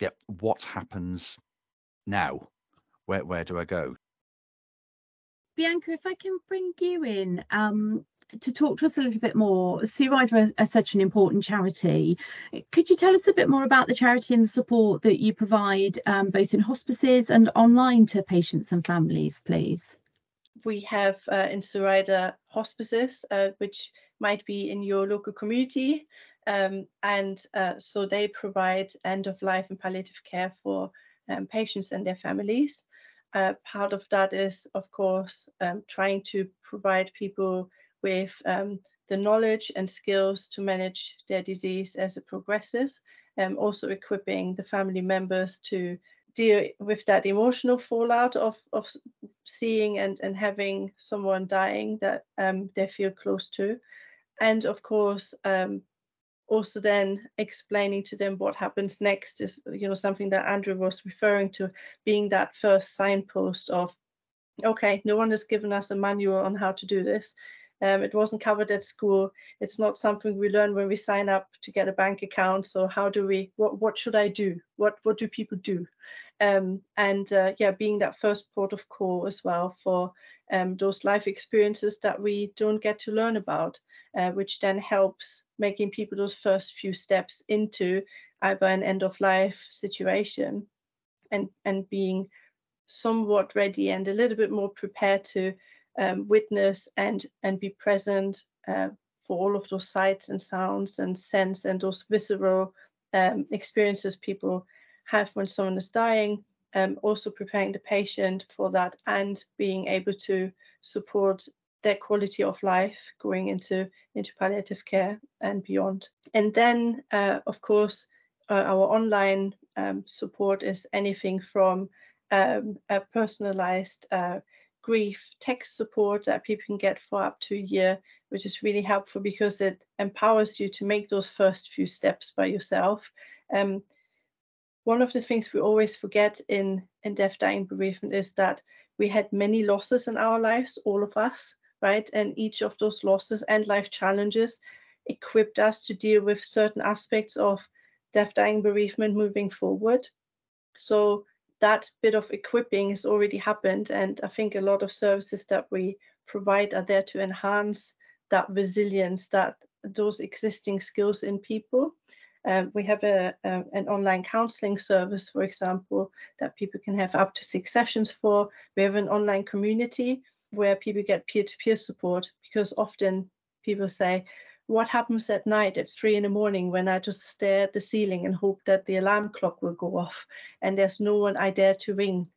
yeah 0.00 0.10
what 0.40 0.62
happens 0.62 1.36
now 2.06 2.48
where 3.06 3.24
where 3.24 3.44
do 3.44 3.58
i 3.58 3.64
go 3.64 3.96
Bianca, 5.56 5.92
if 5.92 6.06
I 6.06 6.14
can 6.14 6.38
bring 6.48 6.72
you 6.80 7.04
in 7.04 7.44
um, 7.50 8.04
to 8.40 8.52
talk 8.52 8.78
to 8.78 8.86
us 8.86 8.98
a 8.98 9.02
little 9.02 9.20
bit 9.20 9.36
more. 9.36 9.84
Sue 9.84 10.10
Ryder 10.10 10.50
are, 10.58 10.66
such 10.66 10.94
an 10.94 11.00
important 11.00 11.44
charity. 11.44 12.18
Could 12.70 12.88
you 12.88 12.96
tell 12.96 13.14
us 13.14 13.28
a 13.28 13.34
bit 13.34 13.48
more 13.48 13.64
about 13.64 13.88
the 13.88 13.94
charity 13.94 14.34
and 14.34 14.44
the 14.44 14.48
support 14.48 15.02
that 15.02 15.20
you 15.20 15.34
provide 15.34 15.98
um, 16.06 16.30
both 16.30 16.54
in 16.54 16.60
hospices 16.60 17.30
and 17.30 17.50
online 17.54 18.06
to 18.06 18.22
patients 18.22 18.72
and 18.72 18.86
families, 18.86 19.42
please? 19.44 19.98
We 20.64 20.80
have 20.80 21.18
uh, 21.30 21.48
in 21.50 21.60
Sue 21.60 21.82
Ryder 21.82 22.34
hospices, 22.48 23.24
uh, 23.30 23.48
which 23.58 23.90
might 24.20 24.44
be 24.46 24.70
in 24.70 24.82
your 24.82 25.06
local 25.06 25.32
community. 25.32 26.06
Um, 26.46 26.86
and 27.02 27.44
uh, 27.54 27.74
so 27.78 28.06
they 28.06 28.28
provide 28.28 28.92
end 29.04 29.26
of 29.26 29.40
life 29.42 29.70
and 29.70 29.78
palliative 29.78 30.22
care 30.24 30.52
for 30.62 30.90
um, 31.28 31.46
patients 31.46 31.92
and 31.92 32.06
their 32.06 32.16
families. 32.16 32.84
Part 33.32 33.92
of 33.92 34.06
that 34.10 34.32
is, 34.32 34.66
of 34.74 34.90
course, 34.90 35.48
um, 35.60 35.82
trying 35.88 36.22
to 36.32 36.46
provide 36.62 37.12
people 37.18 37.70
with 38.02 38.34
um, 38.44 38.80
the 39.08 39.16
knowledge 39.16 39.72
and 39.76 39.88
skills 39.88 40.48
to 40.48 40.60
manage 40.60 41.16
their 41.28 41.42
disease 41.42 41.96
as 41.96 42.16
it 42.16 42.26
progresses, 42.26 43.00
and 43.36 43.56
um, 43.56 43.58
also 43.58 43.88
equipping 43.88 44.54
the 44.54 44.64
family 44.64 45.00
members 45.00 45.58
to 45.60 45.98
deal 46.34 46.68
with 46.78 47.04
that 47.06 47.26
emotional 47.26 47.78
fallout 47.78 48.36
of, 48.36 48.56
of 48.72 48.88
seeing 49.44 49.98
and, 49.98 50.20
and 50.22 50.36
having 50.36 50.92
someone 50.96 51.46
dying 51.46 51.98
that 52.00 52.24
um, 52.38 52.70
they 52.74 52.86
feel 52.86 53.10
close 53.10 53.48
to. 53.50 53.78
And 54.40 54.64
of 54.66 54.82
course, 54.82 55.34
um, 55.44 55.82
also 56.52 56.80
then 56.80 57.18
explaining 57.38 58.02
to 58.02 58.16
them 58.16 58.36
what 58.36 58.54
happens 58.54 59.00
next 59.00 59.40
is 59.40 59.58
you 59.72 59.88
know 59.88 59.94
something 59.94 60.28
that 60.28 60.46
andrew 60.46 60.76
was 60.76 61.02
referring 61.06 61.48
to 61.48 61.70
being 62.04 62.28
that 62.28 62.54
first 62.54 62.94
signpost 62.94 63.70
of 63.70 63.96
okay 64.62 65.00
no 65.06 65.16
one 65.16 65.30
has 65.30 65.44
given 65.44 65.72
us 65.72 65.90
a 65.90 65.96
manual 65.96 66.36
on 66.36 66.54
how 66.54 66.72
to 66.72 66.86
do 66.86 67.02
this. 67.02 67.34
Um, 67.80 68.04
it 68.04 68.14
wasn't 68.14 68.42
covered 68.42 68.70
at 68.70 68.84
school. 68.84 69.32
It's 69.60 69.76
not 69.76 69.96
something 69.96 70.38
we 70.38 70.50
learn 70.50 70.72
when 70.72 70.86
we 70.86 70.94
sign 70.94 71.28
up 71.28 71.48
to 71.62 71.72
get 71.72 71.88
a 71.88 71.92
bank 71.92 72.22
account. 72.22 72.64
So 72.64 72.86
how 72.86 73.08
do 73.08 73.26
we 73.26 73.50
what 73.56 73.80
what 73.80 73.98
should 73.98 74.14
i 74.14 74.28
do? 74.28 74.60
What 74.76 74.98
what 75.02 75.18
do 75.18 75.26
people 75.26 75.58
do 75.58 75.86
um, 76.42 76.80
and 76.96 77.32
uh, 77.32 77.52
yeah 77.58 77.70
being 77.70 78.00
that 78.00 78.18
first 78.18 78.52
port 78.54 78.72
of 78.72 78.86
call 78.88 79.26
as 79.26 79.42
well 79.44 79.74
for 79.82 80.12
um, 80.52 80.76
those 80.76 81.04
life 81.04 81.26
experiences 81.26 81.98
that 82.02 82.20
we 82.20 82.52
don't 82.56 82.82
get 82.82 82.98
to 82.98 83.12
learn 83.12 83.36
about 83.36 83.78
uh, 84.18 84.30
which 84.32 84.58
then 84.60 84.78
helps 84.78 85.44
making 85.58 85.90
people 85.90 86.18
those 86.18 86.34
first 86.34 86.74
few 86.74 86.92
steps 86.92 87.42
into 87.48 88.02
either 88.42 88.66
an 88.66 88.82
end 88.82 89.02
of 89.02 89.20
life 89.20 89.64
situation 89.70 90.66
and 91.30 91.48
and 91.64 91.88
being 91.88 92.28
somewhat 92.86 93.54
ready 93.54 93.90
and 93.90 94.08
a 94.08 94.12
little 94.14 94.36
bit 94.36 94.50
more 94.50 94.68
prepared 94.70 95.24
to 95.24 95.54
um, 95.98 96.26
witness 96.28 96.88
and 96.96 97.24
and 97.44 97.60
be 97.60 97.70
present 97.78 98.42
uh, 98.66 98.88
for 99.26 99.38
all 99.38 99.56
of 99.56 99.68
those 99.68 99.88
sights 99.88 100.28
and 100.28 100.42
sounds 100.42 100.98
and 100.98 101.16
sense 101.18 101.64
and 101.64 101.80
those 101.80 102.04
visceral 102.10 102.74
um, 103.14 103.46
experiences 103.52 104.16
people 104.16 104.66
have 105.04 105.30
when 105.30 105.46
someone 105.46 105.76
is 105.76 105.90
dying 105.90 106.44
um, 106.74 106.98
also 107.02 107.30
preparing 107.30 107.72
the 107.72 107.78
patient 107.78 108.46
for 108.54 108.70
that 108.70 108.96
and 109.06 109.44
being 109.58 109.88
able 109.88 110.12
to 110.12 110.50
support 110.80 111.46
their 111.82 111.96
quality 111.96 112.42
of 112.42 112.62
life 112.62 112.98
going 113.20 113.48
into 113.48 113.88
into 114.14 114.34
palliative 114.36 114.84
care 114.84 115.20
and 115.42 115.64
beyond. 115.64 116.08
And 116.32 116.54
then, 116.54 117.02
uh, 117.10 117.40
of 117.46 117.60
course, 117.60 118.06
uh, 118.48 118.62
our 118.66 118.86
online 118.94 119.54
um, 119.76 120.04
support 120.06 120.62
is 120.62 120.86
anything 120.92 121.40
from 121.40 121.88
um, 122.30 122.78
a 122.88 123.00
personalized 123.00 124.06
uh, 124.12 124.40
grief 124.82 125.28
text 125.40 125.76
support 125.76 126.24
that 126.24 126.44
people 126.44 126.64
can 126.66 126.78
get 126.78 127.00
for 127.00 127.22
up 127.22 127.40
to 127.40 127.54
a 127.54 127.58
year, 127.58 127.98
which 128.30 128.46
is 128.46 128.62
really 128.62 128.82
helpful 128.82 129.20
because 129.20 129.60
it 129.60 129.84
empowers 129.98 130.58
you 130.58 130.68
to 130.68 130.84
make 130.84 131.08
those 131.08 131.28
first 131.28 131.72
few 131.72 131.86
steps 131.86 132.32
by 132.36 132.46
yourself. 132.46 133.10
Um, 133.52 133.82
one 134.84 135.02
of 135.02 135.12
the 135.12 135.22
things 135.22 135.52
we 135.52 135.60
always 135.60 135.96
forget 135.96 136.40
in 136.48 136.82
in 137.02 137.14
death 137.14 137.38
dying 137.38 137.64
bereavement 137.64 138.14
is 138.14 138.32
that 138.32 138.62
we 138.98 139.08
had 139.08 139.32
many 139.32 139.62
losses 139.64 140.08
in 140.08 140.16
our 140.16 140.38
lives 140.38 140.78
all 140.84 141.02
of 141.02 141.16
us 141.16 141.54
right? 141.82 142.08
And 142.14 142.38
each 142.38 142.62
of 142.62 142.78
those 142.78 143.04
losses 143.04 143.42
and 143.42 143.66
life 143.66 143.90
challenges 143.90 144.60
equipped 145.06 145.58
us 145.58 145.84
to 145.86 145.94
deal 145.94 146.22
with 146.22 146.42
certain 146.42 146.80
aspects 146.80 147.36
of 147.36 147.68
death, 148.14 148.32
dying, 148.34 148.62
bereavement 148.62 149.14
moving 149.14 149.50
forward. 149.50 150.08
So 150.76 151.26
that 151.60 151.90
bit 152.00 152.14
of 152.14 152.30
equipping 152.30 152.90
has 152.90 153.04
already 153.04 153.36
happened. 153.36 153.90
And 153.90 154.20
I 154.22 154.28
think 154.28 154.54
a 154.54 154.60
lot 154.60 154.82
of 154.82 154.92
services 154.92 155.44
that 155.46 155.66
we 155.70 155.98
provide 156.26 156.72
are 156.72 156.82
there 156.82 157.02
to 157.02 157.20
enhance 157.20 157.94
that 158.30 158.48
resilience, 158.48 159.28
that 159.28 159.56
those 159.82 160.20
existing 160.20 160.80
skills 160.80 161.24
in 161.24 161.38
people. 161.38 161.94
Um, 162.44 162.70
we 162.74 162.82
have 162.84 163.04
a, 163.04 163.34
a, 163.44 163.64
an 163.72 163.88
online 163.88 164.24
counseling 164.24 164.78
service, 164.78 165.30
for 165.30 165.42
example, 165.42 166.10
that 166.40 166.56
people 166.56 166.80
can 166.84 166.98
have 166.98 167.14
up 167.14 167.34
to 167.34 167.44
six 167.44 167.72
sessions 167.72 168.10
for. 168.10 168.48
We 168.76 168.82
have 168.82 168.96
an 168.96 169.08
online 169.08 169.44
community 169.44 170.22
where 170.50 170.76
people 170.76 171.02
get 171.06 171.26
peer-to-peer 171.26 171.76
support 171.76 172.30
because 172.42 172.74
often 172.76 173.30
people 173.64 173.88
say, 173.88 174.24
what 174.66 174.88
happens 174.88 175.28
at 175.28 175.46
night 175.46 175.76
at 175.78 175.90
three 175.90 176.16
in 176.16 176.22
the 176.22 176.28
morning 176.28 176.70
when 176.70 176.88
I 176.88 176.98
just 176.98 177.22
stare 177.22 177.64
at 177.64 177.72
the 177.72 177.80
ceiling 177.80 178.26
and 178.26 178.34
hope 178.34 178.60
that 178.64 178.86
the 178.86 178.96
alarm 178.96 179.30
clock 179.30 179.60
will 179.60 179.74
go 179.74 179.96
off 179.98 180.26
and 180.62 180.78
there's 180.78 181.00
no 181.00 181.16
one 181.16 181.36
I 181.36 181.50
dare 181.50 181.74
to 181.74 181.94
ring 181.94 182.28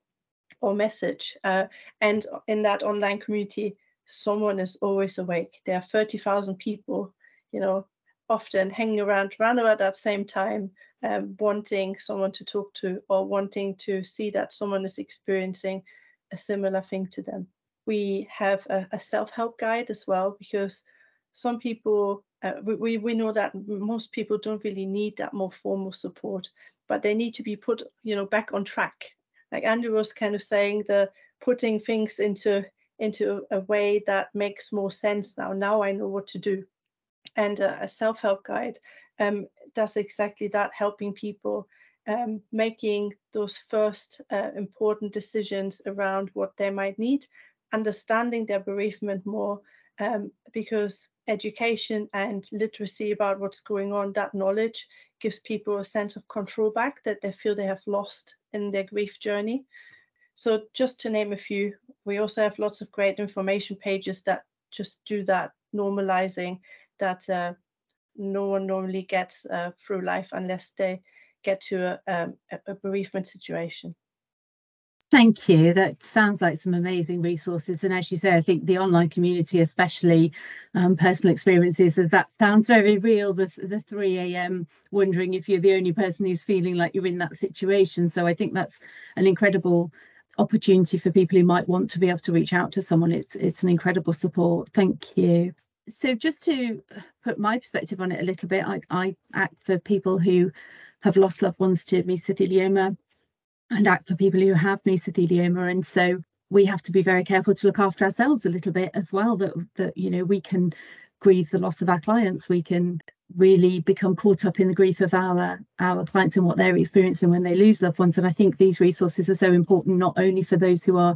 or 0.61 0.73
message. 0.73 1.37
Uh, 1.43 1.65
and 2.01 2.25
in 2.47 2.63
that 2.63 2.83
online 2.83 3.19
community, 3.19 3.77
someone 4.05 4.59
is 4.59 4.77
always 4.81 5.17
awake. 5.17 5.61
There 5.65 5.75
are 5.75 5.81
30,000 5.81 6.57
people, 6.57 7.13
you 7.51 7.59
know, 7.59 7.87
often 8.29 8.69
hanging 8.69 8.99
around 8.99 9.35
around 9.39 9.59
about 9.59 9.79
that 9.79 9.97
same 9.97 10.25
time 10.25 10.71
um, 11.03 11.35
wanting 11.39 11.97
someone 11.97 12.31
to 12.31 12.43
talk 12.43 12.73
to 12.73 13.01
or 13.09 13.25
wanting 13.25 13.75
to 13.75 14.03
see 14.03 14.31
that 14.31 14.53
someone 14.53 14.83
is 14.85 14.97
experiencing 14.97 15.83
a 16.33 16.37
similar 16.37 16.81
thing 16.81 17.07
to 17.07 17.21
them. 17.21 17.47
We 17.85 18.27
have 18.35 18.65
a, 18.67 18.87
a 18.91 18.99
self-help 18.99 19.59
guide 19.59 19.91
as 19.91 20.05
well 20.07 20.35
because 20.39 20.83
some 21.33 21.59
people 21.59 22.23
uh, 22.43 22.53
we, 22.63 22.97
we 22.97 23.13
know 23.13 23.31
that 23.31 23.53
most 23.67 24.11
people 24.11 24.37
don't 24.37 24.63
really 24.63 24.85
need 24.85 25.17
that 25.17 25.33
more 25.33 25.51
formal 25.51 25.91
support 25.91 26.49
but 26.87 27.01
they 27.01 27.13
need 27.13 27.33
to 27.35 27.43
be 27.43 27.55
put 27.55 27.83
you 28.03 28.15
know 28.15 28.25
back 28.25 28.53
on 28.53 28.63
track. 28.63 29.11
Like 29.51 29.63
andrew 29.63 29.93
was 29.93 30.13
kind 30.13 30.33
of 30.33 30.41
saying 30.41 30.85
the 30.87 31.11
putting 31.43 31.79
things 31.79 32.19
into 32.19 32.65
into 32.97 33.43
a 33.51 33.59
way 33.59 34.03
that 34.07 34.29
makes 34.33 34.71
more 34.71 34.89
sense 34.91 35.37
now. 35.37 35.53
Now 35.53 35.83
i 35.83 35.91
know 35.91 36.07
what 36.07 36.27
to 36.27 36.39
do 36.39 36.65
and 37.35 37.61
uh, 37.61 37.77
a 37.81 37.87
self-help 37.87 38.43
guide 38.43 38.79
um, 39.19 39.47
does 39.73 39.97
exactly 39.97 40.47
that 40.49 40.71
helping 40.73 41.13
people 41.13 41.67
um, 42.07 42.41
making 42.51 43.13
those 43.33 43.57
first 43.57 44.21
uh, 44.31 44.51
important 44.55 45.11
decisions 45.11 45.81
around 45.87 46.29
what 46.33 46.55
they 46.57 46.69
might 46.69 46.99
need 46.99 47.25
understanding 47.73 48.45
their 48.45 48.59
bereavement 48.59 49.25
more 49.25 49.61
um, 49.99 50.31
because 50.53 51.07
education 51.27 52.09
and 52.13 52.47
literacy 52.51 53.11
about 53.11 53.39
what's 53.39 53.61
going 53.61 53.91
on, 53.93 54.13
that 54.13 54.33
knowledge 54.33 54.87
gives 55.19 55.39
people 55.39 55.77
a 55.77 55.85
sense 55.85 56.15
of 56.15 56.27
control 56.27 56.69
back 56.69 57.03
that 57.03 57.19
they 57.21 57.31
feel 57.31 57.55
they 57.55 57.65
have 57.65 57.81
lost 57.85 58.35
in 58.53 58.71
their 58.71 58.83
grief 58.83 59.19
journey. 59.19 59.65
So 60.35 60.63
just 60.73 61.01
to 61.01 61.09
name 61.09 61.33
a 61.33 61.37
few, 61.37 61.73
we 62.05 62.17
also 62.17 62.43
have 62.43 62.59
lots 62.59 62.81
of 62.81 62.91
great 62.91 63.19
information 63.19 63.75
pages 63.77 64.21
that 64.23 64.43
just 64.71 65.03
do 65.05 65.23
that 65.25 65.51
normalizing 65.73 66.59
that 66.99 67.29
uh, 67.29 67.53
no 68.15 68.47
one 68.47 68.65
normally 68.65 69.03
gets 69.03 69.45
uh, 69.45 69.71
through 69.85 70.01
life 70.01 70.29
unless 70.31 70.71
they 70.77 71.01
get 71.43 71.61
to 71.61 71.99
a, 72.07 72.13
um, 72.13 72.33
a 72.67 72.75
bereavement 72.75 73.27
situation. 73.27 73.95
Thank 75.11 75.47
you. 75.47 75.73
That 75.73 76.01
sounds 76.01 76.41
like 76.41 76.57
some 76.57 76.73
amazing 76.73 77.21
resources. 77.21 77.83
And 77.83 77.93
as 77.93 78.11
you 78.11 78.17
say, 78.17 78.35
I 78.35 78.41
think 78.41 78.65
the 78.65 78.79
online 78.79 79.09
community, 79.09 79.61
especially 79.61 80.33
um, 80.73 80.95
personal 80.95 81.31
experiences, 81.31 81.95
that, 81.95 82.09
that 82.09 82.31
sounds 82.39 82.67
very 82.67 82.97
real. 82.97 83.33
The, 83.33 83.45
the 83.63 83.79
3 83.79 84.17
a.m. 84.17 84.67
wondering 84.91 85.35
if 85.35 85.47
you're 85.47 85.59
the 85.59 85.75
only 85.75 85.93
person 85.93 86.25
who's 86.25 86.43
feeling 86.43 86.75
like 86.75 86.95
you're 86.95 87.05
in 87.05 87.19
that 87.19 87.35
situation. 87.35 88.09
So 88.09 88.25
I 88.25 88.33
think 88.33 88.53
that's 88.53 88.79
an 89.15 89.27
incredible 89.27 89.91
opportunity 90.39 90.97
for 90.97 91.11
people 91.11 91.37
who 91.37 91.45
might 91.45 91.69
want 91.69 91.89
to 91.91 91.99
be 91.99 92.09
able 92.09 92.19
to 92.19 92.33
reach 92.33 92.51
out 92.51 92.71
to 92.73 92.81
someone. 92.81 93.11
It's, 93.11 93.35
it's 93.35 93.61
an 93.61 93.69
incredible 93.69 94.11
support. 94.11 94.69
Thank 94.73 95.15
you. 95.15 95.53
So 95.87 96.15
just 96.15 96.43
to 96.43 96.81
put 97.23 97.37
my 97.37 97.59
perspective 97.59 98.01
on 98.01 98.11
it 98.11 98.21
a 98.21 98.25
little 98.25 98.49
bit, 98.49 98.65
I, 98.65 98.81
I 98.89 99.15
act 99.33 99.63
for 99.63 99.77
people 99.77 100.17
who 100.17 100.51
have 101.03 101.17
lost 101.17 101.41
loved 101.41 101.59
ones 101.59 101.85
to 101.85 102.03
mesothelioma 102.03 102.97
and 103.69 103.87
act 103.87 104.07
for 104.07 104.15
people 104.15 104.39
who 104.39 104.53
have 104.53 104.83
mesothelioma. 104.83 105.69
And 105.69 105.85
so 105.85 106.21
we 106.49 106.65
have 106.65 106.81
to 106.83 106.91
be 106.91 107.01
very 107.01 107.23
careful 107.23 107.53
to 107.53 107.67
look 107.67 107.79
after 107.79 108.05
ourselves 108.05 108.45
a 108.45 108.49
little 108.49 108.71
bit 108.71 108.91
as 108.93 109.13
well, 109.13 109.37
that, 109.37 109.53
that 109.75 109.97
you 109.97 110.09
know, 110.09 110.23
we 110.23 110.41
can 110.41 110.73
grieve 111.19 111.49
the 111.51 111.59
loss 111.59 111.81
of 111.81 111.89
our 111.89 111.99
clients. 111.99 112.49
We 112.49 112.63
can 112.63 112.99
really 113.35 113.79
become 113.81 114.15
caught 114.15 114.45
up 114.45 114.59
in 114.59 114.67
the 114.67 114.75
grief 114.75 115.01
of 115.01 115.13
our 115.13 115.59
our 115.79 116.05
clients 116.05 116.37
and 116.37 116.45
what 116.45 116.57
they're 116.57 116.77
experiencing 116.77 117.29
when 117.29 117.43
they 117.43 117.55
lose 117.55 117.81
loved 117.81 117.99
ones. 117.99 118.17
And 118.17 118.27
I 118.27 118.31
think 118.31 118.57
these 118.57 118.79
resources 118.79 119.29
are 119.29 119.35
so 119.35 119.51
important, 119.51 119.97
not 119.97 120.13
only 120.17 120.43
for 120.43 120.57
those 120.57 120.83
who 120.83 120.97
are 120.97 121.15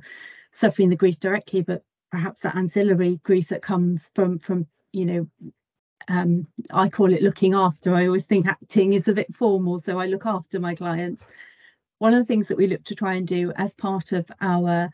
suffering 0.51 0.89
the 0.89 0.95
grief 0.95 1.19
directly, 1.19 1.61
but 1.61 1.83
perhaps 2.11 2.41
that 2.41 2.55
ancillary 2.55 3.19
grief 3.23 3.49
that 3.49 3.61
comes 3.61 4.11
from 4.15 4.39
from 4.39 4.67
you 4.91 5.05
know 5.05 5.27
um, 6.07 6.47
I 6.73 6.89
call 6.89 7.13
it 7.13 7.21
looking 7.21 7.53
after. 7.53 7.93
I 7.93 8.07
always 8.07 8.25
think 8.25 8.47
acting 8.47 8.93
is 8.93 9.07
a 9.07 9.13
bit 9.13 9.33
formal, 9.33 9.77
so 9.77 9.99
I 9.99 10.07
look 10.07 10.25
after 10.25 10.59
my 10.59 10.73
clients 10.73 11.27
one 11.99 12.13
of 12.13 12.19
the 12.19 12.25
things 12.25 12.47
that 12.47 12.57
we 12.57 12.67
look 12.67 12.83
to 12.85 12.95
try 12.95 13.13
and 13.13 13.27
do 13.27 13.51
as 13.57 13.73
part 13.75 14.13
of 14.13 14.29
our 14.41 14.89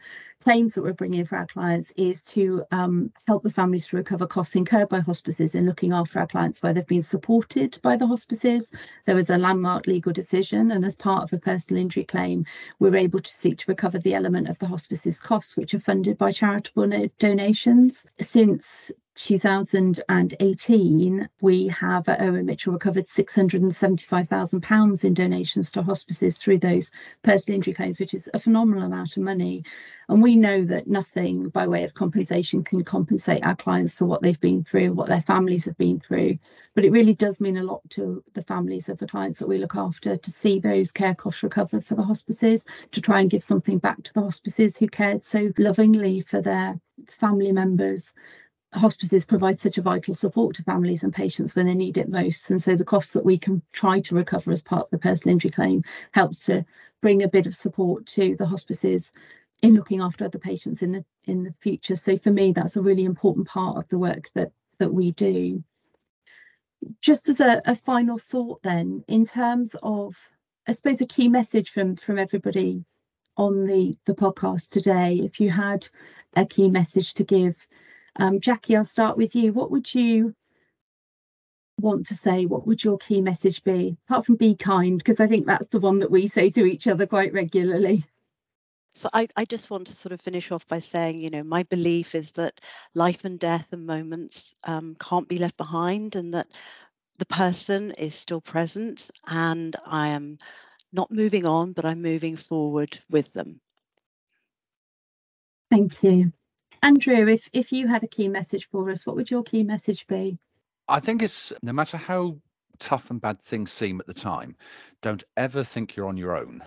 claims 0.45 0.75
that 0.75 0.83
we're 0.83 0.93
bringing 0.93 1.21
in 1.21 1.25
for 1.25 1.37
our 1.37 1.47
clients 1.47 1.91
is 1.97 2.23
to 2.23 2.63
um, 2.71 3.11
help 3.25 3.41
the 3.41 3.49
families 3.49 3.87
to 3.87 3.97
recover 3.97 4.27
costs 4.27 4.55
incurred 4.55 4.87
by 4.87 4.99
hospices 4.99 5.55
in 5.55 5.65
looking 5.65 5.91
after 5.91 6.19
our 6.19 6.27
clients 6.27 6.61
where 6.61 6.71
they've 6.71 6.85
been 6.85 7.01
supported 7.01 7.79
by 7.81 7.95
the 7.95 8.05
hospices. 8.05 8.71
There 9.05 9.15
was 9.15 9.31
a 9.31 9.39
landmark 9.39 9.87
legal 9.87 10.13
decision, 10.13 10.69
and 10.69 10.85
as 10.85 10.95
part 10.95 11.23
of 11.23 11.33
a 11.33 11.39
personal 11.39 11.81
injury 11.81 12.03
claim, 12.03 12.45
we 12.77 12.89
are 12.89 12.95
able 12.95 13.21
to 13.21 13.31
seek 13.31 13.57
to 13.57 13.71
recover 13.71 13.97
the 13.97 14.13
element 14.13 14.47
of 14.47 14.59
the 14.59 14.67
hospice's 14.67 15.19
costs, 15.19 15.57
which 15.57 15.73
are 15.73 15.79
funded 15.79 16.15
by 16.15 16.31
charitable 16.31 17.09
donations. 17.17 18.05
Since 18.21 18.91
2018, 19.15 21.29
we 21.41 21.67
have 21.69 22.07
at 22.09 22.21
Irwin 22.21 22.45
Mitchell 22.45 22.73
recovered 22.73 23.05
£675,000 23.05 25.05
in 25.05 25.13
donations 25.13 25.71
to 25.71 25.81
hospices 25.81 26.37
through 26.37 26.57
those 26.57 26.91
personal 27.23 27.55
injury 27.55 27.73
claims, 27.73 27.97
which 27.99 28.13
is 28.13 28.29
a 28.33 28.39
phenomenal 28.39 28.83
amount 28.83 29.15
of 29.15 29.23
money. 29.23 29.63
And 30.09 30.21
we 30.21 30.35
know 30.35 30.65
that 30.65 30.87
nothing 30.87 31.47
by 31.49 31.65
way 31.65 31.85
of 31.85 31.93
compensation 31.93 32.61
can 32.63 32.83
compensate 32.83 33.45
our 33.45 33.55
clients 33.55 33.95
for 33.95 34.05
what 34.05 34.21
they've 34.21 34.39
been 34.39 34.63
through, 34.63 34.93
what 34.93 35.07
their 35.07 35.21
families 35.21 35.65
have 35.65 35.77
been 35.77 35.99
through. 35.99 36.37
But 36.73 36.83
it 36.83 36.91
really 36.91 37.15
does 37.15 37.39
mean 37.39 37.57
a 37.57 37.63
lot 37.63 37.89
to 37.91 38.21
the 38.33 38.41
families 38.41 38.89
of 38.89 38.97
the 38.99 39.07
clients 39.07 39.39
that 39.39 39.47
we 39.47 39.57
look 39.57 39.75
after 39.75 40.17
to 40.17 40.31
see 40.31 40.59
those 40.59 40.91
care 40.91 41.15
costs 41.15 41.41
recovered 41.41 41.85
for 41.85 41.95
the 41.95 42.03
hospices, 42.03 42.67
to 42.91 43.01
try 43.01 43.21
and 43.21 43.29
give 43.29 43.43
something 43.43 43.79
back 43.79 44.03
to 44.03 44.13
the 44.13 44.21
hospices 44.21 44.77
who 44.77 44.87
cared 44.87 45.23
so 45.23 45.53
lovingly 45.57 46.19
for 46.19 46.41
their 46.41 46.77
family 47.07 47.53
members 47.53 48.13
hospices 48.75 49.25
provide 49.25 49.59
such 49.59 49.77
a 49.77 49.81
vital 49.81 50.13
support 50.13 50.55
to 50.55 50.63
families 50.63 51.03
and 51.03 51.13
patients 51.13 51.55
when 51.55 51.65
they 51.65 51.75
need 51.75 51.97
it 51.97 52.09
most. 52.09 52.49
And 52.49 52.61
so 52.61 52.75
the 52.75 52.85
costs 52.85 53.13
that 53.13 53.25
we 53.25 53.37
can 53.37 53.61
try 53.71 53.99
to 53.99 54.15
recover 54.15 54.51
as 54.51 54.61
part 54.61 54.83
of 54.83 54.89
the 54.91 54.97
personal 54.97 55.33
injury 55.33 55.51
claim 55.51 55.83
helps 56.13 56.45
to 56.45 56.65
bring 57.01 57.23
a 57.23 57.27
bit 57.27 57.47
of 57.47 57.55
support 57.55 58.05
to 58.07 58.35
the 58.35 58.45
hospices 58.45 59.11
in 59.61 59.73
looking 59.73 60.01
after 60.01 60.25
other 60.25 60.39
patients 60.39 60.81
in 60.81 60.91
the 60.91 61.05
in 61.25 61.43
the 61.43 61.53
future. 61.59 61.95
So 61.95 62.17
for 62.17 62.31
me, 62.31 62.51
that's 62.51 62.75
a 62.75 62.81
really 62.81 63.05
important 63.05 63.47
part 63.47 63.77
of 63.77 63.87
the 63.89 63.97
work 63.97 64.29
that 64.35 64.51
that 64.79 64.93
we 64.93 65.11
do. 65.11 65.63
Just 67.01 67.29
as 67.29 67.39
a, 67.39 67.61
a 67.65 67.75
final 67.75 68.17
thought 68.17 68.61
then, 68.63 69.03
in 69.07 69.25
terms 69.25 69.75
of 69.81 70.15
I 70.67 70.73
suppose 70.73 71.01
a 71.01 71.07
key 71.07 71.29
message 71.29 71.69
from 71.69 71.95
from 71.95 72.19
everybody 72.19 72.83
on 73.37 73.65
the 73.65 73.93
the 74.05 74.15
podcast 74.15 74.69
today, 74.69 75.15
if 75.23 75.39
you 75.39 75.49
had 75.49 75.87
a 76.35 76.45
key 76.45 76.69
message 76.69 77.13
to 77.15 77.23
give 77.23 77.67
um, 78.17 78.39
Jacquie, 78.39 78.75
I'll 78.75 78.83
start 78.83 79.17
with 79.17 79.35
you. 79.35 79.53
What 79.53 79.71
would 79.71 79.93
you 79.93 80.33
want 81.79 82.05
to 82.07 82.13
say? 82.13 82.45
What 82.45 82.65
would 82.65 82.83
your 82.83 82.97
key 82.97 83.21
message 83.21 83.63
be? 83.63 83.97
Apart 84.07 84.25
from 84.25 84.35
be 84.35 84.55
kind, 84.55 84.97
because 84.97 85.19
I 85.19 85.27
think 85.27 85.45
that's 85.45 85.67
the 85.67 85.79
one 85.79 85.99
that 85.99 86.11
we 86.11 86.27
say 86.27 86.49
to 86.51 86.65
each 86.65 86.87
other 86.87 87.05
quite 87.05 87.33
regularly. 87.33 88.05
So 88.97 89.09
I, 89.11 89.27
I 89.35 89.43
just 89.43 89.69
want 89.69 89.87
to 89.87 89.93
sort 89.93 90.13
of 90.13 90.21
finish 90.21 90.51
off 90.51 90.65
by 90.67 90.79
saying, 90.79 91.21
you 91.21 91.29
know, 91.29 91.43
my 91.43 91.63
belief 91.63 92.15
is 92.15 92.31
that 92.33 92.61
life 92.93 93.25
and 93.25 93.37
death 93.37 93.73
and 93.73 93.85
moments 93.85 94.55
um, 94.63 94.95
can't 95.01 95.27
be 95.27 95.37
left 95.37 95.57
behind 95.57 96.15
and 96.15 96.33
that 96.33 96.47
the 97.17 97.25
person 97.25 97.91
is 97.91 98.15
still 98.15 98.39
present 98.39 99.11
and 99.27 99.75
I 99.85 100.09
am 100.09 100.37
not 100.93 101.11
moving 101.11 101.45
on, 101.45 101.73
but 101.73 101.83
I'm 101.83 102.01
moving 102.01 102.37
forward 102.37 102.97
with 103.09 103.33
them. 103.33 103.59
Thank 105.69 106.01
you. 106.03 106.31
Andrew, 106.85 107.27
if, 107.27 107.49
if 107.51 107.71
you 107.71 107.87
had 107.87 108.03
a 108.03 108.07
key 108.07 108.29
message 108.29 108.69
for 108.69 108.91
us, 108.91 109.07
what 109.07 109.15
would 109.15 109.31
your 109.31 109.41
key 109.41 109.63
message 109.63 110.05
be? 110.05 110.37
I 110.87 110.99
think 110.99 111.23
it's 111.23 111.51
no 111.63 111.73
matter 111.73 111.97
how 111.97 112.37
tough 112.77 113.09
and 113.09 113.19
bad 113.19 113.41
things 113.41 113.71
seem 113.71 113.99
at 113.99 114.05
the 114.05 114.13
time, 114.13 114.55
don't 115.01 115.23
ever 115.35 115.63
think 115.63 115.95
you're 115.95 116.07
on 116.07 116.15
your 116.15 116.37
own. 116.37 116.63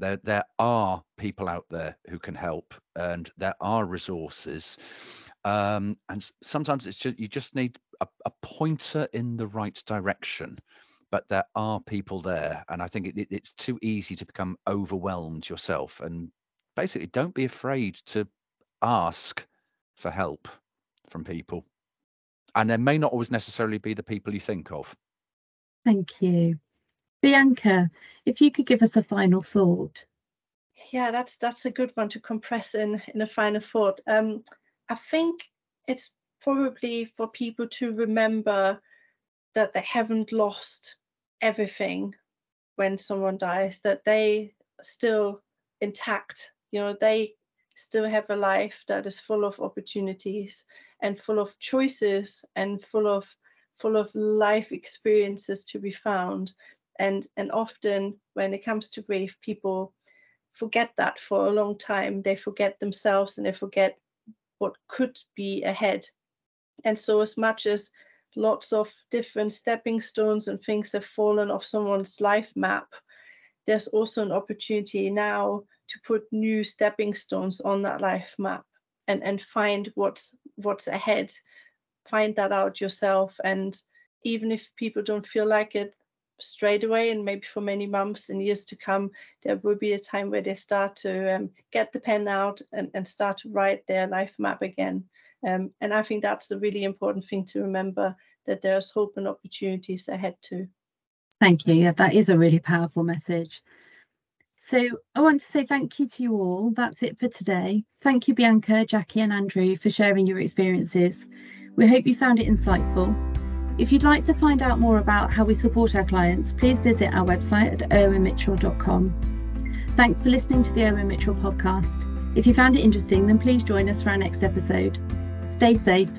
There, 0.00 0.16
there 0.16 0.42
are 0.58 1.00
people 1.16 1.48
out 1.48 1.64
there 1.70 1.96
who 2.10 2.18
can 2.18 2.34
help, 2.34 2.74
and 2.96 3.30
there 3.36 3.54
are 3.60 3.84
resources. 3.86 4.78
Um, 5.44 5.96
and 6.08 6.28
sometimes 6.42 6.88
it's 6.88 6.98
just 6.98 7.16
you 7.20 7.28
just 7.28 7.54
need 7.54 7.78
a, 8.00 8.08
a, 8.24 8.32
pointer 8.42 9.06
in 9.12 9.36
the 9.36 9.46
right 9.46 9.80
direction. 9.86 10.58
But 11.12 11.28
there 11.28 11.44
are 11.54 11.78
people 11.80 12.20
there, 12.20 12.64
and 12.68 12.82
I 12.82 12.88
think 12.88 13.06
it, 13.06 13.16
it, 13.16 13.28
it's 13.30 13.52
too 13.52 13.78
easy 13.80 14.16
to 14.16 14.26
become 14.26 14.56
overwhelmed 14.66 15.48
yourself. 15.48 16.00
And 16.00 16.32
basically, 16.74 17.06
don't 17.06 17.32
be 17.32 17.44
afraid 17.44 17.94
to 18.06 18.26
ask 18.82 19.46
for 19.94 20.10
help 20.10 20.48
from 21.08 21.24
people. 21.24 21.64
And 22.54 22.70
there 22.70 22.78
may 22.78 22.98
not 22.98 23.12
always 23.12 23.30
necessarily 23.30 23.78
be 23.78 23.94
the 23.94 24.02
people 24.02 24.32
you 24.32 24.40
think 24.40 24.70
of. 24.72 24.96
Thank 25.84 26.22
you. 26.22 26.58
Bianca, 27.22 27.90
if 28.24 28.40
you 28.40 28.50
could 28.50 28.66
give 28.66 28.82
us 28.82 28.96
a 28.96 29.02
final 29.02 29.42
thought. 29.42 30.06
Yeah, 30.92 31.10
that's 31.10 31.36
that's 31.38 31.64
a 31.64 31.70
good 31.70 31.90
one 31.94 32.08
to 32.10 32.20
compress 32.20 32.74
in 32.74 33.00
in 33.14 33.22
a 33.22 33.26
final 33.26 33.60
thought. 33.60 34.00
Um, 34.06 34.44
I 34.88 34.94
think 34.94 35.42
it's 35.88 36.12
probably 36.40 37.06
for 37.16 37.28
people 37.28 37.66
to 37.68 37.92
remember 37.92 38.80
that 39.54 39.72
they 39.72 39.80
haven't 39.80 40.32
lost 40.32 40.96
everything 41.40 42.14
when 42.76 42.98
someone 42.98 43.38
dies, 43.38 43.80
that 43.80 44.04
they 44.04 44.52
still 44.82 45.42
intact. 45.80 46.50
You 46.72 46.80
know, 46.80 46.96
they 47.00 47.34
still 47.76 48.08
have 48.08 48.30
a 48.30 48.36
life 48.36 48.84
that 48.88 49.06
is 49.06 49.20
full 49.20 49.44
of 49.44 49.60
opportunities 49.60 50.64
and 51.02 51.20
full 51.20 51.38
of 51.38 51.58
choices 51.60 52.44
and 52.56 52.82
full 52.82 53.06
of 53.08 53.36
full 53.78 53.96
of 53.96 54.14
life 54.14 54.72
experiences 54.72 55.64
to 55.66 55.78
be 55.78 55.92
found 55.92 56.54
And, 56.98 57.26
and 57.36 57.52
often 57.52 58.20
when 58.34 58.54
it 58.54 58.64
comes 58.64 58.90
to 58.90 59.02
grief, 59.02 59.38
people 59.42 59.94
forget 60.52 60.92
that 60.96 61.18
for 61.18 61.46
a 61.46 61.52
long 61.52 61.78
time. 61.78 62.22
They 62.22 62.36
forget 62.36 62.78
themselves 62.80 63.38
and 63.38 63.46
they 63.46 63.52
forget 63.52 63.98
what 64.58 64.76
could 64.88 65.18
be 65.34 65.62
ahead. 65.64 66.06
And 66.84 66.98
so, 66.98 67.20
as 67.20 67.36
much 67.36 67.66
as 67.66 67.90
lots 68.36 68.72
of 68.72 68.92
different 69.10 69.52
stepping 69.52 70.00
stones 70.00 70.48
and 70.48 70.60
things 70.62 70.92
have 70.92 71.04
fallen 71.04 71.50
off 71.50 71.64
someone's 71.64 72.20
life 72.20 72.52
map, 72.56 72.88
there's 73.66 73.88
also 73.88 74.22
an 74.22 74.32
opportunity 74.32 75.10
now 75.10 75.64
to 75.88 76.00
put 76.06 76.24
new 76.32 76.64
stepping 76.64 77.14
stones 77.14 77.60
on 77.60 77.82
that 77.82 78.00
life 78.00 78.34
map 78.38 78.64
and, 79.08 79.22
and 79.22 79.40
find 79.40 79.90
what's 79.94 80.34
what's 80.56 80.86
ahead. 80.88 81.32
Find 82.08 82.34
that 82.36 82.52
out 82.52 82.80
yourself. 82.80 83.38
And 83.42 83.76
even 84.22 84.52
if 84.52 84.68
people 84.76 85.02
don't 85.02 85.26
feel 85.26 85.46
like 85.46 85.74
it 85.74 85.94
straight 86.38 86.84
away 86.84 87.10
and 87.10 87.24
maybe 87.24 87.46
for 87.46 87.60
many 87.60 87.86
months 87.86 88.28
and 88.28 88.42
years 88.42 88.64
to 88.64 88.76
come 88.76 89.10
there 89.42 89.56
will 89.62 89.74
be 89.74 89.94
a 89.94 89.98
time 89.98 90.30
where 90.30 90.42
they 90.42 90.54
start 90.54 90.94
to 90.94 91.34
um, 91.34 91.50
get 91.72 91.92
the 91.92 92.00
pen 92.00 92.28
out 92.28 92.60
and, 92.72 92.90
and 92.94 93.08
start 93.08 93.38
to 93.38 93.48
write 93.48 93.86
their 93.86 94.06
life 94.06 94.34
map 94.38 94.60
again 94.62 95.02
um, 95.46 95.70
and 95.80 95.94
i 95.94 96.02
think 96.02 96.22
that's 96.22 96.50
a 96.50 96.58
really 96.58 96.84
important 96.84 97.24
thing 97.24 97.44
to 97.44 97.62
remember 97.62 98.14
that 98.46 98.60
there's 98.60 98.90
hope 98.90 99.14
and 99.16 99.26
opportunities 99.26 100.08
ahead 100.08 100.36
too 100.42 100.68
thank 101.40 101.66
you 101.66 101.74
yeah 101.74 101.92
that 101.92 102.12
is 102.12 102.28
a 102.28 102.38
really 102.38 102.60
powerful 102.60 103.02
message 103.02 103.62
so 104.56 104.88
i 105.14 105.20
want 105.20 105.38
to 105.40 105.46
say 105.46 105.64
thank 105.64 105.98
you 105.98 106.06
to 106.06 106.22
you 106.22 106.34
all 106.34 106.70
that's 106.72 107.02
it 107.02 107.18
for 107.18 107.28
today 107.28 107.84
thank 108.00 108.26
you 108.26 108.34
bianca 108.34 108.84
jacquie 108.84 109.22
and 109.22 109.32
andrew 109.32 109.76
for 109.76 109.90
sharing 109.90 110.26
your 110.26 110.40
experiences 110.40 111.26
we 111.76 111.86
hope 111.86 112.06
you 112.06 112.14
found 112.14 112.40
it 112.40 112.48
insightful 112.48 113.14
if 113.78 113.92
you'd 113.92 114.04
like 114.04 114.24
to 114.24 114.32
find 114.32 114.62
out 114.62 114.78
more 114.78 114.98
about 114.98 115.30
how 115.30 115.44
we 115.44 115.52
support 115.52 115.94
our 115.94 116.04
clients, 116.04 116.54
please 116.54 116.78
visit 116.78 117.12
our 117.12 117.26
website 117.26 117.82
at 117.82 117.90
irwinmitchell.com. 117.90 119.14
Thanks 119.96 120.22
for 120.22 120.30
listening 120.30 120.62
to 120.62 120.72
the 120.72 120.84
Irwin 120.86 121.08
Mitchell 121.08 121.34
podcast. 121.34 122.04
If 122.36 122.46
you 122.46 122.54
found 122.54 122.76
it 122.76 122.80
interesting, 122.80 123.26
then 123.26 123.38
please 123.38 123.62
join 123.62 123.90
us 123.90 124.02
for 124.02 124.10
our 124.10 124.16
next 124.16 124.42
episode. 124.42 124.98
Stay 125.44 125.74
safe 125.74 126.10